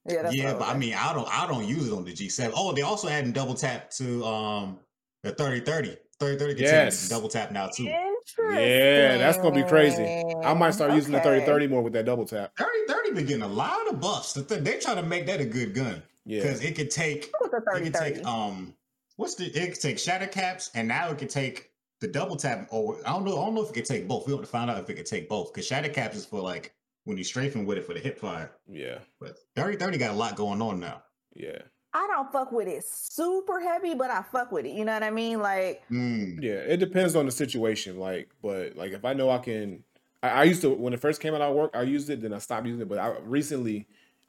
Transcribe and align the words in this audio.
Yeah, 0.08 0.22
that's 0.22 0.34
yeah, 0.36 0.52
but 0.54 0.68
I 0.68 0.76
mean, 0.76 0.94
I 0.94 1.12
don't, 1.12 1.28
I 1.28 1.46
don't 1.48 1.66
use 1.66 1.88
it 1.88 1.92
on 1.92 2.04
the 2.04 2.12
G7. 2.12 2.52
Oh, 2.54 2.72
they 2.72 2.82
also 2.82 3.08
adding 3.08 3.32
double 3.32 3.54
tap 3.54 3.90
to 3.92 4.24
um 4.24 4.78
the 5.22 5.32
3030. 5.32 5.96
3030 6.18 6.54
can 6.54 6.62
Yes. 6.64 7.08
double 7.08 7.28
tap 7.28 7.50
now 7.52 7.66
too. 7.68 7.84
Yeah, 7.84 9.18
that's 9.18 9.36
gonna 9.38 9.54
be 9.54 9.68
crazy. 9.68 10.02
I 10.42 10.54
might 10.54 10.70
start 10.72 10.92
using 10.92 11.12
the 11.12 11.18
Okay. 11.18 11.40
3030 11.40 11.66
more 11.68 11.82
with 11.82 11.92
that 11.92 12.04
double 12.06 12.24
tap. 12.24 12.56
3030 12.56 13.10
been 13.14 13.26
getting 13.26 13.42
a 13.42 13.48
lot 13.48 13.88
of 13.88 14.00
buffs. 14.00 14.32
The 14.32 14.42
th- 14.42 14.62
They 14.62 14.78
trying 14.78 14.96
to 14.96 15.02
make 15.02 15.26
that 15.26 15.40
a 15.40 15.44
good 15.44 15.74
gun 15.74 16.02
Yeah. 16.24 16.40
because 16.42 16.62
it 16.64 16.74
could 16.74 16.90
take, 16.90 17.26
it 17.44 17.82
could 17.82 17.94
take 17.94 18.24
um, 18.26 18.74
what's 19.16 19.34
the? 19.34 19.46
It 19.46 19.72
could 19.72 19.80
take 19.80 19.98
shatter 19.98 20.26
caps, 20.26 20.70
and 20.74 20.88
now 20.88 21.10
it 21.10 21.18
could 21.18 21.30
take 21.30 21.70
the 22.00 22.08
double 22.08 22.36
tap. 22.36 22.68
Or 22.70 22.98
I 23.06 23.12
don't 23.12 23.24
know, 23.24 23.40
I 23.40 23.44
don't 23.44 23.54
know 23.54 23.62
if 23.62 23.70
it 23.70 23.74
could 23.74 23.84
take 23.84 24.06
both. 24.08 24.26
We 24.26 24.32
have 24.32 24.42
to 24.42 24.46
find 24.46 24.70
out 24.70 24.78
if 24.78 24.88
it 24.88 24.94
could 24.94 25.06
take 25.06 25.28
both 25.28 25.52
because 25.52 25.66
shatter 25.66 25.88
caps 25.88 26.16
is 26.16 26.26
for 26.26 26.40
like 26.40 26.74
when 27.04 27.16
you 27.16 27.24
strafing 27.24 27.66
with 27.66 27.78
it 27.78 27.84
for 27.84 27.94
the 27.94 28.00
hip 28.00 28.18
fire. 28.18 28.52
Yeah. 28.68 28.98
But 29.20 29.38
3030 29.54 29.98
got 29.98 30.10
a 30.10 30.14
lot 30.14 30.36
going 30.36 30.60
on 30.60 30.80
now. 30.80 31.02
Yeah. 31.34 31.58
I 31.94 32.06
don't 32.08 32.30
fuck 32.30 32.52
with 32.52 32.68
it 32.68 32.84
super 32.84 33.58
heavy, 33.60 33.94
but 33.94 34.10
I 34.10 34.22
fuck 34.22 34.52
with 34.52 34.66
it. 34.66 34.72
You 34.72 34.84
know 34.84 34.92
what 34.92 35.02
I 35.02 35.10
mean? 35.10 35.40
Like, 35.40 35.82
Mm. 35.90 36.42
Yeah. 36.42 36.54
It 36.54 36.78
depends 36.78 37.16
on 37.16 37.24
the 37.26 37.32
situation. 37.32 37.98
Like, 37.98 38.28
but 38.42 38.76
like 38.76 38.92
if 38.92 39.04
I 39.04 39.14
know 39.14 39.30
I 39.30 39.38
can 39.38 39.82
I, 40.22 40.28
I 40.28 40.42
used 40.44 40.62
to 40.62 40.70
when 40.70 40.92
it 40.92 41.00
first 41.00 41.20
came 41.20 41.34
out 41.34 41.40
of 41.40 41.54
work, 41.54 41.70
I 41.74 41.82
used 41.82 42.10
it, 42.10 42.20
then 42.20 42.32
I 42.32 42.38
stopped 42.38 42.66
using 42.66 42.82
it. 42.82 42.88
But 42.88 42.98
I 42.98 43.16
recently 43.22 43.86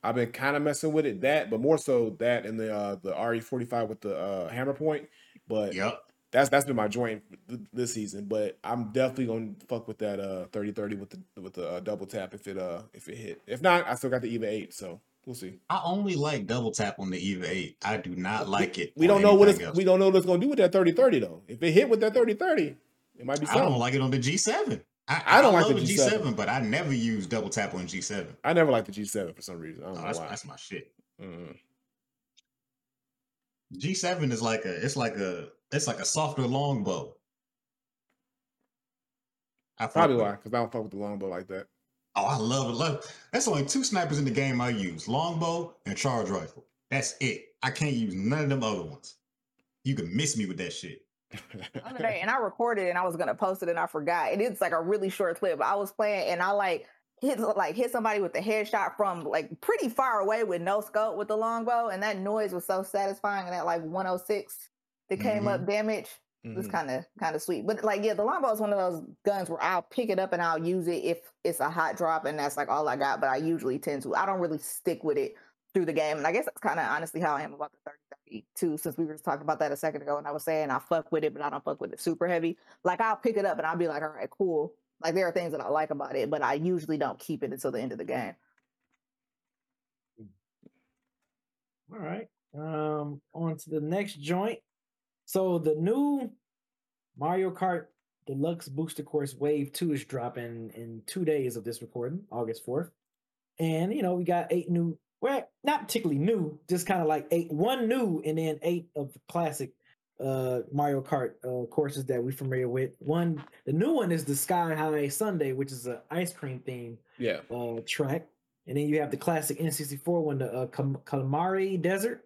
I've 0.08 0.16
been 0.16 0.32
kind 0.32 0.56
of 0.56 0.62
messing 0.64 0.94
with 0.94 1.06
it. 1.06 1.22
That, 1.22 1.50
but 1.50 1.60
more 1.60 1.78
so 1.78 2.16
that 2.20 2.46
and 2.46 2.60
the 2.60 2.74
uh 2.74 2.96
the 3.02 3.12
RE45 3.14 3.88
with 3.88 4.02
the 4.02 4.16
uh 4.18 4.48
hammer 4.50 4.74
point. 4.74 5.08
But 5.48 5.74
Yep. 5.74 6.00
that's 6.32 6.50
that's 6.50 6.66
been 6.66 6.76
my 6.76 6.88
joint 6.88 7.24
th- 7.50 7.62
this 7.74 7.94
season. 7.94 8.26
But 8.26 8.58
I'm 8.64 8.92
definitely 8.92 9.26
gonna 9.28 9.52
fuck 9.68 9.88
with 9.88 9.98
that 10.00 10.20
uh 10.20 10.46
3030 10.52 10.96
with 10.96 11.10
the 11.10 11.42
with 11.42 11.54
the 11.54 11.68
uh, 11.70 11.80
double 11.82 12.06
tap 12.06 12.34
if 12.34 12.48
it 12.48 12.58
uh 12.58 12.84
if 12.94 13.08
it 13.10 13.18
hit. 13.18 13.42
If 13.48 13.62
not, 13.62 13.88
I 13.88 13.96
still 13.96 14.10
got 14.10 14.22
the 14.22 14.30
EVA 14.34 14.50
8, 14.50 14.74
so 14.74 15.02
we'll 15.26 15.36
see. 15.36 15.60
I 15.70 15.82
only 15.84 16.16
like 16.16 16.48
double 16.48 16.72
tap 16.72 17.00
on 17.00 17.10
the 17.10 17.18
EVA 17.20 17.50
8. 17.52 17.78
I 17.86 17.98
do 17.98 18.16
not 18.16 18.48
like 18.50 18.78
it. 18.78 18.94
We 18.96 19.08
don't 19.08 19.22
know 19.22 19.36
what 19.36 19.50
it's 19.50 19.60
else. 19.60 19.76
we 19.78 19.84
don't 19.84 20.00
know 20.00 20.08
what 20.08 20.16
it's 20.16 20.26
gonna 20.26 20.40
do 20.40 20.50
with 20.50 20.60
that 20.60 20.72
3030 20.72 21.20
though. 21.20 21.42
If 21.48 21.62
it 21.64 21.72
hit 21.72 21.90
with 21.90 22.00
that 22.02 22.14
3030, 22.14 22.76
it 23.20 23.26
might 23.26 23.40
be 23.42 23.48
I 23.48 23.50
something. 23.54 23.70
don't 23.72 23.80
like 23.80 23.94
it 23.94 24.02
on 24.02 24.12
the 24.12 24.20
G7. 24.20 24.82
I, 25.08 25.24
I 25.26 25.42
don't 25.42 25.54
like 25.54 25.66
love 25.68 25.76
the 25.76 25.82
G7. 25.82 26.10
G7, 26.22 26.36
but 26.36 26.50
I 26.50 26.60
never 26.60 26.94
use 26.94 27.28
double 27.28 27.50
tap 27.50 27.74
on 27.74 27.88
G7. 27.88 28.28
I 28.44 28.54
never 28.54 28.72
like 28.72 28.86
the 28.86 28.92
G7 28.92 29.36
for 29.36 29.42
some 29.42 29.60
reason. 29.60 29.84
I 29.84 29.88
Oh, 29.88 29.94
don't 29.94 30.02
know 30.02 30.08
that's, 30.08 30.20
why. 30.20 30.28
that's 30.28 30.46
my 30.46 30.56
shit. 30.58 30.92
Mm. 31.22 31.56
G7 33.78 34.32
is 34.32 34.42
like 34.42 34.66
a 34.66 34.74
it's 34.86 34.96
like 34.96 35.16
a 35.18 35.50
it's 35.72 35.88
like 35.88 36.00
a 36.00 36.06
softer 36.06 36.44
longbow. 36.44 37.14
I 39.80 39.88
Probably 39.88 40.16
why, 40.18 40.32
because 40.32 40.54
I 40.54 40.58
don't 40.58 40.72
fuck 40.72 40.84
with 40.84 40.92
the 40.92 40.98
longbow 40.98 41.28
like 41.28 41.48
that. 41.50 41.68
Oh, 42.16 42.26
I 42.26 42.38
love 42.38 42.70
it. 42.70 42.74
Love 42.74 42.96
it. 42.96 43.14
That's 43.32 43.48
only 43.48 43.64
two 43.66 43.84
snipers 43.84 44.18
in 44.18 44.26
the 44.26 44.32
game 44.32 44.60
I 44.60 44.70
use: 44.70 45.08
longbow 45.08 45.76
and 45.86 45.96
charge 45.98 46.30
rifle. 46.30 46.66
That's 46.90 47.16
it. 47.22 47.50
I 47.62 47.70
can't 47.70 47.94
use 47.94 48.16
none 48.16 48.44
of 48.44 48.50
them 48.50 48.64
other 48.64 48.84
ones. 48.84 49.16
You 49.84 49.96
can 49.96 50.16
miss 50.16 50.36
me 50.38 50.46
with 50.46 50.58
that 50.58 50.74
shit. 50.74 51.02
The 51.32 51.86
other 51.86 52.00
day, 52.00 52.20
and 52.22 52.30
I 52.30 52.38
recorded 52.40 52.88
and 52.90 52.98
I 52.98 53.04
was 53.06 53.16
gonna 53.16 53.36
post 53.36 53.64
it 53.64 53.70
and 53.70 53.80
I 53.80 53.88
forgot. 53.88 54.32
It 54.34 54.42
is 54.42 54.62
like 54.62 54.72
a 54.72 54.82
really 54.82 55.10
short 55.10 55.40
clip. 55.40 55.62
I 55.62 55.76
was 55.76 55.92
playing 55.92 56.30
and 56.30 56.42
I 56.42 56.52
like 56.52 56.88
hit 57.22 57.40
like 57.40 57.76
hit 57.76 57.92
somebody 57.92 58.22
with 58.22 58.34
the 58.34 58.40
headshot 58.40 58.96
from 58.96 59.24
like 59.24 59.60
pretty 59.62 59.90
far 59.90 60.20
away 60.20 60.44
with 60.44 60.62
no 60.62 60.82
scope 60.82 61.18
with 61.18 61.28
the 61.28 61.38
longbow, 61.38 61.90
and 61.90 62.02
that 62.04 62.18
noise 62.18 62.54
was 62.54 62.66
so 62.66 62.84
satisfying. 62.84 63.46
And 63.46 63.54
that 63.54 63.66
like 63.66 63.84
106 63.84 64.70
that 65.10 65.20
came 65.20 65.48
up 65.48 65.66
damage. 65.66 66.10
It's 66.56 66.68
Mhm. 66.68 66.72
kind 66.72 66.92
of 66.92 67.06
kind 67.20 67.36
of 67.36 67.42
sweet. 67.42 67.68
But 67.68 67.84
like, 67.84 68.04
yeah, 68.04 68.14
the 68.14 68.24
longbow 68.24 68.52
is 68.54 68.60
one 68.62 68.72
of 68.72 68.80
those 68.80 69.04
guns 69.26 69.50
where 69.50 69.62
I'll 69.62 69.82
pick 69.82 70.10
it 70.10 70.20
up 70.20 70.32
and 70.34 70.42
I'll 70.42 70.64
use 70.66 70.88
it 70.88 71.04
if 71.04 71.34
it's 71.44 71.60
a 71.60 71.70
hot 71.70 71.98
drop 71.98 72.26
and 72.26 72.40
that's 72.40 72.56
like 72.56 72.70
all 72.70 72.88
I 72.88 72.96
got. 72.96 73.20
But 73.20 73.30
I 73.30 73.38
usually 73.38 73.80
tend 73.80 74.04
to. 74.04 74.16
I 74.16 74.26
don't 74.26 74.40
really 74.40 74.60
stick 74.60 75.04
with 75.04 75.18
it 75.18 75.36
through 75.78 75.86
the 75.86 75.94
game, 75.94 76.18
and 76.18 76.26
I 76.26 76.32
guess 76.32 76.46
that's 76.46 76.60
kind 76.60 76.80
of 76.80 76.88
honestly 76.88 77.22
how 77.22 77.36
I 77.36 77.44
am 77.44 77.54
about 77.54 77.72
the 77.72 77.92
3032. 78.32 78.78
Since 78.78 78.98
we 78.98 79.06
were 79.06 79.14
just 79.14 79.24
talking 79.24 79.44
about 79.44 79.60
that 79.60 79.72
a 79.72 79.78
second 79.78 80.02
ago, 80.02 80.18
and 80.18 80.26
I 80.26 80.32
was 80.32 80.44
saying 80.44 80.72
I 80.72 80.80
fuck 80.80 81.12
with 81.12 81.24
it, 81.24 81.36
but 81.36 81.44
I 81.44 81.52
don't 81.52 81.64
fuck 81.64 81.80
with 81.80 81.94
it 81.94 82.02
super 82.02 82.28
heavy. 82.28 82.58
Like 82.84 83.00
I'll 83.00 83.16
pick 83.16 83.38
it 83.38 83.46
up 83.46 83.60
and 83.60 83.68
I'll 83.68 83.78
be 83.78 83.88
like, 83.88 84.02
all 84.02 84.10
right, 84.10 84.30
cool. 84.32 84.74
Like 85.04 85.14
there 85.14 85.28
are 85.28 85.32
things 85.32 85.52
that 85.52 85.62
I 85.62 85.70
like 85.70 85.92
about 85.92 86.16
it, 86.16 86.32
but 86.32 86.42
I 86.42 86.56
usually 86.56 86.98
don't 86.98 87.20
keep 87.20 87.44
it 87.44 87.54
until 87.54 87.70
the 87.72 87.80
end 87.80 87.92
of 87.92 88.00
the 88.00 88.06
game. 88.06 88.34
All 91.94 92.00
right. 92.00 92.28
Um, 92.58 93.22
on 93.36 93.58
to 93.58 93.70
the 93.70 93.80
next 93.80 94.20
joint. 94.20 94.58
So 95.26 95.60
the 95.60 95.76
new 95.76 96.32
Mario 97.20 97.52
Kart 97.52 97.86
Deluxe 98.26 98.68
Booster 98.68 99.04
Course 99.04 99.36
Wave 99.36 99.72
2 99.74 99.94
is 99.94 100.06
dropping 100.06 100.72
in 100.74 101.04
two 101.06 101.24
days 101.24 101.56
of 101.56 101.64
this 101.64 101.84
recording, 101.84 102.24
August 102.32 102.66
4th. 102.66 102.90
And 103.60 103.94
you 103.94 104.02
know, 104.02 104.16
we 104.16 104.24
got 104.24 104.52
eight 104.52 104.72
new, 104.72 104.98
well, 105.22 105.48
not 105.64 105.82
particularly 105.88 106.20
new, 106.20 106.60
just 106.70 106.86
kind 106.88 107.02
of 107.02 107.08
like 107.08 107.28
eight, 107.32 107.52
one 107.52 107.88
new, 107.88 108.22
and 108.26 108.38
then 108.38 108.60
eight 108.62 108.88
of 108.96 109.14
the 109.14 109.20
classic 109.28 109.72
uh 110.20 110.62
Mario 110.72 111.00
Kart 111.02 111.34
uh 111.44 111.68
courses 111.68 112.04
that 112.06 112.24
we're 112.24 112.32
familiar 112.32 112.68
with. 112.68 112.96
One 113.00 113.44
the 113.66 113.74
new 113.74 113.94
one 113.94 114.12
is 114.12 114.26
the 114.26 114.36
Sky 114.36 114.74
High 114.74 115.10
Sundae, 115.10 115.52
which 115.52 115.72
is 115.72 115.86
an 115.86 116.00
ice 116.10 116.34
cream 116.34 116.60
theme 116.66 116.98
Yeah. 117.20 117.42
uh 117.52 117.82
track. 117.86 118.28
And 118.66 118.76
then 118.76 118.88
you 118.90 119.00
have 119.00 119.12
the 119.12 119.18
classic 119.18 119.60
N64 119.60 120.22
one, 120.24 120.40
the 120.40 120.52
uh, 120.52 120.66
Kam- 120.68 120.98
Kalamari 121.06 121.82
Desert. 121.82 122.26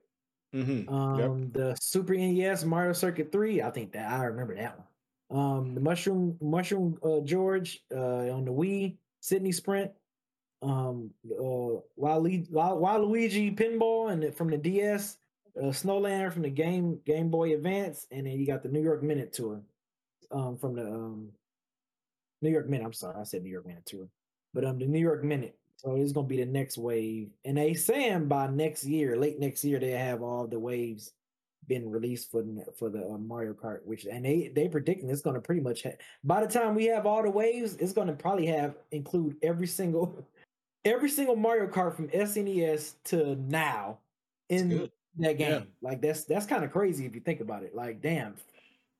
Mm-hmm. 0.56 0.92
Um, 0.94 1.52
the 1.52 1.78
Super 1.80 2.14
NES 2.16 2.66
Mario 2.66 2.94
Circuit 2.94 3.32
3, 3.32 3.62
I 3.62 3.70
think 3.70 3.92
that 3.94 4.12
I 4.12 4.24
remember 4.24 4.56
that 4.56 4.76
one. 5.30 5.40
Um, 5.40 5.76
the 5.76 5.82
Mushroom 5.82 6.38
Mushroom 6.42 6.98
uh, 7.04 7.20
Gorge 7.20 7.80
uh, 7.94 8.32
on 8.34 8.44
the 8.46 8.52
Wii, 8.52 8.96
Sydney 9.22 9.52
Sprint, 9.52 9.92
um, 10.62 11.12
uh, 11.26 11.82
Waluigi, 12.00 12.50
Waluigi 12.52 13.56
Pinball, 13.56 14.12
and 14.12 14.36
from 14.36 14.50
the 14.50 14.58
DS, 14.58 15.18
uh, 15.58 15.68
Snowland 15.68 16.34
from 16.34 16.44
the 16.44 16.50
Game 16.50 17.00
Game 17.06 17.30
Boy 17.30 17.54
Advance, 17.54 18.08
and 18.12 18.28
then 18.28 18.34
you 18.40 18.46
got 18.46 18.64
the 18.64 18.70
New 18.70 18.82
York 18.82 19.04
Minute 19.04 19.34
Tour, 19.34 19.62
um, 20.32 20.58
from 20.58 20.76
the 20.76 20.86
um, 20.86 21.30
New 22.42 22.50
York 22.50 22.70
Minute. 22.70 22.86
I'm 22.86 22.94
sorry, 22.94 23.16
I 23.20 23.24
said 23.24 23.44
New 23.44 23.52
York 23.52 23.66
Minute 23.66 23.86
Tour, 23.86 24.08
but 24.54 24.64
um, 24.66 24.80
the 24.80 24.86
New 24.86 25.00
York 25.00 25.24
Minute. 25.24 25.58
So 25.78 25.96
it's 25.96 26.12
gonna 26.12 26.28
be 26.28 26.38
the 26.38 26.46
next 26.46 26.78
wave, 26.78 27.32
and 27.44 27.58
they 27.58 27.74
saying 27.74 28.28
by 28.28 28.48
next 28.48 28.84
year, 28.84 29.18
late 29.18 29.40
next 29.40 29.64
year, 29.64 29.80
they 29.80 29.92
have 29.92 30.22
all 30.22 30.46
the 30.46 30.60
waves 30.60 31.14
been 31.68 31.90
released 31.90 32.30
for 32.30 32.42
the 32.42 32.66
for 32.78 32.90
the 32.90 33.04
uh, 33.04 33.18
Mario 33.18 33.54
Kart, 33.54 33.80
which 33.86 34.06
and 34.06 34.26
they 34.26 34.52
they 34.56 34.68
predicting 34.68 35.10
it's 35.10 35.22
gonna 35.22 35.42
pretty 35.42 35.62
much 35.62 35.84
ha- 35.84 35.98
by 36.24 36.46
the 36.46 36.52
time 36.52 36.76
we 36.76 36.86
have 36.86 37.06
all 37.06 37.24
the 37.24 37.32
waves, 37.32 37.76
it's 37.76 37.94
gonna 37.94 38.14
probably 38.14 38.46
have 38.46 38.76
include 38.92 39.38
every 39.42 39.68
single 39.68 40.24
every 40.86 41.10
single 41.10 41.36
Mario 41.36 41.68
Kart 41.68 41.96
from 41.96 42.08
SNES 42.10 42.96
to 43.06 43.36
now 43.36 44.00
in 44.50 44.90
that 45.18 45.38
game. 45.38 45.52
Yeah. 45.52 45.62
Like 45.82 46.02
that's 46.02 46.24
that's 46.26 46.46
kind 46.46 46.64
of 46.64 46.72
crazy 46.72 47.06
if 47.06 47.16
you 47.16 47.22
think 47.22 47.40
about 47.42 47.64
it. 47.64 47.76
Like 47.76 48.02
damn, 48.02 48.36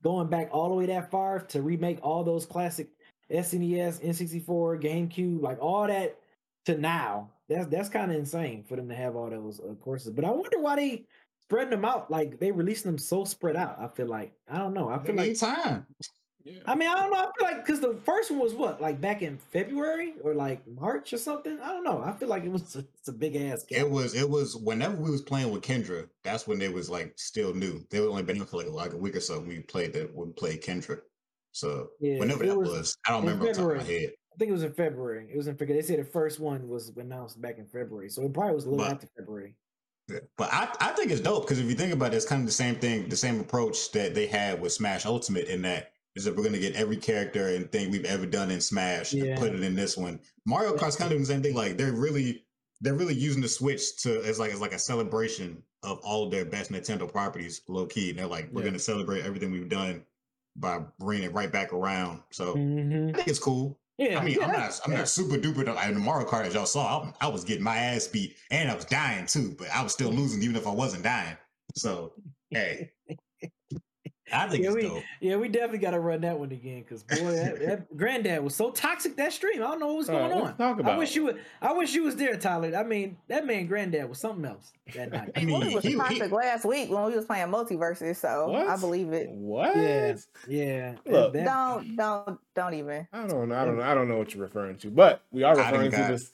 going 0.04 0.28
back 0.28 0.50
all 0.52 0.70
the 0.70 0.76
way 0.76 0.86
that 0.88 1.12
far 1.12 1.40
to 1.40 1.62
remake 1.62 2.00
all 2.02 2.24
those 2.24 2.46
classic 2.46 2.90
SNES, 3.32 4.04
N64, 4.04 4.82
GameCube, 4.82 5.42
like 5.42 5.58
all 5.62 5.88
that 5.88 6.18
to 6.66 6.78
now. 6.78 7.30
That's 7.50 7.68
that's 7.68 7.90
kind 7.90 8.12
of 8.12 8.18
insane 8.18 8.64
for 8.64 8.76
them 8.76 8.90
to 8.90 8.96
have 8.96 9.16
all 9.16 9.30
those 9.30 9.60
uh, 9.60 9.74
courses. 9.76 10.12
But 10.12 10.26
I 10.26 10.32
wonder 10.32 10.60
why 10.60 10.76
they 10.76 11.06
spreading 11.44 11.72
them 11.72 11.86
out 11.86 12.10
like 12.10 12.40
they 12.40 12.52
releasing 12.52 12.92
them 12.92 12.98
so 12.98 13.26
spread 13.26 13.56
out. 13.56 13.78
I 13.80 13.88
feel 13.88 14.08
like 14.08 14.34
I 14.50 14.58
don't 14.58 14.74
know. 14.74 14.90
I 14.90 14.98
They 15.00 15.08
feel 15.08 15.16
like 15.16 15.28
need 15.30 15.38
time. 16.46 16.62
I 16.66 16.76
mean 16.76 16.90
I 16.90 16.96
don't 16.96 17.12
know. 17.12 17.18
I 17.18 17.28
feel 17.38 17.48
like 17.48 17.66
because 17.66 17.80
the 17.80 17.96
first 18.06 18.32
one 18.32 18.40
was 18.40 18.54
what 18.54 18.82
like 18.82 19.00
back 19.02 19.22
in 19.22 19.38
February 19.38 20.14
or 20.24 20.34
like 20.34 20.66
March 20.68 21.14
or 21.14 21.18
something. 21.18 21.60
I 21.62 21.68
don't 21.68 21.84
know. 21.84 22.02
I 22.02 22.12
feel 22.14 22.28
like 22.30 22.44
it 22.44 22.52
was 22.52 22.76
a, 22.76 22.80
it's 23.00 23.08
a 23.08 23.14
big 23.14 23.36
ass 23.36 23.64
gap. 23.64 23.80
It 23.80 23.90
was 23.90 24.16
it 24.16 24.30
was 24.30 24.56
whenever 24.58 24.96
we 24.96 25.12
was 25.12 25.22
playing 25.22 25.52
with 25.52 25.62
Kendra, 25.64 26.08
that's 26.24 26.48
when 26.48 26.60
they 26.60 26.70
was 26.70 26.90
like 26.90 27.14
still 27.18 27.54
new. 27.54 27.86
They 27.90 28.00
were 28.00 28.10
only 28.10 28.24
been 28.24 28.36
here 28.38 28.46
for 28.46 28.58
like, 28.58 28.70
like 28.70 28.94
a 28.94 28.98
week 28.98 29.16
or 29.16 29.20
so. 29.22 29.40
when 29.40 29.48
We 29.48 29.60
played 29.62 29.94
that 29.94 30.16
we 30.16 30.32
played 30.34 30.62
Kendra. 30.64 31.00
So 31.52 31.90
Yeah, 32.00 32.20
whenever 32.20 32.44
it 32.44 32.48
that 32.48 32.58
was 32.58 32.70
was, 32.70 32.98
I 33.08 33.12
don't 33.12 33.24
in 33.24 33.30
remember 33.30 33.50
off 33.50 33.56
the 33.56 33.62
top 33.62 33.72
of 33.72 33.78
my 33.78 33.84
February. 33.84 34.02
head. 34.06 34.12
I 34.34 34.38
think 34.38 34.50
it 34.50 34.54
was 34.54 34.64
in 34.64 34.74
February. 34.74 35.28
It 35.32 35.36
was 35.38 35.48
in 35.48 35.56
February. 35.56 35.82
They 35.82 35.88
said 35.88 36.00
the 36.00 36.10
first 36.10 36.40
one 36.40 36.68
was 36.70 36.92
announced 36.96 37.42
back 37.42 37.58
in 37.58 37.66
February, 37.66 38.10
so 38.10 38.22
it 38.24 38.34
probably 38.34 38.56
was 38.56 38.66
a 38.66 38.70
little 38.70 38.86
But- 38.86 38.94
after 38.94 39.08
February. 39.18 39.56
But 40.38 40.50
I, 40.52 40.68
I 40.82 40.90
think 40.90 41.10
it's 41.12 41.22
dope 41.22 41.44
because 41.44 41.60
if 41.60 41.68
you 41.68 41.76
think 41.76 41.94
about 41.94 42.14
it, 42.14 42.18
it's 42.18 42.26
kind 42.26 42.42
of 42.42 42.46
the 42.46 42.52
same 42.52 42.76
thing, 42.76 43.08
the 43.08 43.16
same 43.16 43.40
approach 43.40 43.92
that 43.94 44.14
they 44.14 44.26
had 44.26 44.60
with 44.60 44.74
Smash 44.74 45.06
Ultimate 45.06 45.48
in 45.48 45.62
that 45.62 45.91
is 46.16 46.24
that 46.26 46.36
we're 46.36 46.44
gonna 46.44 46.60
get 46.60 46.76
every 46.76 46.98
character 46.98 47.48
and 47.50 47.72
thing 47.72 47.90
we've 47.92 48.06
ever 48.06 48.26
done 48.26 48.52
in 48.52 48.60
Smash 48.62 49.14
Yeah. 49.14 49.24
and 49.26 49.40
put 49.40 49.54
it 49.54 49.64
in 49.64 49.76
this 49.76 49.96
one. 49.98 50.20
Mario 50.46 50.76
Kart's 50.76 50.96
kind 50.96 51.08
of 51.08 51.12
doing 51.12 51.22
the 51.22 51.28
same 51.28 51.42
thing. 51.44 51.56
Like 51.56 51.78
they're 51.78 51.94
really 51.94 52.46
they're 52.84 52.96
really 52.96 53.14
using 53.14 53.42
the 53.42 53.48
Switch 53.48 53.96
to 54.02 54.22
as 54.24 54.40
like 54.40 54.52
as 54.52 54.60
like 54.60 54.74
a 54.74 54.80
celebration 54.80 55.62
of 55.84 56.00
all 56.04 56.26
of 56.26 56.32
their 56.32 56.46
best 56.46 56.72
Nintendo 56.72 57.12
properties, 57.12 57.62
low 57.68 57.86
key. 57.86 58.10
And 58.10 58.20
they're 58.20 58.26
like, 58.28 58.50
we're 58.52 58.62
Yeah. 58.62 58.70
gonna 58.70 58.80
celebrate 58.80 59.24
everything 59.24 59.52
we've 59.52 59.70
done 59.70 60.04
by 60.56 60.80
bringing 61.00 61.26
it 61.30 61.34
right 61.34 61.52
back 61.52 61.74
around. 61.74 62.22
So 62.32 62.56
Mhm. 62.56 63.12
I 63.12 63.18
think 63.18 63.28
it's 63.28 63.40
cool. 63.40 63.80
Yeah, 63.98 64.18
I 64.20 64.24
mean, 64.26 64.38
yeah, 64.40 64.46
I'm 64.48 64.52
not, 64.52 64.82
I'm 64.84 64.94
not 64.94 65.08
super 65.10 65.36
duper. 65.38 65.64
though. 65.64 65.80
In 65.80 65.94
the 65.94 66.00
Mario 66.00 66.28
Kart, 66.28 66.46
as 66.48 66.56
y'all 66.56 66.66
saw, 66.66 67.04
I, 67.22 67.26
I 67.26 67.30
was 67.30 67.44
getting 67.44 67.64
my 67.64 67.78
ass 67.78 68.08
beat, 68.08 68.36
and 68.50 68.70
I 68.72 68.74
was 68.76 68.86
dying 68.86 69.28
too. 69.28 69.56
But 69.60 69.70
I 69.70 69.84
was 69.84 69.94
still 69.94 70.10
losing, 70.10 70.42
even 70.42 70.56
if 70.56 70.66
I 70.66 70.72
wasn't 70.72 71.04
dying. 71.04 71.38
So, 71.76 72.14
hey, 72.50 72.92
I 74.34 74.48
think 74.48 74.64
yeah, 74.64 74.70
it's 74.70 74.76
we, 74.76 74.82
dope. 74.84 75.04
yeah, 75.20 75.36
we 75.36 75.48
definitely 75.48 75.80
got 75.80 75.92
to 75.92 76.00
run 76.00 76.22
that 76.22 76.38
one 76.40 76.52
again 76.52 76.82
because 76.82 77.04
boy, 77.04 77.32
that, 77.32 77.60
that 77.60 77.98
granddad 77.98 78.44
was 78.44 78.56
so 78.56 78.72
toxic 78.72 79.16
that 79.18 79.34
stream. 79.34 79.62
I 79.62 79.68
don't 79.68 79.80
know 79.80 79.88
what 79.88 79.98
was 79.98 80.10
All 80.10 80.20
right, 80.20 80.30
going 80.30 80.44
let's 80.46 80.60
on. 80.60 80.78
talk 80.78 80.86
I 80.88 80.98
wish 80.98 81.12
it. 81.12 81.16
you 81.16 81.24
would. 81.26 81.40
I 81.62 81.74
wish 81.74 81.94
you 81.94 82.04
was 82.04 82.16
there, 82.16 82.36
Tyler. 82.38 82.76
I 82.76 82.84
mean, 82.84 83.18
that 83.28 83.46
man 83.46 83.68
granddad 83.68 84.08
was 84.10 84.20
something 84.20 84.46
else 84.46 84.72
that 84.94 85.12
night. 85.12 85.32
I 85.36 85.40
He 85.42 85.52
was 85.52 85.84
he, 85.84 85.92
he, 85.92 85.96
toxic 85.96 86.32
last 86.32 86.66
week 86.66 86.90
when 86.90 87.04
we 87.06 87.16
was 87.16 87.26
playing 87.26 87.48
MultiVersus, 87.48 88.16
so 88.18 88.54
I 88.56 88.76
believe 88.78 89.12
it. 89.14 89.30
What? 89.30 89.76
yeah, 89.76 90.16
yeah. 90.48 90.96
Look. 91.06 91.34
that- 91.34 91.46
Don't 91.46 91.96
don't 91.96 92.40
don't 92.56 92.74
even. 92.74 93.08
I 93.12 93.28
don't 93.28 93.50
know. 93.50 93.56
I 93.56 93.66
don't 93.66 93.78
know. 93.78 93.84
I 93.84 93.94
don't 93.94 94.08
know 94.08 94.18
what 94.18 94.34
you're 94.34 94.44
referring 94.44 94.78
to, 94.78 94.90
but 94.92 95.22
we 95.32 95.44
are 95.44 95.56
referring 95.56 95.92
to 95.92 95.98
got- 95.98 96.10
this 96.12 96.32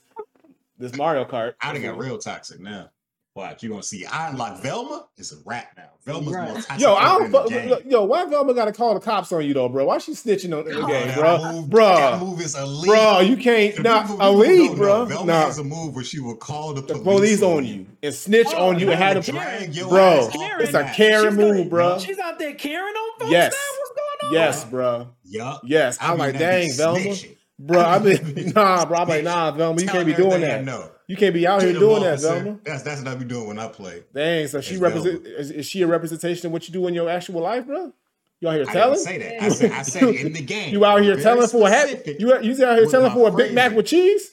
this 0.77 0.95
Mario 0.95 1.25
Kart. 1.25 1.55
I 1.61 1.73
done 1.73 1.81
got 1.81 1.97
real 1.97 2.17
toxic 2.19 2.59
now. 2.59 2.89
Watch, 3.37 3.61
you 3.61 3.69
gonna 3.69 3.83
see. 3.83 4.03
I 4.05 4.31
like 4.31 4.57
Velma. 4.63 5.05
It's 5.15 5.31
a 5.31 5.35
rat 5.45 5.67
now. 5.77 5.83
Velma's 6.05 6.33
Right. 6.33 6.47
more 6.49 6.55
toxic. 6.59 6.79
Yo, 6.79 6.95
I 6.95 6.99
character 6.99 7.17
don't 7.17 7.25
in 7.25 7.31
the 7.31 7.37
fuck. 7.37 7.49
game. 7.49 7.69
look, 7.69 7.83
Yo, 7.85 8.03
why 8.05 8.25
Velma 8.25 8.53
got 8.55 8.65
to 8.65 8.71
call 8.71 8.93
the 8.95 8.99
cops 8.99 9.31
on 9.31 9.45
you 9.45 9.53
though, 9.53 9.69
bro? 9.69 9.85
Why 9.85 9.99
she 9.99 10.13
snitching 10.13 10.57
on 10.57 10.67
in 10.67 10.75
the 10.75 10.83
Oh, 10.83 10.87
game, 10.87 11.13
bro? 11.13 11.51
move- 11.51 11.69
Bro, 11.69 11.95
that 11.97 12.19
move 12.19 12.41
is 12.41 12.55
elite. 12.55 12.87
bro, 12.89 13.19
you 13.19 13.37
can't 13.37 13.75
The 13.75 13.83
not 13.83 14.01
people- 14.07 14.17
people 14.17 14.41
elite, 14.41 14.57
don't 14.69 14.77
know. 14.79 14.83
bro. 14.83 15.05
Velma 15.05 15.25
Nah, 15.33 15.45
has 15.45 15.59
a 15.59 15.63
move 15.63 15.93
where 15.95 16.03
she 16.03 16.19
will 16.19 16.35
call 16.35 16.73
the 16.73 16.81
the 16.81 16.95
police, 16.95 17.39
police 17.39 17.43
on 17.43 17.63
you 17.65 17.85
and 18.01 18.13
snitch 18.15 18.47
Oh, 18.55 18.69
on 18.69 18.79
you 18.79 18.89
and 18.89 18.99
yeah, 18.99 19.05
have 19.07 19.15
the 19.17 19.31
to, 19.31 19.37
Karen- 19.37 19.57
drag 19.59 19.75
your 19.75 19.87
bro. 19.89 19.99
ass 20.01 20.29
Karen, 20.35 20.61
It's 20.61 20.73
a 20.73 20.79
map. 20.81 20.95
Karen 20.95 21.29
She's 21.29 21.37
move, 21.37 21.69
bro. 21.69 21.99
She's 21.99 22.19
out 22.19 22.39
there 22.39 22.53
carrying 22.55 22.95
on 22.95 23.19
folks. 23.19 23.31
Yes. 23.31 23.53
now? 23.53 23.77
What's 23.79 23.91
going 23.91 24.29
on? 24.39 24.45
Yes, 24.47 24.63
bro. 24.65 25.07
Yup. 25.25 25.61
Yes. 25.63 25.97
I 26.01 26.11
I'm 26.11 26.17
like, 26.17 26.39
dang, 26.39 26.71
Velma, 26.73 27.13
bro. 27.59 27.81
I 27.81 27.95
I 27.95 27.99
mean, 27.99 28.51
nah, 28.55 28.85
bro. 28.85 28.97
I'm 28.97 29.07
like, 29.09 29.23
nah, 29.23 29.51
Velma, 29.51 29.79
you 29.79 29.87
can't 29.87 30.07
be 30.07 30.13
doing 30.13 30.41
that. 30.41 30.63
know. 30.65 30.89
You 31.07 31.15
can't 31.15 31.33
be 31.33 31.47
out 31.47 31.59
To 31.61 31.65
here 31.65 31.73
the 31.73 31.79
doing 31.79 32.01
that, 32.03 32.13
officer. 32.13 32.27
Velma. 32.43 32.59
That's 32.65 32.83
that's 32.83 33.01
what 33.01 33.07
I 33.09 33.15
be 33.15 33.25
doing 33.25 33.47
when 33.47 33.59
I 33.59 33.67
play. 33.69 34.03
Dang, 34.13 34.47
so 34.47 34.59
she 34.61 34.73
It's 34.73 34.81
represent 34.81 35.25
is, 35.25 35.51
is 35.51 35.65
she 35.65 35.81
a 35.81 35.87
representation 35.87 36.47
of 36.47 36.51
what 36.51 36.67
you 36.67 36.73
do 36.73 36.85
in 36.87 36.93
your 36.93 37.09
actual 37.09 37.41
life, 37.41 37.65
bro? 37.65 37.93
You 38.41 38.49
out 38.49 38.55
here 38.55 38.65
I 38.67 38.73
telling? 38.73 38.93
didn't 38.95 39.05
say 39.05 39.17
that. 39.17 39.41
I 39.43 39.49
said 39.49 39.71
I 39.71 39.81
said 39.83 40.03
in 40.15 40.33
the 40.33 40.41
game. 40.55 40.73
You 40.73 40.83
out 40.85 41.01
here 41.01 41.13
Very 41.13 41.23
telling 41.23 41.47
for 41.47 41.67
a 41.67 41.69
hat? 41.71 42.05
You 42.19 42.27
you 42.41 42.65
out 42.65 42.77
here 42.77 42.85
telling 42.87 43.11
for 43.13 43.29
a 43.29 43.31
Big 43.31 43.53
Mac 43.53 43.73
with 43.73 43.85
cheese? 43.87 44.31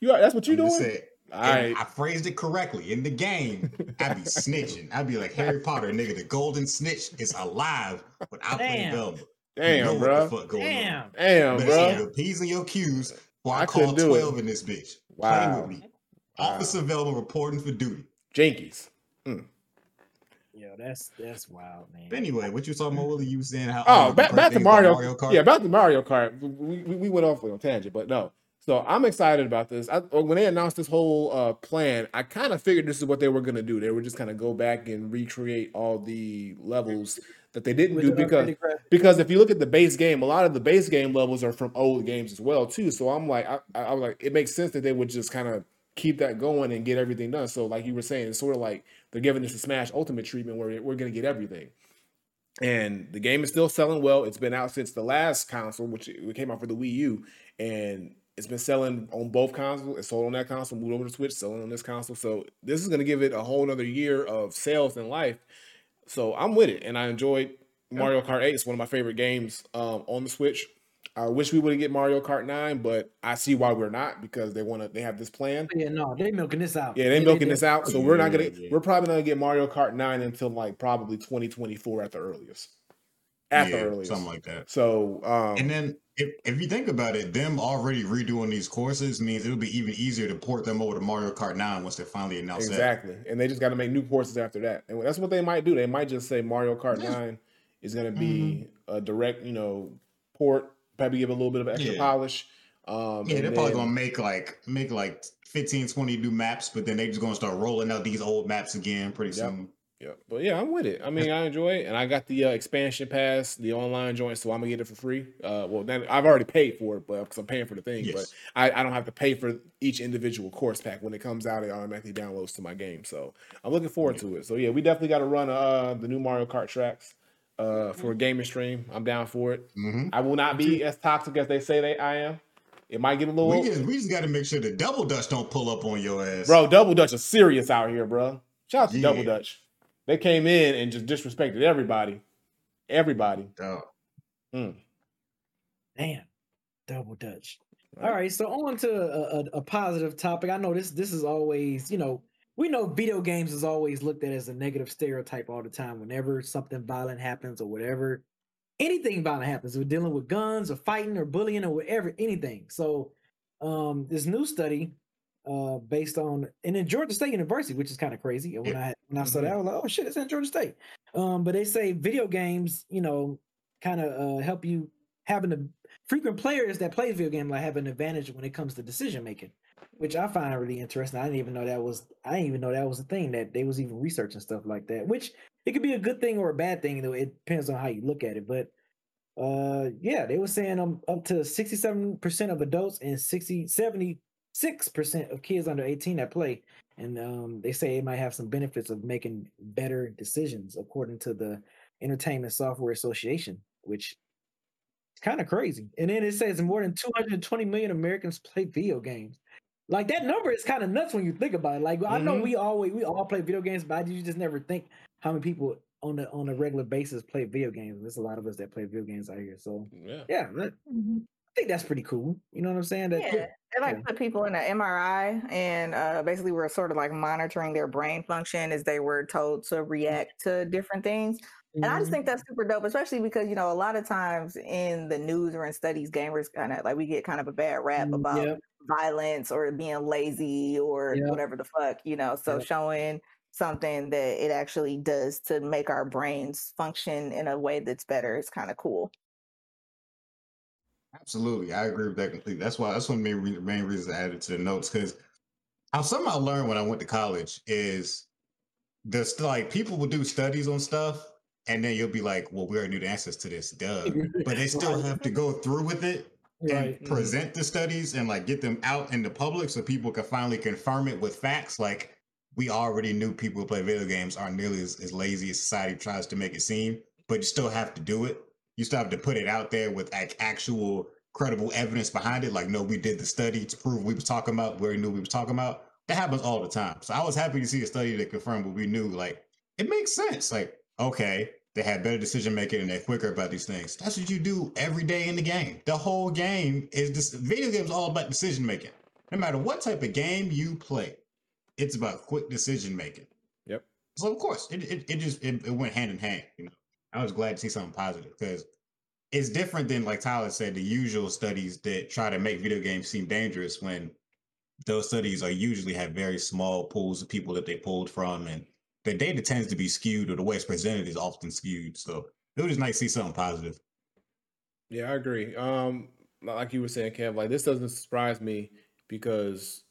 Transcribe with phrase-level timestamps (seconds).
[0.00, 0.68] You out- that's what you I'm doing?
[0.70, 0.98] just saying,
[1.32, 1.74] right.
[1.76, 2.92] I phrased it correctly.
[2.92, 3.70] In the game,
[4.00, 4.88] I'd be snitching.
[4.94, 6.16] I'd be like Harry Potter, nigga.
[6.16, 8.92] The golden snitch is alive when I play Damn.
[8.94, 9.16] Velma.
[9.18, 9.26] You
[9.56, 10.14] Damn, know bro.
[10.20, 11.02] what the fuck going Damn.
[11.02, 11.10] on.
[11.18, 11.90] Damn, Better bro.
[11.92, 14.20] see your P's and your Q's before I, I call couldn't do it.
[14.20, 14.96] 12 in this bitch.
[15.16, 15.52] Wow.
[15.52, 15.88] Play with me.
[16.38, 18.04] Officer Velma reporting for duty.
[18.34, 18.88] Jinkies.
[19.26, 19.40] Hmm.
[20.54, 22.08] Yeah, that's that's wild, man.
[22.08, 23.26] But anyway, what you talking about, Willie?
[23.26, 25.14] You saying how Oh, all the back, back to things about Mario.
[25.14, 25.32] Kart?
[25.32, 26.40] Yeah, back to Mario Kart.
[26.40, 28.32] We, we, we went off on a tangent, but no.
[28.64, 29.88] So I'm excited about this.
[29.88, 33.18] I, when they announced this whole uh, plan, I kind of figured this is what
[33.18, 33.80] they were going to do.
[33.80, 37.18] They were just kind of go back and recreate all the levels
[37.54, 38.50] that they didn't do because
[38.90, 41.42] because if you look at the base game, a lot of the base game levels
[41.42, 42.90] are from old games as well too.
[42.92, 45.32] So I'm like, I, I I was like, it makes sense that they would just
[45.32, 45.64] kind of
[45.96, 47.48] keep that going and get everything done.
[47.48, 50.24] So like you were saying, it's sort of like they're giving this a Smash Ultimate
[50.24, 51.70] treatment where we're going to get everything.
[52.60, 54.24] and the game is still selling well.
[54.24, 57.24] It's been out since the last console, which it came out for the Wii U,
[57.58, 59.98] and it's been selling on both consoles.
[59.98, 62.16] It's sold on that console, moved over to Switch, selling on this console.
[62.16, 65.38] So this is going to give it a whole other year of sales and life.
[66.06, 67.50] So I'm with it, and I enjoyed
[67.90, 68.54] Mario Kart 8.
[68.54, 70.66] It's one of my favorite games um, on the Switch.
[71.14, 74.54] I wish we would get Mario Kart 9, but I see why we're not because
[74.54, 74.88] they want to.
[74.88, 75.68] They have this plan.
[75.74, 76.96] Yeah, no, they're milking this out.
[76.96, 77.86] Yeah, they're milking this out.
[77.86, 78.50] So we're not gonna.
[78.70, 82.70] We're probably not gonna get Mario Kart 9 until like probably 2024 at the earliest.
[83.50, 84.70] At yeah, the earliest, something like that.
[84.70, 89.20] So, um, and then if, if you think about it, them already redoing these courses
[89.20, 92.04] means it'll be even easier to port them over to Mario Kart 9 once they
[92.04, 93.14] finally announce exactly.
[93.14, 93.26] that.
[93.28, 95.64] And they just got to make new courses after that, and that's what they might
[95.64, 95.74] do.
[95.74, 97.10] They might just say Mario Kart yeah.
[97.10, 97.38] 9
[97.80, 98.96] is going to be mm-hmm.
[98.96, 99.90] a direct, you know,
[100.34, 101.98] port probably give a little bit of extra yeah.
[101.98, 102.48] polish.
[102.86, 106.84] Um, yeah, they're then, probably gonna make like make like 15, 20 new maps, but
[106.84, 109.50] then they're just gonna start rolling out these old maps again pretty yep.
[109.50, 109.68] soon.
[110.02, 111.00] Yeah, but yeah, I'm with it.
[111.04, 114.36] I mean, I enjoy it, and I got the uh, expansion pass, the online joint,
[114.36, 115.28] so I'm gonna get it for free.
[115.44, 118.04] Uh, well, then I've already paid for it, but because I'm paying for the thing,
[118.04, 118.14] yes.
[118.14, 118.26] but
[118.56, 121.62] I, I don't have to pay for each individual course pack when it comes out.
[121.62, 123.32] It automatically downloads to my game, so
[123.62, 124.22] I'm looking forward yeah.
[124.22, 124.46] to it.
[124.46, 127.14] So yeah, we definitely got to run uh the new Mario Kart tracks
[127.60, 128.86] uh, for a gaming stream.
[128.92, 129.70] I'm down for it.
[129.76, 130.08] Mm-hmm.
[130.12, 132.40] I will not be as toxic as they say they I am.
[132.88, 133.50] It might get a little.
[133.50, 136.02] We just, we just got to make sure the double dutch don't pull up on
[136.02, 136.66] your ass, bro.
[136.66, 138.40] Double dutch is serious out here, bro.
[138.66, 139.02] Shout out to yeah.
[139.02, 139.61] double dutch.
[140.06, 142.20] They came in and just disrespected everybody,
[142.88, 143.48] everybody.
[143.60, 143.82] Oh.
[144.54, 144.74] Mm.
[145.96, 146.22] Damn,
[146.86, 147.58] double dutch.
[147.96, 148.08] Right.
[148.08, 150.50] All right, so on to a, a, a positive topic.
[150.50, 152.22] I know this this is always you know
[152.56, 156.00] we know video games is always looked at as a negative stereotype all the time.
[156.00, 158.22] Whenever something violent happens or whatever,
[158.78, 162.66] anything violent happens, we're dealing with guns or fighting or bullying or whatever, anything.
[162.68, 163.12] So,
[163.60, 164.92] um, this new study,
[165.46, 168.58] uh, based on and in Georgia State University, which is kind of crazy.
[168.58, 170.74] When I when I saw that, I was like, oh shit, it's in Georgia State.
[171.14, 173.38] Um, but they say video games, you know,
[173.80, 174.90] kind of uh, help you
[175.24, 175.58] having a
[176.06, 179.22] frequent players that play video game like have an advantage when it comes to decision
[179.24, 179.50] making
[179.98, 181.20] which I find really interesting.
[181.20, 183.52] I didn't even know that was I didn't even know that was a thing that
[183.52, 185.06] they was even researching stuff like that.
[185.06, 185.32] Which
[185.64, 187.12] it could be a good thing or a bad thing, though.
[187.12, 188.48] It depends on how you look at it.
[188.48, 188.68] But
[189.40, 193.66] uh yeah, they were saying um up to 67% of adults and 60
[194.54, 196.62] 76% of kids under 18 that play.
[196.98, 201.34] And um they say it might have some benefits of making better decisions according to
[201.34, 201.62] the
[202.02, 205.88] Entertainment Software Association, which is kind of crazy.
[205.98, 209.38] And then it says more than 220 million Americans play video games.
[209.88, 211.82] Like that number is kind of nuts when you think about it.
[211.82, 212.12] Like mm-hmm.
[212.12, 212.42] I know mm-hmm.
[212.42, 214.86] we always we all play video games, but you just never think
[215.20, 218.00] how many people on the on a regular basis play video games.
[218.00, 219.56] There's a lot of us that play video games out here.
[219.58, 221.18] So yeah, yeah that, mm-hmm.
[221.52, 222.36] I think that's pretty cool.
[222.52, 223.10] You know what I'm saying?
[223.10, 224.02] That, yeah, they like yeah.
[224.06, 228.24] put people in an MRI, and uh, basically we're sort of like monitoring their brain
[228.24, 231.38] function as they were told to react to different things.
[231.74, 232.12] And I just mm-hmm.
[232.12, 235.54] think that's super dope, especially because you know a lot of times in the news
[235.54, 238.14] or in studies, gamers kind of like we get kind of a bad rap mm,
[238.14, 241.28] about yep violence or being lazy or yeah.
[241.28, 242.36] whatever the fuck, you know.
[242.36, 242.64] So yeah.
[242.64, 248.04] showing something that it actually does to make our brains function in a way that's
[248.04, 249.10] better is kind of cool.
[251.14, 252.62] Absolutely, I agree with that completely.
[252.62, 255.16] That's why that's one of the main, main reasons I added to the notes because
[255.92, 258.26] how something I learned when I went to college is
[259.04, 261.28] this like people will do studies on stuff
[261.68, 264.04] and then you'll be like, well, we already knew the answers to this, duh.
[264.44, 266.98] But they still have to go through with it right.
[266.98, 267.58] and present mm-hmm.
[267.58, 271.08] the studies and like get them out in the public so people can finally confirm
[271.08, 271.78] it with facts.
[271.78, 272.16] Like
[272.56, 275.96] we already knew people who play video games aren't nearly as, as lazy as society
[275.96, 278.42] tries to make it seem, but you still have to do it.
[278.76, 282.52] You still have to put it out there with like actual credible evidence behind it.
[282.52, 285.10] Like, no, we did the study to prove we was talking about, where we knew
[285.10, 285.84] we was talking about.
[286.08, 286.98] That happens all the time.
[287.00, 289.08] So I was happy to see a study that confirmed what we knew.
[289.08, 289.44] Like,
[289.78, 290.52] it makes sense.
[290.52, 293.96] Like, okay, they have better decision making and they're quicker about these things.
[293.96, 295.80] That's what you do every day in the game.
[295.86, 298.90] The whole game is this video games all about decision making.
[299.30, 301.16] No matter what type of game you play,
[301.78, 303.26] it's about quick decision making.
[303.66, 303.84] Yep.
[304.18, 306.42] So of course it it, it just it, it went hand in hand.
[306.58, 306.72] You know,
[307.12, 308.64] I was glad to see something positive because
[309.32, 313.08] it's different than like Tyler said, the usual studies that try to make video games
[313.08, 314.10] seem dangerous when
[314.86, 318.64] those studies are usually have very small pools of people that they pulled from and
[319.04, 321.96] the data tends to be skewed or the way it's presented is often skewed.
[321.96, 323.80] So it was just nice to see something positive.
[324.90, 325.56] Yeah, I agree.
[325.56, 326.08] Um,
[326.42, 328.70] like you were saying, Kev, like this doesn't surprise me
[329.08, 329.84] because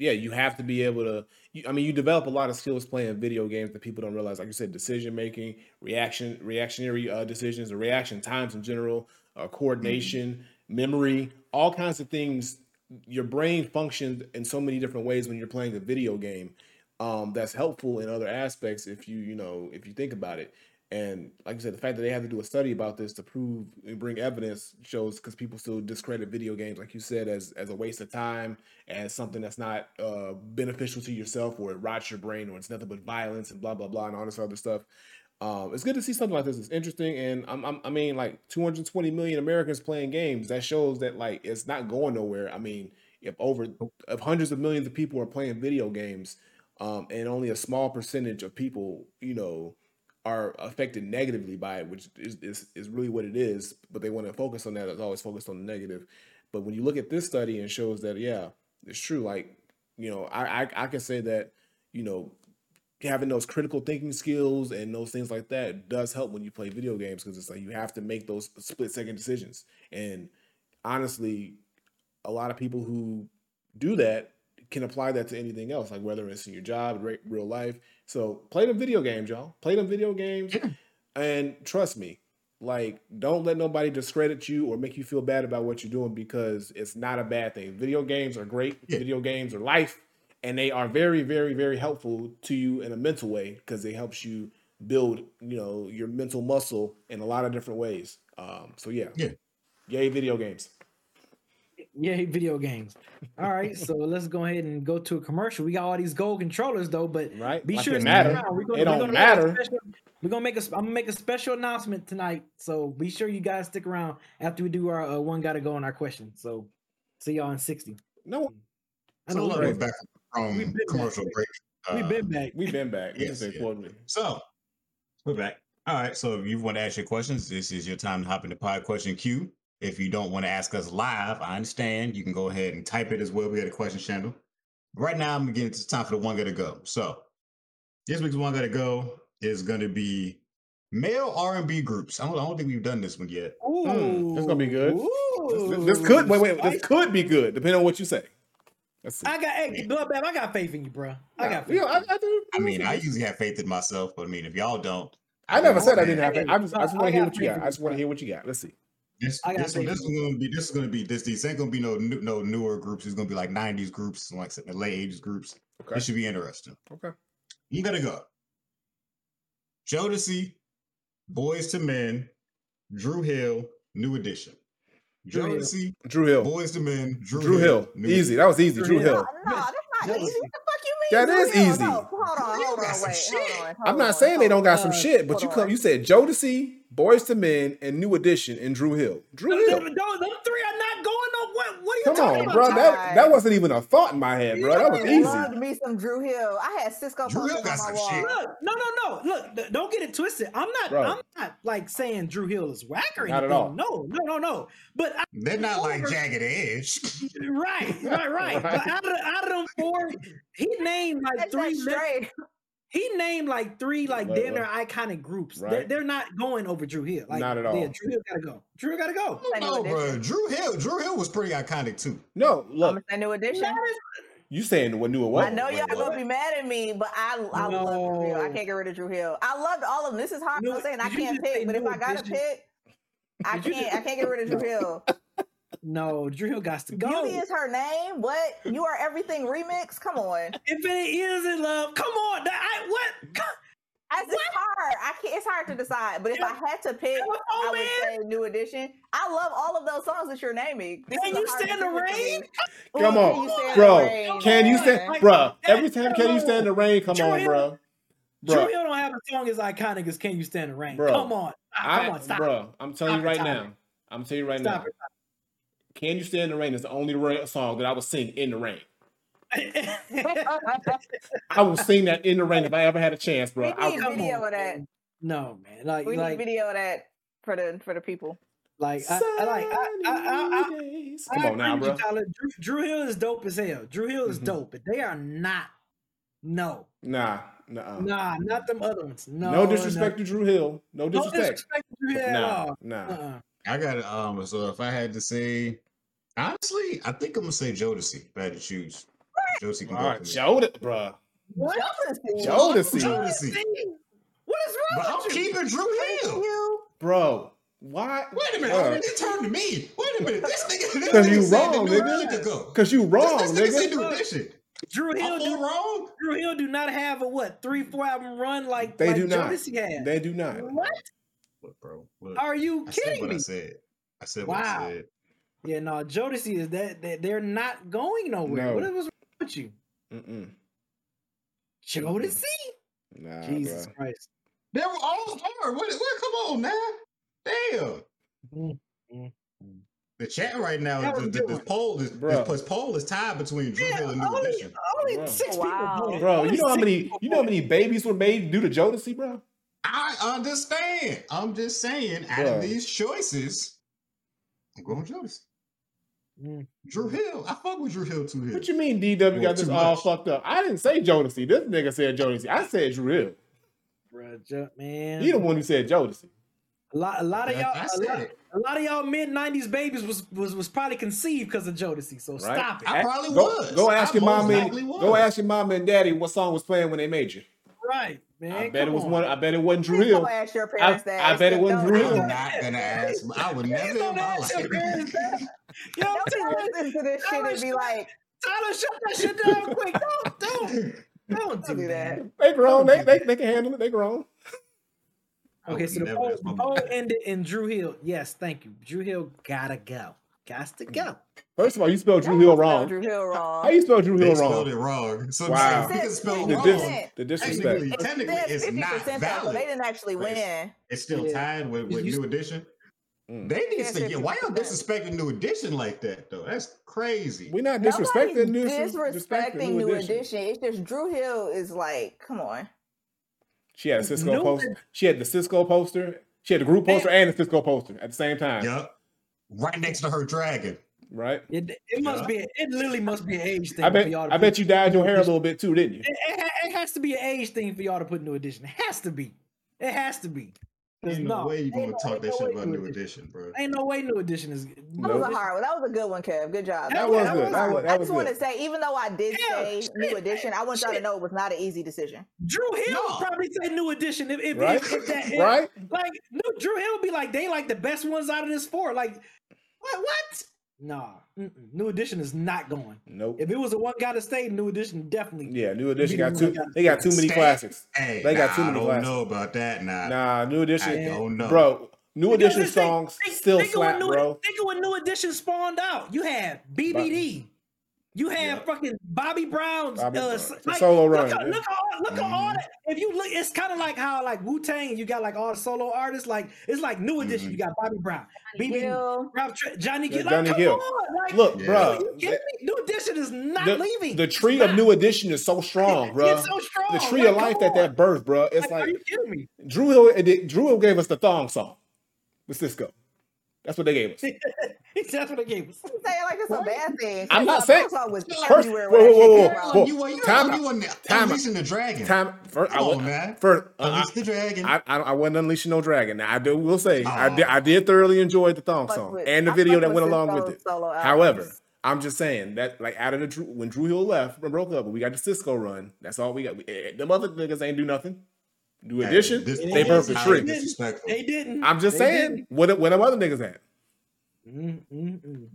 [0.00, 1.26] yeah, you have to be able to.
[1.52, 4.14] You, I mean, you develop a lot of skills playing video games that people don't
[4.14, 4.38] realize.
[4.38, 9.46] Like you said, decision making, reaction, reactionary uh, decisions, or reaction times in general, uh,
[9.48, 10.74] coordination, mm-hmm.
[10.74, 12.56] memory, all kinds of things.
[13.06, 16.54] Your brain functions in so many different ways when you're playing a video game,
[16.98, 20.54] um, that's helpful in other aspects if you you know if you think about it
[20.92, 23.12] And like I said, the fact that they had to do a study about this
[23.12, 27.28] to prove and bring evidence shows because people still discredit video games, like you said,
[27.28, 28.56] as as a waste of time,
[28.88, 32.70] as something that's not uh, beneficial to yourself, or it rots your brain, or it's
[32.70, 34.82] nothing but violence and blah blah blah and all this other stuff.
[35.40, 36.58] Um, it's good to see something like this.
[36.58, 40.48] It's interesting, and I'm, I'm, I mean, like 220 million Americans playing games.
[40.48, 42.52] That shows that like it's not going nowhere.
[42.52, 42.90] I mean,
[43.22, 43.66] if over
[44.08, 46.36] if hundreds of millions of people are playing video games,
[46.80, 49.76] um, and only a small percentage of people, you know,
[50.24, 53.74] are affected negatively by it, which is, is, is really what it is.
[53.90, 54.88] But they want to focus on that.
[54.88, 56.06] It's always focused on the negative.
[56.52, 58.48] But when you look at this study and shows that, yeah,
[58.86, 59.20] it's true.
[59.20, 59.56] Like,
[59.96, 61.52] you know, I, I, I can say that,
[61.92, 62.32] you know,
[63.02, 66.68] having those critical thinking skills and those things like that does help when you play
[66.68, 69.64] video games because it's like you have to make those split second decisions.
[69.90, 70.28] And
[70.84, 71.54] honestly,
[72.24, 73.26] a lot of people who
[73.78, 74.32] do that
[74.70, 77.78] can apply that to anything else, like whether it's in your job, real life.
[78.10, 79.54] So play them video games, y'all.
[79.60, 80.56] Play them video games,
[81.14, 82.18] and trust me,
[82.60, 86.12] like don't let nobody discredit you or make you feel bad about what you're doing
[86.12, 87.72] because it's not a bad thing.
[87.74, 88.80] Video games are great.
[88.88, 88.98] Yeah.
[88.98, 90.00] Video games are life,
[90.42, 93.94] and they are very, very, very helpful to you in a mental way because it
[93.94, 94.50] helps you
[94.88, 98.18] build, you know, your mental muscle in a lot of different ways.
[98.36, 99.28] Um, so yeah, yeah,
[99.86, 100.70] yay, video games.
[101.98, 102.94] Yay, video games.
[103.38, 105.64] All right, so let's go ahead and go to a commercial.
[105.64, 108.42] We got all these gold controllers though, but right, be like sure to matter.
[108.50, 109.54] We're gonna, it don't we're matter.
[109.54, 109.78] Special,
[110.22, 110.62] we're gonna make a.
[110.66, 114.62] I'm gonna make a special announcement tonight, so be sure you guys stick around after
[114.62, 116.32] we do our uh, one got to go on our question.
[116.36, 116.68] So
[117.18, 117.96] see y'all in sixty.
[118.24, 118.52] No,
[119.28, 119.50] I know.
[119.50, 119.92] So back
[120.32, 121.32] from commercial back.
[121.32, 121.46] break.
[121.88, 122.52] Uh, We've been back.
[122.54, 123.14] We've been back.
[123.16, 123.72] Yes, yeah.
[124.06, 124.40] So
[125.24, 125.60] we're back.
[125.86, 126.16] All right.
[126.16, 128.54] So if you want to ask your questions, this is your time to hop into
[128.54, 129.50] pod question queue.
[129.80, 132.14] If you don't want to ask us live, I understand.
[132.14, 133.48] You can go ahead and type it as well.
[133.48, 134.34] We got a question channel.
[134.94, 136.80] Right now, I'm getting to time for the one gotta go.
[136.84, 137.22] So
[138.06, 140.40] this week's one gotta go is gonna be
[140.92, 142.20] male R&B groups.
[142.20, 143.54] I don't, I don't think we've done this one yet.
[143.64, 144.98] Ooh, mm, it's gonna be good.
[144.98, 146.62] This, this, could wait, wait.
[146.62, 148.24] This could be good, depending on what you say.
[149.24, 151.14] I got hey, blood I got faith in you, bro.
[151.38, 151.76] I got faith.
[151.76, 152.44] Yeah, I, I, do.
[152.54, 155.14] I mean, I usually have faith in myself, but I mean, if y'all don't,
[155.48, 156.48] I never said I didn't have faith.
[156.48, 157.62] I just, I just want to hear what you got.
[157.62, 158.46] I just want to hear what you got.
[158.46, 158.74] Let's see.
[159.20, 161.70] This this, one, this is gonna be this is gonna be this these ain't gonna
[161.70, 163.04] be no no newer groups.
[163.04, 165.56] It's gonna be like '90s groups, like the late '80s groups.
[165.82, 165.94] Okay.
[165.94, 166.74] This should be interesting.
[166.90, 167.10] Okay.
[167.68, 168.20] You gotta go.
[169.86, 170.54] Jodeci,
[171.32, 172.30] Boyz II Men,
[172.94, 173.64] Dru Hill,
[173.94, 174.54] New Edition.
[175.28, 177.88] Jodeci, Dru Hill, Boyz II Men, Drew, Dru Hill.
[177.94, 178.10] Hill.
[178.10, 178.36] Easy.
[178.36, 178.80] That was easy.
[178.80, 179.16] Dru Hill.
[179.16, 179.26] Hill.
[179.46, 179.72] No, that's
[180.06, 180.40] not easy.
[180.40, 181.26] What the fuck you mean?
[181.26, 181.84] That is easy.
[181.84, 183.76] hold on, hold on, wait, hold on.
[183.86, 185.68] I'm not saying they don't got some shit, but you come.
[185.68, 189.20] You said Jodeci, Boyz II Men, and New Edition, and Dru Hill.
[189.34, 189.80] Dru Hill.
[189.80, 191.52] Those, those three are not going no.
[191.52, 192.14] What, what are you talking about?
[192.14, 192.54] Come talking on, about?
[192.54, 192.74] bro.
[192.74, 194.76] That that wasn't even a thought in my head, bro.
[194.76, 195.22] That was easy.
[195.22, 196.58] Loved me some Dru Hill.
[196.60, 198.24] I had Sisqó Dru Hill got some shit.
[198.24, 199.20] Look, no, no, no.
[199.24, 200.48] Look, don't get it twisted.
[200.54, 200.90] I'm not.
[200.90, 201.02] Bro.
[201.02, 203.34] I'm not like saying Dru Hill is whack or anything.
[203.34, 203.72] Not at all.
[203.72, 204.68] No, no, no, no.
[204.96, 207.00] But I, they're not over, like Jagged Edge.
[207.48, 208.62] right, right, right.
[208.62, 210.10] but out of out of them four,
[210.54, 211.74] he named like That's three.
[211.74, 212.30] straight
[212.90, 215.58] he named like three like right, damn near iconic groups.
[215.58, 215.70] Right.
[215.70, 217.24] They're, they're, not going over Dru Hill.
[217.28, 217.76] Like, not at all.
[217.76, 218.62] Yeah, Dru Hill gotta go.
[218.76, 219.40] Dru gotta go.
[219.60, 220.18] No, bro.
[220.18, 220.76] Dru Hill.
[220.76, 222.20] Dru Hill was pretty iconic too.
[222.34, 223.02] No, look.
[223.08, 223.72] I'm new edition.
[224.48, 225.46] You saying what new what?
[225.46, 227.84] I know y'all gonna be mad at me, but I I no.
[227.84, 228.40] love Dru Hill.
[228.40, 229.38] I can't get rid of Dru Hill.
[229.40, 230.20] I loved all of them.
[230.20, 230.66] This is hard.
[230.66, 232.68] I'm saying I can't pick, but if I gotta pick,
[233.44, 233.94] I can't.
[233.94, 235.04] I can't get rid of Dru Hill.
[235.82, 237.08] No, Dru Hill got to go.
[237.08, 238.20] Beauty is her name.
[238.20, 238.58] What?
[238.64, 239.98] You are everything remix.
[239.98, 240.50] Come on.
[240.68, 241.94] Infinite is in love.
[241.94, 242.46] Come on.
[242.46, 243.44] I, what?
[244.10, 244.94] I, it's hard.
[245.02, 245.36] I can't.
[245.36, 246.22] It's hard to decide.
[246.22, 247.88] But if I had to pick, on, I would man.
[248.02, 248.92] say New Edition.
[249.12, 251.04] I love all of those songs that you're naming.
[251.08, 252.42] This can you stand the rain?
[252.98, 254.38] Come Ooh, on, can bro.
[254.40, 255.52] Can you stand, bro?
[255.64, 257.02] Every time, can you stand the rain?
[257.02, 257.78] Come on, bro.
[258.42, 258.54] Bro.
[258.54, 261.12] Dru Hill don't have a song as iconic as "Can You Stand the Rain." Bro.
[261.12, 262.74] Come on, ah, come on, stop, bro.
[262.80, 263.72] I'm telling stop you right now.
[264.10, 264.86] I'm telling you right stop now.
[264.86, 264.94] It.
[265.94, 268.50] Can You Stand in the Rain is the only song that I would sing in
[268.50, 268.80] the rain.
[271.50, 273.74] I will sing that in the rain if I ever had a chance, bro.
[273.76, 274.80] We need video of that.
[275.20, 275.84] No, man.
[275.84, 277.08] Like we like, need video of that
[277.42, 278.38] for the for the people.
[278.78, 281.96] Like I, I like I, I, I, I Come on now, bro.
[281.96, 283.86] Dru, Dru Hill is dope as hell.
[283.90, 284.46] Dru Hill is mm-hmm.
[284.46, 285.66] dope, but they are not.
[286.42, 286.86] No.
[287.02, 287.40] Nah.
[287.68, 288.00] Nah.
[288.00, 289.28] Nah, not them other ones.
[289.28, 289.50] No.
[289.50, 290.24] No disrespect no.
[290.24, 290.82] to Dru Hill.
[290.94, 291.34] No disrespect.
[291.34, 292.32] No disrespect to Dru Hill.
[292.32, 292.74] Nah.
[292.80, 293.04] Nah.
[293.04, 293.40] Uh-uh.
[293.66, 294.04] I got.
[294.04, 294.44] Um.
[294.46, 295.78] So if I had to say,
[296.36, 298.16] honestly, I think I'm gonna say Jodeci.
[298.16, 299.06] If I had to choose,
[299.62, 301.14] Jodeci can All go right, Jodeci, bro.
[301.54, 301.78] What?
[302.08, 303.00] Jodeci.
[303.00, 303.54] Jodeci.
[304.46, 305.44] What is wrong but I'm with you?
[305.44, 305.86] keeping Dru
[306.22, 306.78] Hill.
[306.98, 308.24] Bro, why?
[308.32, 308.74] Wait a minute.
[308.74, 308.92] Bro.
[308.92, 309.90] It turned to me.
[309.96, 310.42] Wait a minute.
[310.42, 311.04] This nigga.
[311.04, 312.66] Because you wrong, nigga.
[312.66, 313.88] Because you wrong, this, this nigga.
[313.88, 313.90] nigga.
[313.90, 314.48] Say new edition.
[314.90, 316.08] Dru Hill do wrong.
[316.20, 319.26] Dru Hill do not have a what three four album run like They like do
[319.26, 319.50] not.
[319.50, 320.04] Jodeci had.
[320.04, 320.60] They do not.
[320.72, 320.88] What?
[321.62, 322.06] Look, bro.
[322.20, 323.36] Look, Are you I said kidding what me?
[323.36, 323.72] I said.
[324.20, 324.86] I said what Wow.
[324.86, 325.04] I said.
[325.64, 328.66] Yeah, no, Jodeci is that, that they're not going nowhere.
[328.66, 328.74] No.
[328.76, 329.72] What was wrong with you?
[330.12, 330.50] Mm-mm.
[331.86, 332.44] Jodeci?
[333.14, 333.94] Nah, Jesus bro.
[333.94, 334.28] Christ.
[334.72, 335.76] They were all hard.
[335.76, 336.72] What, what, come on man.
[337.44, 338.02] Damn.
[338.54, 338.78] Mm,
[339.14, 339.32] mm,
[339.64, 339.80] mm.
[340.18, 341.64] The chat right now, That was the, the, this one.
[341.64, 342.46] poll, this, Bruh.
[342.46, 344.72] this poll is tied between Dru Yeah, Hill and New only, Edition.
[344.98, 345.26] only Bro.
[345.26, 345.64] six Wow.
[345.64, 346.20] people voted.
[346.20, 348.60] Bro, Only you know how many people you know how many babies were made due
[348.60, 349.40] to Jodeci, bro?
[349.84, 351.24] I understand.
[351.30, 352.56] I'm just saying, out Bruh.
[352.56, 353.78] of these choices,
[354.76, 355.40] I'm going Jodeci.
[356.42, 356.66] Mm.
[356.86, 357.44] Dru Hill.
[357.48, 358.54] I fuck with Dru Hill too here.
[358.54, 360.02] What you mean DW Well, got this too all much.
[360.04, 360.42] fucked up?
[360.44, 361.46] I didn't say Jodeci.
[361.48, 362.46] This nigga said Jodeci.
[362.48, 363.30] I said Dru Hill.
[364.14, 365.22] Bruh, man.
[365.22, 366.26] He the one who said Jodeci.
[366.92, 368.38] A lot, a lot of y'all, I a said lot, it.
[368.52, 372.20] a lot of y'all mid '90s babies was was was probably conceived because of Jodeci.
[372.20, 372.42] So Right?
[372.42, 372.90] stop it.
[372.90, 373.72] I probably go, was.
[373.72, 374.54] Go ask I your most mama.
[374.54, 375.00] And, was.
[375.00, 377.42] go ask your mama and daddy what song was playing when they made you.
[377.90, 378.52] Right, man.
[378.52, 379.10] I bet it was on.
[379.10, 379.24] one.
[379.24, 380.20] I bet it wasn't Dru Please Hill.
[380.20, 381.34] don't ask your parents I- that.
[381.34, 382.20] I bet it wasn't Dru Hill.
[382.20, 383.24] I'm not gonna ask.
[383.36, 385.40] I would never in don't my ask your parents that.
[385.96, 388.08] Yo, Don't be Tyler, listening to this shit and be shut- like,
[388.44, 389.94] Tyler, shut that shit down quick.
[389.94, 390.70] Don't, don't,
[391.30, 392.18] don't don't do do that.
[392.18, 392.30] that.
[392.38, 392.86] They grown.
[392.86, 393.80] They, they they can handle it.
[393.80, 394.24] They grown.
[395.68, 397.96] Okay, so the never poll, the poll ended in Dru Hill.
[398.02, 398.74] Yes, thank you.
[398.84, 400.14] Dru Hill gotta go.
[400.46, 400.92] Gots to mm.
[400.92, 401.16] go.
[401.60, 402.88] First of all, you spelled Dru Y'all Hill spelled wrong.
[402.88, 403.64] Dru Hill wrong.
[403.64, 404.68] How you spell Dru They Hill spelled wrong?
[404.68, 405.30] it wrong.
[405.32, 405.84] So Wow.
[405.90, 407.62] if you can spell The, wrong, dis- the disrespect.
[407.64, 409.56] technically, It technically said it's not 50% though, valid.
[409.56, 410.72] they didn't actually But it's- win.
[410.88, 411.32] It's still Yeah.
[411.32, 412.66] tied with, with New Edition.
[413.30, 413.48] Mm.
[413.50, 414.20] They need to get.
[414.22, 414.54] Why y'all 50%.
[414.54, 416.44] disrespecting New Edition like that though?
[416.44, 417.50] That's crazy.
[417.52, 420.38] We're not disrespecting New disrespecting New Edition.
[420.38, 422.68] It's just Dru Hill is like, come on.
[423.76, 424.76] She had a Sisqó New poster.
[424.92, 426.22] She had the Sisqó poster.
[426.42, 428.64] She had the group poster and the Sisqó poster at the same time.
[428.64, 428.96] Yup.
[429.50, 430.78] Right next to her dragon.
[431.12, 431.42] Right.
[431.50, 432.26] It, it must Yeah.
[432.26, 432.36] be.
[432.56, 433.84] It literally must be an age thing.
[433.84, 434.10] I for bet.
[434.10, 436.00] y'all to I bet you dyed your hair a little bit too, didn't you?
[436.00, 438.64] It, it, it has to be an age thing for y'all to put New Edition.
[438.64, 439.32] It has to be.
[439.80, 440.52] It has to be.
[441.02, 442.84] Ain't no, no, way you ain't gonna no- talk that no shit about New New
[442.84, 443.52] Edition- Edition, bro.
[443.58, 444.66] Ain't no way New Edition is.
[444.66, 445.14] That Nope.
[445.14, 445.62] was a hard one.
[445.62, 446.52] That was a good one, Kev.
[446.52, 446.90] Good job.
[446.90, 447.54] That That was that good.
[447.54, 449.80] That was, I that was just want to say, even though I did Yeah, say
[449.80, 452.26] shit, New Edition, I want y'all to know it was not an easy decision.
[452.44, 453.00] Dru Hill No.
[453.08, 454.76] would probably say New Edition if, if, Right.
[454.76, 455.70] if, if that if- Right.
[455.90, 458.66] like New, Dru Hill would be like they like the best ones out of this
[458.66, 458.92] four.
[458.92, 459.14] Like
[459.80, 459.98] what?
[460.00, 460.44] What?
[460.82, 461.08] Nah,
[461.38, 461.50] mm-mm.
[461.72, 462.96] New Edition is not going.
[463.06, 463.36] Nope.
[463.38, 465.48] If it was a one guy to stay, New Edition definitely.
[465.60, 466.62] Yeah, New Edition got one too.
[466.74, 467.34] They got too many Stay.
[467.34, 467.86] classics.
[467.94, 469.06] Hey, They got too many I don't classics.
[469.08, 469.84] know about that.
[469.84, 470.92] Nah, Nah, New Edition.
[470.98, 471.48] I don't know.
[471.48, 474.34] Bro, New Because Edition it's songs think- still think of slap, New, bro.
[474.42, 476.12] Think of when New Edition spawned out.
[476.14, 477.44] You have BBD.
[478.12, 478.58] You have Yeah.
[478.64, 480.34] fucking Bobby Brown's Bobby uh, Brown.
[480.34, 481.52] s- The solo look run, At, yeah.
[481.54, 482.68] Look at all, look at all that.
[482.86, 484.96] If you look, it's kind of like how like Wu Tang.
[484.98, 486.26] You got like all the solo artists.
[486.26, 487.48] Like it's like New Edition.
[487.48, 487.52] Mhm.
[487.52, 488.26] You got Bobby Brown,
[488.58, 489.30] BBD, Gill.
[489.32, 490.30] Ralph Tra- Johnny Yeah, Gill.
[490.30, 490.76] Johnny like, Gill.
[490.78, 491.66] Come on, like, Look, Yeah.
[491.66, 491.76] bro.
[491.82, 492.58] are you kidding me?
[492.62, 494.16] New Edition is not The, leaving.
[494.16, 494.76] the tree It's of not.
[494.76, 496.34] New Edition is so strong, bro.
[496.34, 496.88] It's so strong.
[496.92, 498.48] The tree Like, of life come that that birth, bro.
[498.50, 499.48] It's Like, are you kidding me?
[499.68, 500.46] Dru Hill.
[500.48, 501.76] Dru Hill gave us the thong song
[502.48, 502.90] with Sisqó.
[503.64, 504.22] That's what they gave us.
[505.12, 505.80] That's what they gave us.
[505.84, 507.26] You say it like it's a bad thing.
[507.30, 509.84] I'm not saying- off, was First- whoa, whoa, whoa, whoa, whoa.
[509.86, 510.74] you, you, Time you, out.
[510.76, 512.06] you Time unleashing the dragon.
[512.06, 512.72] Time first.
[512.72, 513.36] I, Come wa- on, man.
[513.36, 514.64] first uh, Unleash the dragon.
[514.64, 516.16] I, I, I wasn't unleashing no dragon.
[516.16, 519.28] Now I do will say I did I did thoroughly enjoy the thong song with-
[519.28, 520.62] and the I video that went with along with it.
[520.62, 521.62] solo However, albums.
[521.84, 524.72] I'm just saying that like out of the Dru, when Dru Hill left and broke
[524.72, 525.92] up, we got the Sisqó run.
[526.00, 526.56] That's all we got.
[526.56, 528.22] We, eh, them other niggas ain't do nothing.
[528.82, 530.46] New Hey, edition, this they poll is birthed a highly tree.
[530.52, 531.08] Disrespectful.
[531.10, 531.62] They didn't.
[531.64, 532.46] I'm just They saying didn't.
[532.50, 533.60] what what them other niggas at.
[534.48, 535.46] Mm, mm, mm.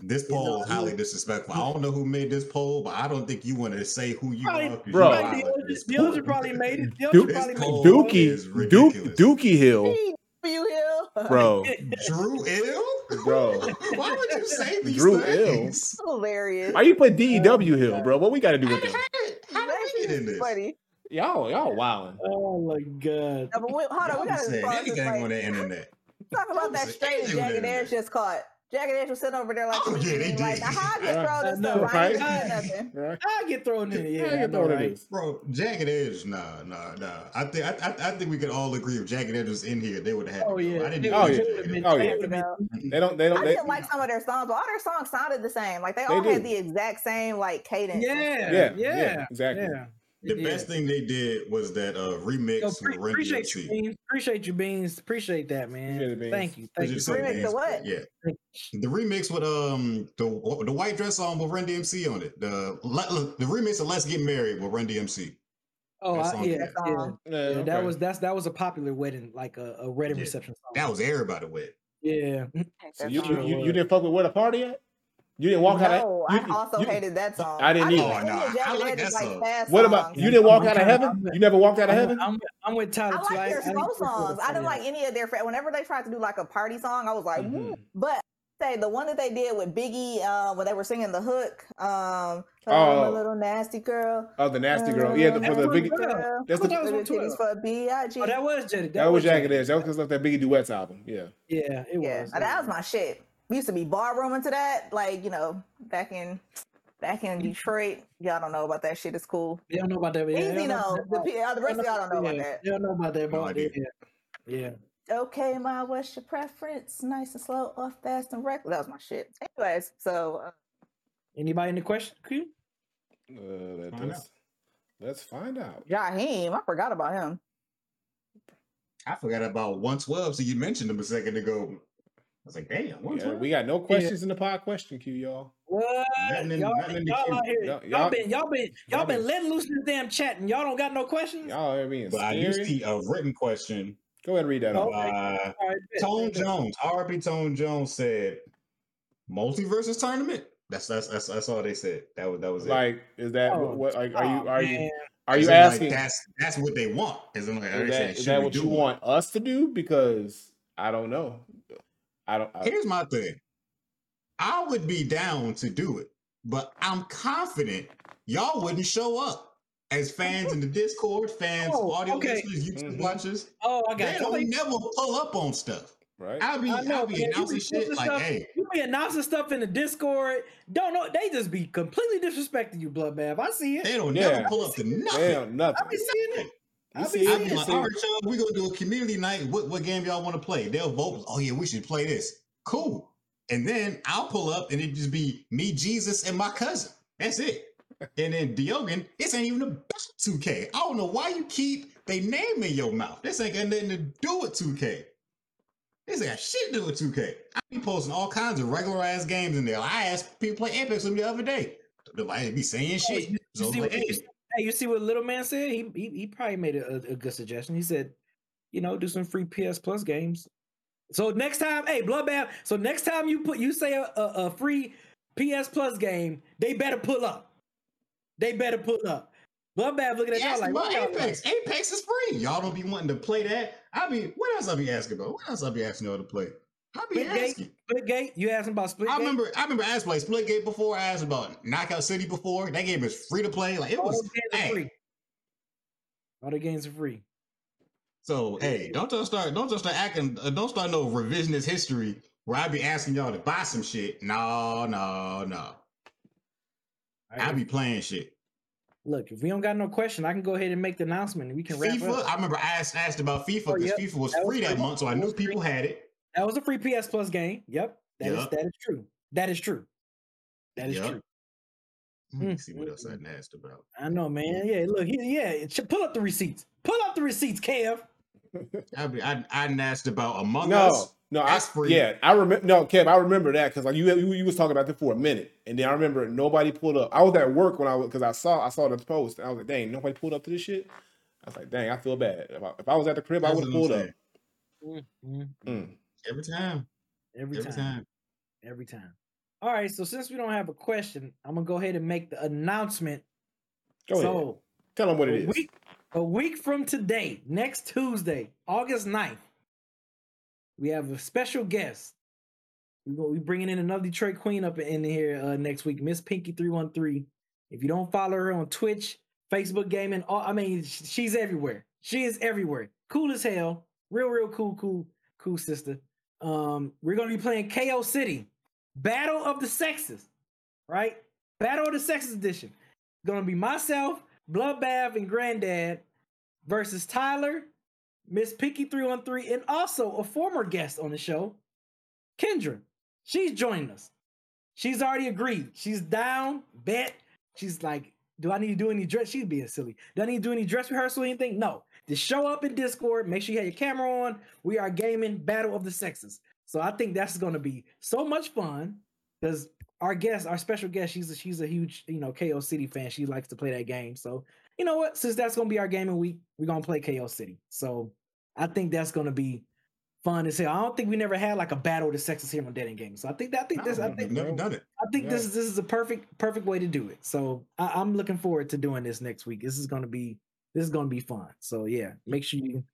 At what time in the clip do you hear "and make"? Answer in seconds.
260.70-260.96, 301.96-302.30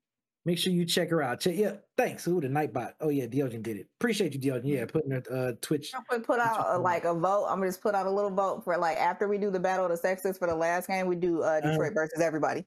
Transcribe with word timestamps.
make 0.44 0.58
sure 0.58 0.72
you 0.72 0.84
check 0.84 1.10
her 1.10 1.22
out. 1.22 1.40
Check 1.40 1.56
yeah, 1.56 1.76
thanks. 1.96 2.24
Who 2.24 2.40
the 2.40 2.48
Nightbot? 2.48 2.92
Oh 3.00 3.08
yeah, 3.08 3.26
Diogen 3.26 3.62
did 3.62 3.76
it. 3.76 3.88
Appreciate 3.98 4.34
you, 4.34 4.40
Diogen. 4.40 4.62
Yeah, 4.64 4.86
putting 4.86 5.10
her 5.10 5.22
uh 5.30 5.52
Twitch. 5.60 5.92
I'm 5.94 6.02
gonna 6.10 6.22
put 6.22 6.40
out 6.40 6.74
uh, 6.74 6.78
like 6.78 7.04
a 7.04 7.14
vote. 7.14 7.46
I'm 7.48 7.58
gonna 7.58 7.68
just 7.68 7.82
put 7.82 7.94
out 7.94 8.06
a 8.06 8.10
little 8.10 8.30
vote 8.30 8.64
for 8.64 8.76
like 8.76 8.96
after 8.98 9.28
we 9.28 9.38
do 9.38 9.50
the 9.50 9.60
battle 9.60 9.84
of 9.86 9.90
the 9.90 9.96
sexes 9.96 10.38
for 10.38 10.46
the 10.46 10.54
last 10.54 10.86
game, 10.88 11.06
we 11.06 11.16
do 11.16 11.42
uh 11.42 11.46
Uh-huh. 11.46 11.70
Detroit 11.70 11.92
versus 11.94 12.20
everybody. 12.20 12.64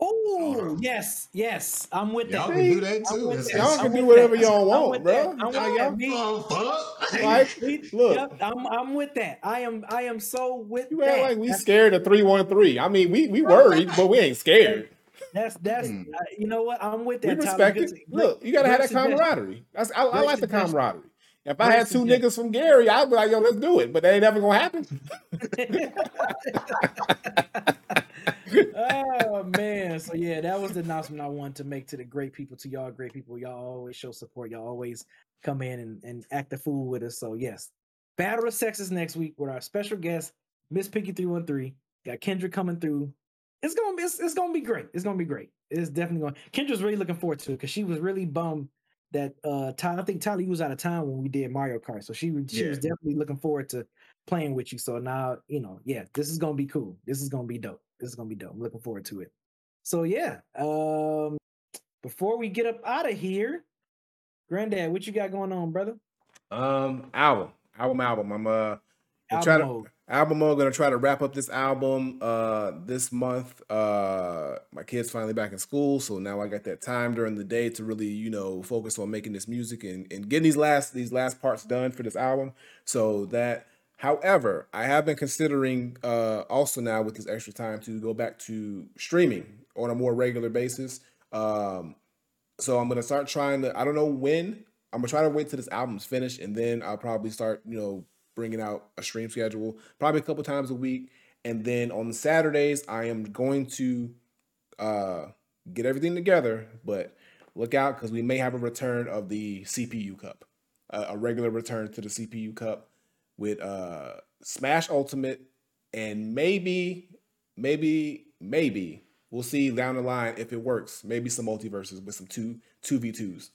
Oh 0.00 0.76
yes, 0.80 1.28
yes, 1.32 1.86
I'm 1.92 2.12
with 2.12 2.30
Y'all 2.30 2.48
that. 2.48 2.54
can 2.56 2.70
do 2.70 2.80
that 2.80 3.02
I'm 3.10 3.18
too. 3.18 3.28
with 3.28 3.46
that. 3.46 3.54
Y'all 3.56 3.76
can 3.76 3.86
I'm 3.86 3.94
do 3.94 4.04
whatever 4.06 4.36
that. 4.36 4.42
y'all 4.42 4.72
I'm 4.72 4.80
want, 4.80 4.90
with 4.90 5.02
bro. 5.02 5.12
that. 5.12 5.28
I'm 5.28 5.46
with 5.46 5.54
Y'all- 5.56 6.42
that. 6.42 6.86
Like, 7.22 7.58
we- 7.60 7.88
look, 7.92 8.14
yep, 8.16 8.32
I'm 8.40 8.66
I'm 8.66 8.94
with 8.94 9.14
that. 9.14 9.38
I 9.42 9.60
am 9.60 9.84
I 9.88 10.02
am 10.02 10.20
so 10.20 10.56
with 10.56 10.90
you 10.90 10.98
that. 10.98 11.08
act 11.08 11.22
like 11.22 11.38
we 11.38 11.46
That's- 11.48 11.60
scared 11.62 11.94
of 11.94 12.04
three 12.04 12.22
one 12.22 12.46
three. 12.46 12.78
I 12.78 12.88
mean, 12.88 13.10
we 13.10 13.28
we 13.28 13.42
worried, 13.42 13.90
but 13.96 14.08
we 14.08 14.18
ain't 14.18 14.36
scared. 14.36 14.88
That's 15.34 15.56
that's 15.56 15.88
Hmm. 15.88 16.02
uh, 16.14 16.18
you 16.38 16.46
know 16.46 16.62
what 16.62 16.82
I'm 16.82 17.04
with 17.04 17.22
that. 17.22 17.40
Tyler. 17.40 17.66
respect 17.66 17.76
it. 17.78 17.92
Look, 18.08 18.44
you 18.44 18.52
gotta 18.52 18.68
have 18.68 18.80
that 18.80 18.90
camaraderie. 18.90 19.64
That's 19.74 19.90
I, 19.94 20.04
I 20.04 20.20
like 20.22 20.40
the 20.40 20.48
camaraderie. 20.48 21.02
If 21.44 21.60
I 21.60 21.70
had 21.72 21.86
two 21.88 22.04
niggas 22.04 22.34
from 22.36 22.50
Gary, 22.50 22.88
I'd 22.88 23.08
be 23.08 23.16
like, 23.16 23.30
yo, 23.30 23.38
let's 23.38 23.56
do 23.56 23.80
it. 23.80 23.92
But 23.92 24.02
that 24.02 24.12
ain't 24.12 24.22
never 24.22 24.40
gonna 24.40 24.58
happen. 24.58 24.86
oh 28.76 29.44
man, 29.56 29.98
so 30.00 30.14
yeah, 30.14 30.40
that 30.40 30.60
was 30.60 30.72
the 30.72 30.80
announcement 30.80 31.20
I 31.20 31.26
wanted 31.28 31.56
to 31.56 31.64
make 31.64 31.86
to 31.88 31.96
the 31.96 32.04
great 32.04 32.32
people, 32.32 32.56
to 32.58 32.68
y'all 32.68 32.90
great 32.90 33.12
people. 33.12 33.38
Y'all 33.38 33.64
always 33.64 33.96
show 33.96 34.10
support. 34.12 34.50
Y'all 34.50 34.66
always 34.66 35.04
come 35.42 35.62
in 35.62 35.80
and, 35.80 36.04
and 36.04 36.24
act 36.30 36.50
the 36.50 36.58
fool 36.58 36.86
with 36.86 37.02
us. 37.02 37.18
So 37.18 37.34
yes, 37.34 37.70
Battle 38.16 38.46
of 38.46 38.54
Sexes 38.54 38.90
next 38.90 39.16
week 39.16 39.34
with 39.36 39.50
our 39.50 39.60
special 39.60 39.96
guest, 39.96 40.32
Miss 40.70 40.88
Pinky 40.88 41.12
three 41.12 41.26
one 41.26 41.46
three. 41.46 41.74
Got 42.04 42.20
Kendra 42.20 42.50
coming 42.50 42.78
through. 42.80 43.12
It's 43.62 43.74
gonna 43.74 43.96
be 43.96 44.02
it's, 44.02 44.18
it's 44.20 44.34
gonna 44.34 44.52
be 44.52 44.60
great. 44.62 44.86
It's 44.94 45.04
gonna 45.04 45.18
be 45.18 45.24
great. 45.24 45.50
It's 45.70 45.90
definitely 45.90 46.20
going. 46.20 46.36
Kendra's 46.52 46.82
really 46.82 46.96
looking 46.96 47.16
forward 47.16 47.38
to 47.40 47.52
it 47.52 47.56
because 47.56 47.70
she 47.70 47.84
was 47.84 47.98
really 47.98 48.24
bummed 48.24 48.68
that 49.12 49.34
uh 49.44 49.72
Tyler. 49.76 50.00
I 50.00 50.04
think 50.04 50.20
Tyler 50.22 50.44
was 50.46 50.60
out 50.60 50.70
of 50.70 50.78
town 50.78 51.06
when 51.08 51.18
we 51.22 51.28
did 51.28 51.50
Mario 51.50 51.78
Kart, 51.78 52.04
so 52.04 52.12
she 52.12 52.30
was- 52.30 52.50
she 52.50 52.66
was 52.68 52.78
definitely 52.78 53.16
looking 53.16 53.36
forward 53.36 53.68
to 53.70 53.86
playing 54.26 54.54
with 54.54 54.72
you. 54.72 54.78
So 54.78 54.98
now 54.98 55.38
you 55.48 55.60
know, 55.60 55.80
yeah, 55.84 56.04
this 56.14 56.30
is 56.30 56.38
gonna 56.38 56.54
be 56.54 56.66
cool. 56.66 56.96
This 57.06 57.20
is 57.20 57.28
gonna 57.28 57.46
be 57.46 57.58
dope. 57.58 57.82
This 58.00 58.08
is 58.10 58.14
gonna 58.14 58.28
be 58.28 58.34
dope. 58.34 58.52
I'm 58.54 58.60
looking 58.60 58.80
forward 58.80 59.04
to 59.06 59.20
it. 59.20 59.30
So 59.82 60.04
yeah, 60.04 60.40
um, 60.58 61.36
before 62.02 62.38
we 62.38 62.48
get 62.48 62.66
up 62.66 62.80
out 62.84 63.10
of 63.10 63.18
here, 63.18 63.64
Granddad, 64.48 64.90
what 64.90 65.06
you 65.06 65.12
got 65.12 65.30
going 65.30 65.52
on, 65.52 65.70
brother? 65.70 65.96
Um, 66.50 67.10
album, 67.14 67.50
album, 67.78 68.00
album. 68.00 68.32
I'm 68.32 68.46
uh, 68.46 68.76
I'm 69.30 69.38
Album 69.38 69.44
trying 69.44 69.60
to 69.60 69.90
album 70.08 70.38
mode. 70.38 70.58
Gonna 70.58 70.70
try 70.70 70.90
to 70.90 70.96
wrap 70.96 71.22
up 71.22 71.34
this 71.34 71.48
album 71.48 72.18
uh 72.20 72.72
this 72.84 73.12
month. 73.12 73.62
Uh, 73.70 74.56
my 74.72 74.82
kids 74.82 75.10
finally 75.10 75.34
back 75.34 75.52
in 75.52 75.58
school, 75.58 76.00
so 76.00 76.18
now 76.18 76.40
I 76.40 76.48
got 76.48 76.64
that 76.64 76.82
time 76.82 77.14
during 77.14 77.36
the 77.36 77.44
day 77.44 77.68
to 77.70 77.84
really 77.84 78.08
you 78.08 78.30
know 78.30 78.62
focus 78.62 78.98
on 78.98 79.10
making 79.10 79.34
this 79.34 79.46
music 79.46 79.84
and 79.84 80.10
and 80.10 80.28
getting 80.28 80.44
these 80.44 80.56
last 80.56 80.94
these 80.94 81.12
last 81.12 81.40
parts 81.40 81.64
done 81.64 81.92
for 81.92 82.02
this 82.02 82.16
album. 82.16 82.52
So 82.84 83.26
that. 83.26 83.66
However, 84.00 84.66
I 84.72 84.84
have 84.84 85.04
been 85.04 85.16
considering 85.16 85.94
uh 86.02 86.44
also 86.48 86.80
now 86.80 87.02
with 87.02 87.16
this 87.16 87.28
extra 87.28 87.52
time 87.52 87.80
to 87.80 88.00
go 88.00 88.14
back 88.14 88.38
to 88.40 88.86
streaming 88.96 89.44
on 89.76 89.90
a 89.90 89.94
more 89.94 90.14
regular 90.14 90.48
basis. 90.48 91.00
Um, 91.32 91.96
so 92.58 92.78
I'm 92.78 92.88
gonna 92.88 93.02
start 93.02 93.28
trying 93.28 93.60
to. 93.60 93.78
I 93.78 93.84
don't 93.84 93.94
know 93.94 94.06
when. 94.06 94.64
I'm 94.94 95.00
gonna 95.00 95.08
try 95.08 95.20
to 95.20 95.28
wait 95.28 95.50
till 95.50 95.58
this 95.58 95.68
album's 95.68 96.06
finished, 96.06 96.40
and 96.40 96.56
then 96.56 96.82
I'll 96.82 96.96
probably 96.96 97.28
start, 97.28 97.60
you 97.66 97.78
know, 97.78 98.06
bringing 98.34 98.58
out 98.58 98.86
a 98.96 99.02
stream 99.02 99.28
schedule, 99.28 99.76
probably 99.98 100.20
a 100.20 100.24
couple 100.24 100.44
times 100.44 100.70
a 100.70 100.74
week. 100.74 101.10
And 101.44 101.62
then 101.62 101.92
on 101.92 102.10
Saturdays, 102.14 102.82
I 102.88 103.04
am 103.04 103.24
going 103.24 103.66
to 103.66 104.14
uh, 104.78 105.24
get 105.74 105.84
everything 105.84 106.14
together. 106.14 106.68
But 106.86 107.14
look 107.54 107.74
out 107.74 107.96
because 107.96 108.12
we 108.12 108.22
may 108.22 108.38
have 108.38 108.54
a 108.54 108.58
return 108.58 109.08
of 109.08 109.28
the 109.28 109.62
CPU 109.64 110.18
Cup, 110.18 110.46
a 110.88 111.18
regular 111.18 111.50
return 111.50 111.92
to 111.92 112.00
the 112.00 112.08
CPU 112.08 112.56
Cup 112.56 112.89
with 113.40 113.60
uh, 113.60 114.12
Smash 114.42 114.88
Ultimate, 114.90 115.40
and 115.92 116.34
maybe, 116.34 117.08
maybe, 117.56 118.26
maybe 118.40 119.02
we'll 119.30 119.42
see 119.42 119.70
down 119.70 119.96
the 119.96 120.02
line 120.02 120.34
if 120.36 120.52
it 120.52 120.62
works. 120.62 121.02
Maybe 121.02 121.28
some 121.30 121.46
MultiVersus 121.46 122.04
with 122.04 122.14
some 122.14 122.28
two 122.28 122.60
two 122.82 123.00
v 123.00 123.10
twos. 123.10 123.50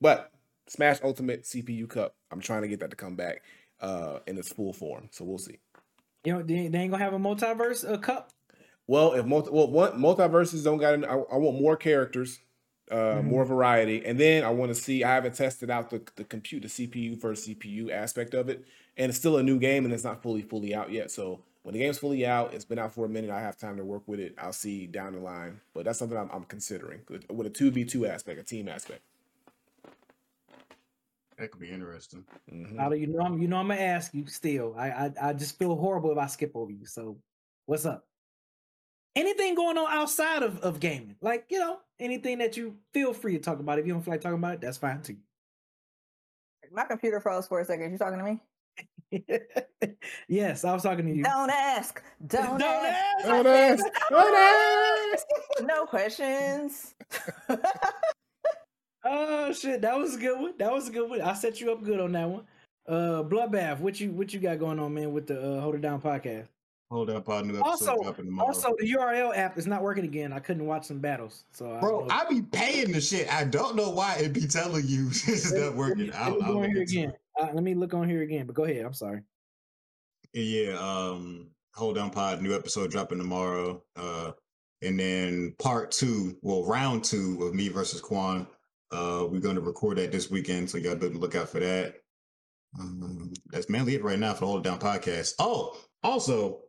But 0.00 0.30
Smash 0.68 0.98
Ultimate 1.02 1.42
CPU 1.44 1.88
Cup, 1.88 2.14
I'm 2.30 2.40
trying 2.40 2.62
to 2.62 2.68
get 2.68 2.80
that 2.80 2.90
to 2.90 2.96
come 2.96 3.16
back 3.16 3.42
uh, 3.80 4.18
in 4.26 4.38
its 4.38 4.52
full 4.52 4.72
form. 4.72 5.08
So 5.10 5.24
we'll 5.24 5.38
see. 5.38 5.58
You 6.24 6.34
know, 6.34 6.42
they, 6.42 6.68
they 6.68 6.78
ain't 6.78 6.90
gonna 6.90 7.02
have 7.02 7.14
a 7.14 7.18
multiverse 7.18 7.90
uh, 7.90 7.96
cup. 7.96 8.32
Well, 8.86 9.14
if 9.14 9.24
multi, 9.24 9.50
well, 9.50 9.70
one, 9.70 9.92
MultiVersus 9.98 10.64
don't 10.64 10.78
got, 10.78 11.02
I, 11.04 11.14
I 11.14 11.36
want 11.36 11.60
more 11.60 11.76
characters, 11.76 12.40
uh, 12.90 12.94
Mm-hmm. 12.94 13.28
more 13.28 13.44
variety, 13.44 14.04
and 14.04 14.18
then 14.18 14.44
I 14.44 14.50
want 14.50 14.70
to 14.70 14.74
see. 14.74 15.04
I 15.04 15.14
haven't 15.14 15.34
tested 15.34 15.70
out 15.70 15.90
the 15.90 16.02
the 16.16 16.24
compute, 16.24 16.62
the 16.62 16.68
CPU 16.68 17.20
versus 17.20 17.54
CPU 17.54 17.90
aspect 17.90 18.32
of 18.34 18.48
it, 18.48 18.64
and 18.98 19.08
it's 19.10 19.18
still 19.18 19.38
a 19.38 19.42
new 19.42 19.58
game 19.58 19.84
and 19.84 19.94
it's 19.94 20.04
not 20.04 20.22
fully 20.22 20.42
fully 20.42 20.74
out 20.74 20.90
yet. 20.92 21.10
So 21.10 21.40
when 21.62 21.72
the 21.72 21.78
game's 21.78 21.98
fully 21.98 22.26
out, 22.26 22.52
it's 22.52 22.64
been 22.64 22.78
out 22.78 22.92
for 22.92 23.06
a 23.06 23.08
minute. 23.08 23.30
I 23.30 23.40
have 23.40 23.56
time 23.56 23.76
to 23.78 23.84
work 23.84 24.02
with 24.06 24.20
it. 24.20 24.34
I'll 24.38 24.52
see 24.52 24.86
down 24.86 25.14
the 25.14 25.20
line, 25.20 25.60
but 25.72 25.84
that's 25.84 25.98
something 25.98 26.18
I'm, 26.18 26.28
I'm 26.32 26.44
considering 26.44 27.00
with, 27.08 27.30
with 27.30 27.46
a 27.46 27.50
two 27.50 27.70
v 27.70 27.84
two 27.84 28.06
aspect, 28.06 28.40
a 28.40 28.42
team 28.42 28.68
aspect. 28.68 29.02
That 31.38 31.52
could 31.52 31.60
be 31.60 31.70
interesting. 31.70 32.24
Mhm. 32.52 32.76
Tyler, 32.76 32.96
you 32.96 33.06
know, 33.06 33.20
I'm 33.20 33.40
you 33.40 33.46
know 33.46 33.58
I'm 33.58 33.68
gonna 33.68 33.80
ask 33.80 34.12
you 34.12 34.26
still. 34.26 34.74
I, 34.76 34.88
I 34.90 35.12
I 35.22 35.32
just 35.32 35.56
feel 35.58 35.76
horrible 35.76 36.10
if 36.10 36.18
I 36.18 36.26
skip 36.26 36.52
over 36.56 36.72
you. 36.72 36.84
So, 36.84 37.16
what's 37.66 37.86
up? 37.86 38.04
Anything 39.14 39.54
going 39.54 39.78
on 39.78 39.86
outside 39.90 40.42
of, 40.42 40.58
of 40.60 40.80
gaming? 40.80 41.16
Like 41.20 41.46
you 41.48 41.60
know, 41.60 41.78
anything 42.00 42.38
that 42.38 42.56
you 42.56 42.76
feel 42.92 43.12
free 43.12 43.34
to 43.34 43.38
talk 43.38 43.60
about. 43.60 43.78
If 43.78 43.86
you 43.86 43.92
don't 43.92 44.02
feel 44.02 44.14
like 44.14 44.20
talking 44.20 44.38
about 44.38 44.54
it, 44.54 44.60
that's 44.60 44.78
fine 44.78 45.00
too. 45.02 45.16
My 46.72 46.84
computer 46.84 47.20
froze 47.20 47.46
for 47.46 47.60
a 47.60 47.64
second. 47.64 47.92
You 47.92 47.98
talking 47.98 48.18
to 48.18 48.24
me? 48.24 48.40
yes, 50.28 50.64
I 50.64 50.72
was 50.74 50.82
talking 50.82 51.06
to 51.06 51.12
you. 51.14 51.22
Don't 51.24 51.50
ask. 51.50 52.02
Don't, 52.26 52.58
Don't 52.58 52.84
ask. 52.86 53.24
ask. 53.24 53.26
Don't 53.28 53.46
ask. 53.46 53.84
Don't 54.10 54.36
ask. 55.14 55.26
No 55.62 55.86
questions. 55.86 56.94
Oh 59.04 59.52
shit, 59.52 59.80
that 59.82 59.96
was 59.96 60.16
a 60.16 60.18
good 60.18 60.38
one. 60.40 60.54
That 60.58 60.72
was 60.72 60.88
a 60.88 60.92
good 60.92 61.08
one. 61.08 61.20
I 61.22 61.32
set 61.34 61.60
you 61.60 61.72
up 61.72 61.82
good 61.82 62.00
on 62.00 62.12
that 62.12 62.28
one. 62.28 62.44
Uh, 62.86 63.22
bloodbath. 63.22 63.80
What 63.80 63.98
you 64.00 64.10
what 64.12 64.32
you 64.32 64.40
got 64.40 64.58
going 64.58 64.78
on, 64.78 64.94
man? 64.94 65.12
With 65.12 65.26
the 65.26 65.40
uh, 65.40 65.60
Hold 65.60 65.76
It 65.76 65.80
Down 65.80 66.00
podcast. 66.00 66.46
Hold 66.90 67.10
up, 67.10 67.28
our 67.28 67.42
new 67.42 67.52
episode 67.58 67.68
Also, 67.68 68.02
dropping 68.02 68.24
tomorrow. 68.26 68.48
also 68.48 68.74
the 68.78 68.90
URL 68.94 69.36
app 69.36 69.58
is 69.58 69.66
not 69.66 69.82
working 69.82 70.04
again. 70.04 70.32
I 70.32 70.38
couldn't 70.38 70.64
watch 70.64 70.86
some 70.86 71.00
battles. 71.00 71.44
So 71.52 71.74
I 71.76 71.80
Bro, 71.80 72.00
don't. 72.00 72.12
I 72.12 72.24
be 72.30 72.40
paying 72.40 72.92
the 72.92 73.00
shit. 73.00 73.30
I 73.30 73.44
don't 73.44 73.76
know 73.76 73.90
why 73.90 74.14
it 74.16 74.32
be 74.32 74.46
telling 74.46 74.86
you 74.86 75.08
it's 75.10 75.52
not 75.52 75.74
working. 75.74 76.06
Let 76.06 76.14
me, 76.14 76.18
I'll, 76.18 76.30
let 76.32 76.40
me 76.40 76.46
I'll 76.46 76.52
go 76.52 76.56
on 76.58 76.62
look 76.62 76.70
here 76.72 76.82
again. 76.82 77.12
Uh, 77.38 77.48
let 77.52 77.62
me 77.62 77.74
look 77.74 77.94
on 77.94 78.08
here 78.08 78.22
again. 78.22 78.46
But 78.46 78.56
go 78.56 78.64
ahead. 78.64 78.84
I'm 78.84 78.94
sorry. 78.94 79.22
Yeah, 80.32 80.76
um, 80.78 81.50
Hold 81.74 81.96
Down 81.96 82.10
Pod, 82.10 82.42
new 82.42 82.54
episode 82.54 82.90
dropping 82.90 83.18
tomorrow. 83.18 83.82
Uh, 83.96 84.32
and 84.82 84.98
then 84.98 85.54
part 85.58 85.90
two, 85.90 86.36
well, 86.42 86.64
round 86.64 87.04
two 87.04 87.42
of 87.42 87.54
me 87.54 87.68
versus 87.68 88.00
Quan. 88.00 88.46
Uh, 88.90 89.26
we're 89.30 89.40
going 89.40 89.54
to 89.56 89.60
record 89.60 89.98
that 89.98 90.12
this 90.12 90.30
weekend, 90.30 90.68
so 90.70 90.78
y'all 90.78 90.94
better 90.96 91.14
look 91.14 91.34
out 91.34 91.48
for 91.48 91.60
that. 91.60 91.96
Um, 92.78 93.32
that's 93.46 93.68
mainly 93.70 93.94
it 93.94 94.04
right 94.04 94.18
now 94.18 94.34
for 94.34 94.40
the 94.40 94.46
Hold 94.46 94.66
It 94.66 94.68
Down 94.68 94.78
podcast. 94.78 95.34
Oh, 95.38 95.76
also, 96.02 96.60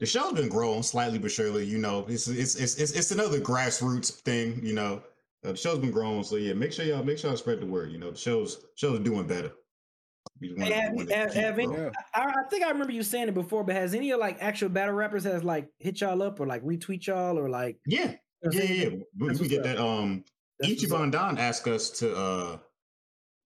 the 0.00 0.06
show's 0.06 0.32
been 0.34 0.48
growing 0.48 0.82
slightly 0.82 1.18
but 1.18 1.30
surely. 1.30 1.64
You 1.64 1.78
know, 1.78 2.04
it's 2.08 2.28
it's 2.28 2.54
it's 2.56 2.76
it's, 2.76 2.92
it's 2.92 3.10
another 3.10 3.40
grassroots 3.40 4.10
thing. 4.20 4.60
You 4.64 4.74
know, 4.74 5.02
uh, 5.44 5.52
the 5.52 5.56
show's 5.56 5.78
been 5.78 5.90
growing, 5.90 6.24
so 6.24 6.36
yeah, 6.36 6.52
make 6.54 6.72
sure 6.72 6.84
y'all 6.84 7.02
make 7.04 7.18
sure 7.18 7.30
y'all 7.30 7.36
spread 7.36 7.60
the 7.60 7.66
word. 7.66 7.92
You 7.92 7.98
know, 7.98 8.10
the 8.10 8.18
show's 8.18 8.64
show's 8.74 9.00
doing 9.00 9.26
better. 9.26 9.48
We 9.48 9.50
just 9.50 9.50
wanna- 9.50 9.52
Hey, 9.52 9.58
have, 10.58 11.10
have, 11.10 11.34
have 11.34 11.58
any. 11.58 11.72
Yeah. 11.72 11.90
I, 12.14 12.24
I 12.24 12.42
think 12.50 12.64
I 12.64 12.70
remember 12.70 12.92
you 12.92 13.02
saying 13.02 13.28
it 13.28 13.34
before, 13.34 13.64
but 13.64 13.74
has 13.74 13.94
any 13.94 14.10
of 14.10 14.20
like 14.20 14.38
actual 14.40 14.68
battle 14.68 14.94
rappers 14.94 15.24
has 15.24 15.44
like 15.44 15.68
hit 15.78 16.00
y'all 16.00 16.22
up 16.22 16.40
or 16.40 16.46
like 16.46 16.62
retweet 16.64 17.06
y'all 17.06 17.38
or 17.38 17.48
like 17.48 17.78
Yeah, 17.86 18.00
you 18.00 18.06
know 18.06 18.14
what 18.40 18.54
I'm 18.54 18.60
yeah, 18.60 18.74
yeah. 18.74 18.88
We, 19.18 19.28
we 19.36 19.48
get 19.48 19.58
up. 19.60 19.64
that. 19.64 19.78
Um, 19.78 20.24
That's 20.60 20.70
what's. 20.72 20.84
Ichiban 20.84 21.10
Don 21.12 21.38
asked 21.38 21.66
us 21.68 21.90
to 21.90 22.14
uh 22.16 22.58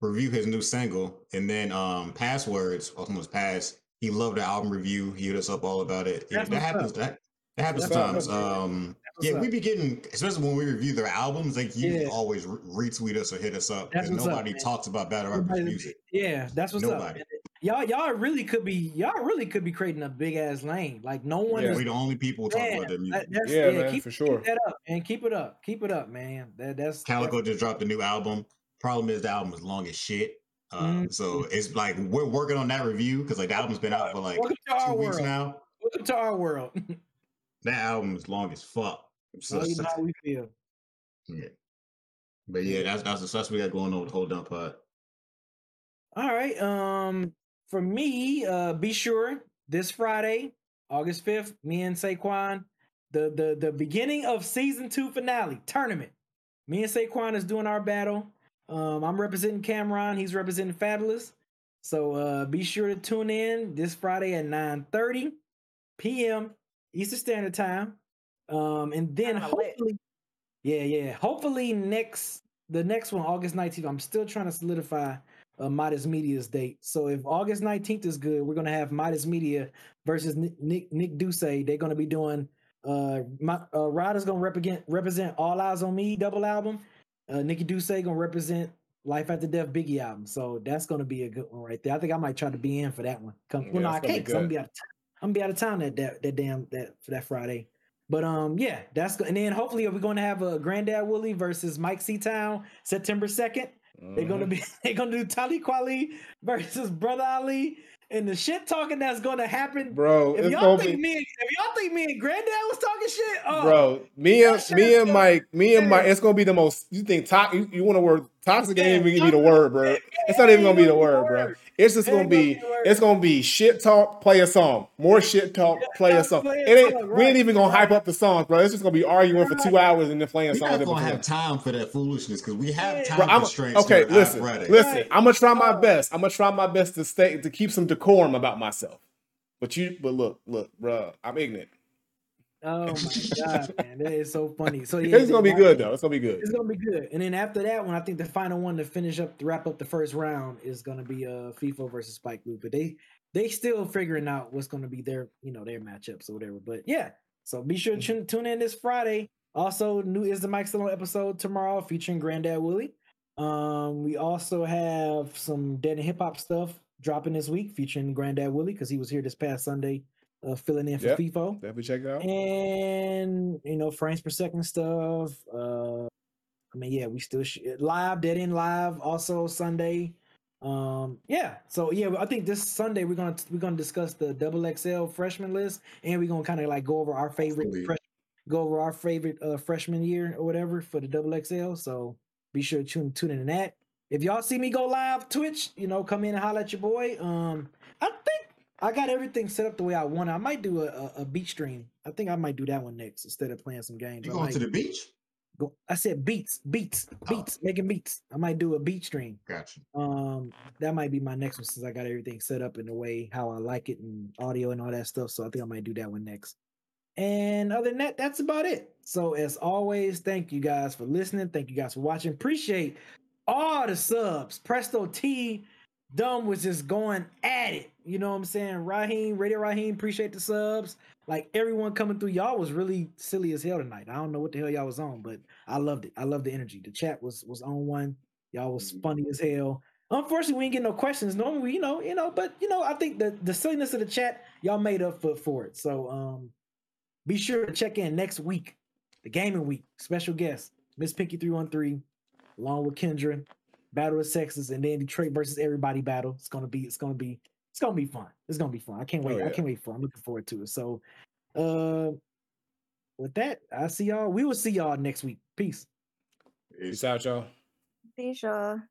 review 0.01 0.31
his 0.31 0.47
new 0.47 0.61
single, 0.63 1.21
and 1.33 1.49
then 1.49 1.73
um, 1.73 2.13
Passwords, 2.13 2.91
almost 2.91 3.33
pass. 3.33 3.77
He 4.01 4.11
loved 4.11 4.37
the 4.37 4.43
album 4.43 4.71
review. 4.71 5.13
He 5.13 5.27
hit 5.27 5.37
us 5.37 5.49
up 5.49 5.65
all 5.65 5.81
about 5.81 6.07
it. 6.07 6.27
Yeah, 6.31 6.45
that 6.45 6.63
happens. 6.63 6.93
up. 6.93 6.97
That 6.99 7.19
that 7.57 7.65
happens 7.65 7.89
That's 7.89 7.95
sometimes. 7.95 8.29
up. 8.29 8.35
Um, 8.35 8.97
That's 9.03 9.06
yeah, 9.21 9.33
what's 9.33 9.45
we 9.47 9.51
be 9.51 9.61
getting, 9.61 10.05
especially 10.13 10.45
when 10.47 10.57
we 10.57 10.65
review 10.67 10.93
their 10.93 11.07
albums. 11.07 11.57
Like 11.57 11.75
you 11.77 11.93
Yeah. 11.95 12.09
always 12.09 12.47
re- 12.47 12.91
retweet 12.91 13.17
us 13.17 13.33
or 13.33 13.39
hit 13.39 13.55
us 13.55 13.71
up 13.71 13.91
That's 13.93 14.09
because 14.09 14.11
what's 14.11 14.25
up, 14.27 14.31
nobody 14.33 14.53
man. 14.53 14.61
talks 14.61 14.87
about 14.87 15.09
battle 15.11 15.33
rappers' 15.33 15.61
music. 15.65 15.97
Yeah, 16.13 16.49
that's 16.55 16.73
what's 16.73 16.85
Nobody. 16.85 17.21
up. 17.21 17.27
y'all 17.63 17.85
y'all 17.85 18.13
really 18.13 18.45
could 18.45 18.65
be 18.65 18.75
y'all 18.95 19.23
really 19.25 19.47
could 19.47 19.65
be 19.65 19.73
creating 19.73 20.03
a 20.03 20.09
big 20.09 20.37
ass 20.37 20.63
lane. 20.63 21.01
Like 21.03 21.25
no 21.25 21.39
one 21.41 21.63
Yeah. 21.63 21.71
is 21.73 21.79
We 21.79 21.85
the 21.85 21.91
only 21.91 22.17
people 22.17 22.49
talking 22.51 22.67
Man, 22.69 22.77
about 22.79 22.89
their 22.89 22.97
that- 22.99 23.03
music. 23.03 23.29
that's, 23.31 23.51
Yeah, 23.53 23.67
yeah, 23.71 23.79
man, 23.83 23.93
keep, 23.93 24.03
for 24.03 24.11
keep 24.11 24.17
sure. 24.17 24.43
that 24.45 24.59
up, 24.69 24.77
man. 24.89 25.01
Keep 25.03 25.25
it 25.25 25.33
up. 25.33 25.63
Keep 25.65 25.83
it 25.85 25.91
up, 25.91 26.09
man. 26.11 26.53
That 26.57 26.77
that's 26.77 27.03
Calicoe 27.03 27.41
just 27.43 27.59
dropped 27.59 27.83
a 27.83 27.87
new 27.87 28.03
album. 28.03 28.45
Problem 28.81 29.09
is 29.09 29.23
the 29.23 29.31
album 29.31 29.55
is 29.55 29.63
long 29.63 29.87
as 29.87 29.97
shit. 29.97 30.35
Uh, 30.73 30.81
Mm. 30.83 31.15
So 31.15 31.45
it's 31.51 31.75
like 31.75 31.97
we're 31.97 32.27
working 32.27 32.57
on 32.57 32.69
that 32.69 32.85
review 32.85 33.23
because 33.23 33.39
like 33.39 33.49
the 33.49 33.55
album's 33.55 33.79
been 33.79 33.93
out 33.93 34.11
for 34.13 34.19
like 34.21 34.39
Welcome 34.39 34.57
to 34.69 34.87
two 34.87 34.93
weeks 34.95 35.15
world. 35.17 35.23
now. 35.25 35.57
Welcome 35.81 36.05
to 36.05 36.15
our 36.17 36.37
world. 36.37 36.71
That 37.63 37.81
album 37.83 38.15
is 38.15 38.29
long 38.29 38.53
as 38.53 38.63
fuck. 38.63 39.06
So, 39.41 39.65
you 39.65 39.77
know 39.77 39.85
how 39.85 40.03
we 40.03 40.13
feel. 40.23 40.49
yeah. 41.29 41.49
But 42.49 42.65
yeah, 42.65 42.83
that's 42.83 43.03
that's 43.03 43.21
the 43.21 43.29
stuff 43.29 43.51
we 43.51 43.59
got 43.59 43.73
going 43.73 43.93
on 43.93 44.01
with 44.01 44.13
Hold 44.13 44.31
Down 44.31 44.45
Pod. 44.45 44.75
All 46.17 46.35
right. 46.35 46.61
Um, 46.61 47.33
for 47.69 47.81
me, 47.81 48.47
uh, 48.47 48.73
be 48.75 48.93
sure 48.93 49.43
this 49.69 49.91
Friday, 49.91 50.53
August 50.89 51.25
fifth, 51.25 51.55
me 51.65 51.83
and 51.83 51.97
Saquon, 51.97 52.65
the 53.11 53.33
the 53.35 53.57
the 53.59 53.73
beginning 53.73 54.25
of 54.27 54.45
season 54.45 54.89
two 54.89 55.11
finale 55.11 55.61
tournament. 55.67 56.13
Me 56.69 56.83
and 56.85 56.93
Saquon 56.93 57.35
is 57.35 57.45
doing 57.45 57.67
our 57.67 57.81
battle. 57.81 58.29
Um, 58.69 59.05
I'm 59.05 59.21
representing 59.21 59.63
Cam'ron. 59.63 60.19
He's 60.19 60.35
representing 60.35 60.75
Fabolous. 60.75 61.33
So 61.83 62.15
uh, 62.15 62.45
be 62.47 62.65
sure 62.65 62.89
to 62.89 62.97
tune 62.97 63.31
in 63.31 63.75
this 63.75 63.95
Friday 63.95 64.35
at 64.35 64.47
9:30 64.47 65.33
p.m. 65.99 66.51
Eastern 66.93 67.19
Standard 67.19 67.55
Time. 67.55 67.95
Um, 68.49 68.93
and 68.93 69.15
then 69.17 69.41
Kinda 69.41 69.57
lit. 69.57 69.67
hopefully, 69.71 69.99
yeah, 70.63 70.83
yeah. 70.83 71.13
Hopefully 71.13 71.73
next 71.73 72.43
the 72.69 72.83
next 72.83 73.13
one, 73.13 73.25
August 73.25 73.55
19th. 73.55 73.87
I'm 73.87 73.99
still 74.01 74.25
trying 74.27 74.47
to 74.47 74.53
solidify 74.53 75.17
uh, 75.59 75.71
Modest 75.71 76.07
Media's 76.07 76.49
date. 76.49 76.79
So 76.81 77.09
if 77.09 77.25
August 77.25 77.63
19th 77.63 78.05
is 78.07 78.17
good, 78.19 78.43
we're 78.43 78.55
gonna 78.55 78.71
have 78.73 78.93
Modest 78.93 79.27
Media 79.27 79.71
versus 80.05 80.37
Nick 80.37 80.61
Nick, 80.61 80.93
Nick 80.93 81.19
Duce. 81.19 81.41
They're 81.41 81.77
gonna 81.77 81.95
be 81.95 82.07
doing 82.07 82.49
uh 82.85 83.23
my 83.41 83.61
uh 83.75 83.89
Ryder's 83.89 84.25
gonna 84.25 84.39
represent 84.39 84.85
represent 84.87 85.35
All 85.39 85.57
Eyez 85.59 85.87
on 85.87 85.95
Me 85.95 86.17
double 86.17 86.45
album. 86.45 86.79
Uh 87.29 87.43
Nikki 87.43 87.65
Duce 87.65 87.89
gonna 87.89 88.15
represent 88.15 88.71
Life 89.05 89.31
After 89.31 89.47
Death 89.47 89.69
Biggie 89.69 89.99
album. 90.01 90.27
So 90.27 90.61
that's 90.65 90.87
gonna 90.87 91.05
be 91.05 91.25
a 91.25 91.29
good 91.29 91.47
one 91.51 91.63
right 91.63 91.83
there. 91.83 91.95
I 91.95 91.99
think 91.99 92.13
I 92.13 92.17
might 92.17 92.37
try 92.37 92.51
to 92.51 92.59
be 92.59 92.81
in 92.81 92.93
for 92.93 93.03
that 93.03 93.21
one. 93.21 93.35
Come 93.51 93.63
Yeah, 93.63 93.73
well 93.73 93.83
no, 93.83 93.89
I 93.89 93.93
that's 94.01 94.03
gonna 94.07 94.13
be 94.13 94.19
can't 94.19 94.27
'cause 94.27 94.35
I'm 94.35 94.41
gonna 94.43 94.49
be 94.49 94.59
out 94.59 94.65
of 94.65 94.71
town. 94.71 94.87
I'm 95.23 95.29
gonna 95.29 95.33
be 95.33 95.43
out 95.43 95.51
of 95.51 95.57
town 95.57 95.79
that 95.81 95.97
that, 95.97 96.23
that 96.23 96.37
damn 96.37 96.67
that 96.71 96.95
for 97.01 97.11
that 97.13 97.25
Friday. 97.25 97.69
But 98.09 98.25
um, 98.25 98.59
yeah, 98.59 98.81
that's 98.95 99.17
good. 99.17 99.27
And 99.27 99.37
then 99.37 99.53
hopefully 99.53 99.87
we're 99.89 99.99
going 99.99 100.17
to 100.17 100.23
have 100.23 100.43
a 100.43 100.59
Granddad 100.59 101.07
Willie 101.07 101.33
versus 101.33 101.79
Mike 101.79 102.01
Seatown 102.01 102.63
September 102.85 103.27
second. 103.27 103.69
They're 103.99 104.27
gonna 104.27 104.47
mm-hmm. 104.47 104.51
be 104.51 104.63
they're 104.83 104.95
gonna 104.95 105.11
do 105.11 105.25
Talib 105.25 105.63
Kweli 105.63 106.11
versus 106.43 106.91
Brother 106.91 107.25
Ali, 107.25 107.79
and 108.11 108.29
the 108.29 108.37
shit 108.37 108.67
talking 108.67 108.99
that's 108.99 109.21
gonna 109.21 109.47
happen. 109.47 109.95
bro. 109.95 110.35
If 110.37 110.51
y'all 110.51 110.79
think 110.79 111.01
me, 111.01 111.17
and- 111.17 111.27
if 111.27 111.59
y'all 111.59 111.75
think 111.75 111.93
me 111.93 112.05
and 112.05 112.21
Granddad 112.21 112.53
was 112.71 112.79
talking 112.79 113.09
shit, 113.09 113.43
oh, 113.47 113.63
bro. 113.63 114.01
Me 114.17 114.45
and 114.45 114.63
me 114.73 115.01
and 115.01 115.13
Mike, 115.13 115.47
me 115.53 115.77
and 115.77 115.89
Mike. 115.89 116.07
It's 116.07 116.21
gonna 116.21 116.35
be 116.35 116.45
the 116.45 116.55
most. 116.55 116.87
You 116.91 117.03
think 117.03 117.27
to, 117.27 117.49
you, 117.53 117.69
you 117.73 117.85
want 117.85 117.97
to 117.97 118.01
word 118.01 118.27
toxic? 118.47 118.79
ain't 118.79 119.07
even 119.07 119.19
gonna 119.19 119.31
be 119.31 119.37
the 119.37 119.43
word, 119.43 119.73
bro. 119.73 119.97
It's 120.29 120.39
not 120.39 120.49
even 120.51 120.65
gonna 120.65 120.77
be 120.77 120.85
the 120.85 120.93
gonna 120.93 121.03
be 121.03 121.07
the 121.09 121.23
word, 121.23 121.27
bro. 121.27 121.55
It's 121.79 121.95
just 121.95 122.09
gonna 122.09 122.27
be. 122.27 122.55
be 122.55 122.61
the 122.61 122.67
word. 122.67 122.87
It's 122.87 123.01
gonna 123.01 123.21
be 123.21 123.43
shit 123.43 123.83
talk. 123.83 124.23
Play 124.23 124.41
a 124.41 124.47
song. 124.47 124.87
More 124.97 125.21
shit 125.33 125.55
talk. 125.55 125.81
Play 125.97 126.13
a 126.13 126.25
song. 126.25 126.47
It 126.47 126.69
ain't. 126.69 127.09
We 127.15 127.25
ain't 127.25 127.37
even 127.37 127.55
gonna 127.55 127.71
hype 127.71 127.91
up 127.91 128.05
the 128.05 128.13
songs, 128.13 128.47
bro. 128.47 128.61
It's 128.61 128.73
just 128.73 128.83
gonna 128.83 128.93
be 128.93 129.05
arguing 129.05 129.47
for 129.47 129.57
two 129.57 129.77
hours 129.77 130.09
and 130.09 130.21
then 130.21 130.29
playing 130.29 130.55
songs. 130.55 130.63
We're 130.63 130.87
songs. 130.87 130.89
not 130.89 130.95
gonna 130.95 131.07
have 131.07 131.23
time 131.23 131.59
for 131.59 131.73
that 131.73 131.93
foolishness 131.93 132.41
because 132.41 132.55
we 132.55 132.73
have 132.73 133.07
time 133.07 133.19
Bro, 133.19 133.27
I'm 133.27 133.41
constraints. 133.41 133.85
okay. 133.85 134.05
Listen, 134.07 134.43
listen. 134.43 135.05
I'm 135.11 135.25
gonna 135.25 135.35
try 135.35 135.53
my 135.53 135.73
best. 135.73 136.15
I'm 136.15 136.21
gonna 136.21 136.31
try 136.31 136.51
my 136.51 136.67
best 136.67 136.95
to 136.95 137.05
stay 137.05 137.37
to 137.37 137.51
keep 137.51 137.71
some 137.71 137.87
decorum 137.87 138.35
about 138.35 138.59
myself. 138.59 139.01
But 139.61 139.77
you, 139.77 139.97
but 140.01 140.13
look, 140.13 140.41
look, 140.47 140.71
bro. 140.79 141.13
I'm 141.25 141.39
ignorant. 141.39 141.69
Oh 142.69 142.87
my 142.87 143.45
god, 143.45 143.75
man, 143.79 143.99
that 143.99 144.13
is 144.13 144.33
so 144.33 144.49
funny. 144.49 144.85
So 144.85 144.99
yeah, 144.99 145.19
it's 145.19 145.31
gonna 145.31 145.43
be 145.43 145.53
good 145.53 145.79
though. 145.79 145.93
It's 145.93 146.03
gonna 146.03 146.11
be 146.11 146.19
good. 146.19 146.41
It's 146.41 146.51
gonna 146.51 146.69
be 146.69 146.77
good. 146.77 147.09
And 147.13 147.23
then 147.23 147.33
after 147.33 147.63
that 147.63 147.87
one, 147.87 147.95
I 147.95 148.01
think 148.01 148.19
the 148.19 148.25
final 148.25 148.59
one 148.59 148.77
to 148.79 148.85
finish 148.85 149.21
up 149.21 149.39
to 149.39 149.45
wrap 149.45 149.69
up 149.69 149.79
the 149.79 149.85
first 149.85 150.15
round 150.15 150.59
is 150.65 150.83
gonna 150.83 151.05
be 151.05 151.27
uh 151.27 151.53
FIFA 151.61 151.91
versus 151.91 152.15
Spike 152.15 152.41
Lee. 152.45 152.59
But 152.61 152.73
they 152.73 152.97
they 153.35 153.49
still 153.49 153.85
figuring 153.85 154.27
out 154.27 154.53
what's 154.53 154.67
gonna 154.67 154.89
be 154.89 155.01
their 155.01 155.29
you 155.43 155.53
know 155.53 155.65
their 155.65 155.79
matchups 155.79 156.29
or 156.29 156.35
whatever. 156.35 156.59
But 156.59 156.81
yeah, 156.87 157.11
so 157.45 157.63
be 157.63 157.77
sure 157.77 157.95
to 157.95 158.03
tune, 158.03 158.27
tune 158.27 158.47
in 158.47 158.59
this 158.59 158.75
Friday. 158.75 159.31
Also, 159.55 160.03
new 160.03 160.25
is 160.25 160.41
the 160.41 160.49
Mike 160.49 160.67
Stallone 160.67 160.93
episode 160.93 161.39
tomorrow 161.39 161.81
featuring 161.81 162.19
Granddad 162.19 162.59
Willie. 162.59 162.95
Um, 163.39 164.03
we 164.03 164.17
also 164.17 164.65
have 164.65 165.39
some 165.39 165.77
Dead 165.77 165.99
End 165.99 166.01
Hip 166.01 166.19
Hop 166.19 166.37
stuff 166.39 166.79
dropping 167.01 167.35
this 167.35 167.49
week 167.49 167.73
featuring 167.77 168.13
Granddad 168.15 168.53
Willie 168.53 168.73
because 168.73 168.89
he 168.89 168.99
was 168.99 169.09
here 169.09 169.23
this 169.23 169.35
past 169.35 169.65
Sunday, 169.65 170.03
uh, 170.47 170.55
filling 170.55 170.89
in 170.89 170.99
for 170.99 171.07
Yep. 171.09 171.19
FIFO. 171.19 171.55
Definitely 171.55 171.83
check 171.83 172.01
it 172.03 172.07
out. 172.07 172.23
and 172.25 173.61
you 173.65 173.77
know 173.77 173.91
frames 173.91 174.21
per 174.21 174.31
second 174.31 174.63
stuff 174.63 175.33
uh 175.53 176.05
i 176.07 176.77
mean 176.79 176.93
yeah 176.93 177.07
we 177.07 177.19
still 177.19 177.43
sh- 177.43 177.59
live 177.79 178.21
dead 178.21 178.37
in 178.37 178.53
live 178.53 178.99
also 179.01 179.47
sunday. 179.47 180.13
Um 180.63 181.19
yeah 181.29 181.57
so 181.69 181.93
yeah 181.93 182.09
i 182.19 182.25
think 182.25 182.47
this 182.47 182.63
sunday 182.63 183.05
we're 183.05 183.15
gonna 183.15 183.37
we're 183.51 183.59
gonna 183.59 183.77
discuss 183.77 184.15
the 184.15 184.33
double 184.33 184.65
xl 184.77 185.05
freshman 185.07 185.53
list 185.53 185.81
and 186.03 186.19
we're 186.21 186.29
gonna 186.29 186.43
kind 186.43 186.61
of 186.61 186.69
like 186.69 186.85
go 186.85 186.99
over 187.01 187.13
our 187.13 187.29
favorite 187.29 187.85
fresh, 187.85 187.99
go 188.49 188.61
over 188.61 188.81
our 188.81 188.93
favorite 188.93 189.37
uh 189.43 189.59
freshman 189.59 190.03
year 190.03 190.35
or 190.39 190.45
whatever 190.45 190.81
for 190.81 190.99
the 191.01 191.09
double 191.09 191.39
xl 191.45 191.75
so 191.75 192.17
be 192.55 192.63
sure 192.63 192.79
to 192.83 192.89
tune 192.89 193.13
tune 193.13 193.31
in 193.33 193.39
to 193.41 193.45
that. 193.45 193.75
If 194.09 194.23
y'all 194.23 194.41
see 194.41 194.57
me 194.57 194.71
go 194.71 194.87
live 194.87 195.29
twitch 195.29 195.71
you 195.77 195.89
know 195.89 196.03
come 196.03 196.25
in 196.25 196.35
and 196.35 196.43
holler 196.43 196.61
at 196.61 196.73
your 196.73 196.81
boy. 196.81 197.19
Um 197.21 197.69
i 198.01 198.07
think 198.07 198.46
I 198.81 198.93
got 198.93 199.09
everything 199.09 199.49
set 199.49 199.67
up 199.67 199.77
the 199.77 199.83
way 199.85 199.95
I 199.95 200.05
want. 200.05 200.29
I 200.29 200.37
might 200.37 200.61
do 200.63 200.83
a, 200.83 200.87
a, 200.87 201.13
a 201.19 201.25
beat 201.25 201.49
stream. 201.49 201.87
I 202.05 202.11
think 202.11 202.29
I 202.31 202.37
might 202.37 202.57
do 202.57 202.67
that 202.67 202.83
one 202.83 202.97
next 202.97 203.25
instead 203.25 203.51
of 203.51 203.63
playing 203.63 203.83
some 203.83 203.97
games. 203.99 204.27
You 204.27 204.33
going 204.33 204.53
to 204.53 204.59
the 204.59 204.69
beach? 204.69 205.09
go, 205.59 205.73
I 205.89 205.95
said 205.95 206.25
beats, 206.25 206.61
beats, 206.71 207.07
Oh. 207.15 207.27
beats, 207.27 207.59
making 207.63 207.89
beats. 207.89 208.21
I 208.33 208.37
might 208.37 208.59
do 208.59 208.75
a 208.75 208.79
beat 208.79 209.05
stream. 209.07 209.39
Gotcha. 209.49 209.81
Um, 209.95 210.53
that 210.81 210.95
might 210.95 211.11
be 211.11 211.21
my 211.21 211.35
next 211.35 211.57
one 211.59 211.65
since 211.65 211.85
I 211.87 211.93
got 211.93 212.07
everything 212.07 212.41
set 212.41 212.61
up 212.61 212.77
in 212.77 212.87
the 212.87 212.93
way 212.93 213.31
how 213.33 213.51
I 213.51 213.57
like 213.57 213.89
it 213.89 213.99
and 214.01 214.35
audio 214.39 214.71
and 214.73 214.81
all 214.81 214.91
that 214.91 215.07
stuff. 215.07 215.31
So 215.31 215.47
I 215.47 215.49
think 215.49 215.63
I 215.63 215.67
might 215.67 215.85
do 215.85 215.95
that 215.95 216.11
one 216.11 216.25
next. 216.25 216.57
And 217.17 217.73
other 217.73 217.89
than 217.89 217.99
that, 217.99 218.19
that's 218.19 218.41
about 218.41 218.67
it. 218.67 218.95
So 219.03 219.33
as 219.33 219.57
always, 219.57 220.19
thank 220.21 220.53
you 220.53 220.61
guys 220.61 220.95
for 220.95 221.05
listening. 221.05 221.49
Thank 221.49 221.71
you 221.71 221.77
guys 221.77 221.95
for 221.95 222.01
watching. 222.01 222.33
Appreciate 222.33 222.99
all 223.47 223.87
the 223.87 223.97
subs. 223.97 224.59
Presto 224.59 225.07
T 225.07 225.65
Dumb 226.15 226.47
was 226.47 226.63
just 226.63 226.87
going 226.87 227.25
at 227.43 227.73
it. 227.73 227.91
You 228.07 228.19
know 228.19 228.31
what 228.31 228.37
I'm 228.37 228.45
saying? 228.45 228.77
Raheem, 228.85 229.37
Radio 229.37 229.59
Raheem, 229.59 229.95
appreciate 229.95 230.33
the 230.33 230.39
subs. 230.39 230.97
Like 231.27 231.51
everyone 231.55 231.93
coming 231.93 232.21
through, 232.21 232.29
y'all 232.29 232.57
was 232.57 232.71
really 232.71 233.11
silly 233.17 233.51
as 233.53 233.65
hell 233.65 233.79
tonight. 233.79 234.07
I 234.09 234.15
don't 234.15 234.31
know 234.31 234.39
what 234.39 234.53
the 234.53 234.61
hell 234.61 234.71
y'all 234.71 234.87
was 234.87 235.01
on, 235.01 235.23
but 235.23 235.41
I 235.67 235.79
loved 235.79 236.05
it. 236.05 236.13
I 236.17 236.23
loved 236.23 236.45
the 236.45 236.53
energy. 236.53 236.81
The 236.85 236.93
chat 236.93 237.21
was 237.21 237.45
was 237.45 237.63
on 237.63 237.87
one. 237.87 238.17
Y'all 238.53 238.73
was 238.75 238.93
Mhm. 238.93 239.03
funny 239.03 239.27
as 239.29 239.41
hell. 239.41 239.83
Unfortunately, 240.13 240.55
we 240.55 240.65
didn't 240.67 240.73
get 240.75 240.83
no 240.85 240.93
questions. 240.93 241.35
Normally, 241.35 241.73
you 241.75 241.81
know, 241.81 242.01
you 242.01 242.15
know, 242.15 242.31
but 242.31 242.55
you 242.61 242.69
know, 242.69 242.81
I 242.81 242.95
think 242.95 243.19
the 243.19 243.33
the 243.43 243.53
silliness 243.53 243.93
of 243.93 243.99
the 243.99 244.07
chat, 244.07 244.45
y'all 244.63 244.79
made 244.79 245.03
up 245.03 245.21
for 245.21 245.35
for 245.35 245.65
it. 245.65 245.77
So 245.77 246.09
um 246.09 246.51
be 247.27 247.37
sure 247.37 247.67
to 247.67 247.73
check 247.73 247.99
in 247.99 248.15
next 248.15 248.39
week, 248.39 248.77
the 249.25 249.31
gaming 249.31 249.67
week, 249.67 249.83
special 249.99 250.33
guest, 250.33 250.71
Miss 250.97 251.13
Pinky 251.13 251.37
313, 251.37 252.05
along 252.57 252.85
with 252.85 252.95
Kendra, 252.95 253.45
Battle 253.95 254.21
of 254.21 254.27
Sexes, 254.27 254.71
and 254.71 254.85
then 254.85 255.01
Detroit 255.01 255.33
versus 255.33 255.59
everybody 255.59 256.03
battle. 256.03 256.37
It's 256.39 256.49
gonna 256.49 256.69
be, 256.69 256.83
it's 256.83 256.97
gonna 256.97 257.15
be, 257.15 257.41
it's 257.77 257.81
gonna 257.83 257.93
be 257.93 258.07
fun. 258.07 258.25
It's 258.49 258.57
gonna 258.57 258.73
be 258.73 258.79
fun. 258.79 259.01
I 259.01 259.05
can't 259.05 259.23
wait. 259.23 259.43
Oh, 259.43 259.45
I 259.45 259.51
can't 259.51 259.67
wait 259.67 259.79
for 259.79 259.91
it. 259.91 259.97
I'm 259.97 260.01
looking 260.01 260.23
forward 260.23 260.47
to 260.47 260.63
it. 260.63 260.71
So 260.71 261.03
uh 261.55 262.13
with 263.19 263.35
that, 263.35 263.61
I 263.71 263.89
see 263.89 264.07
y'all. 264.07 264.31
We 264.31 264.47
will 264.47 264.55
see 264.55 264.71
y'all 264.71 264.97
next 264.97 265.23
week. 265.23 265.37
Peace. 265.59 265.87
Peace 266.81 267.05
out, 267.05 267.23
y'all. 267.27 267.45
Be 268.17 268.33
sure. 268.33 268.83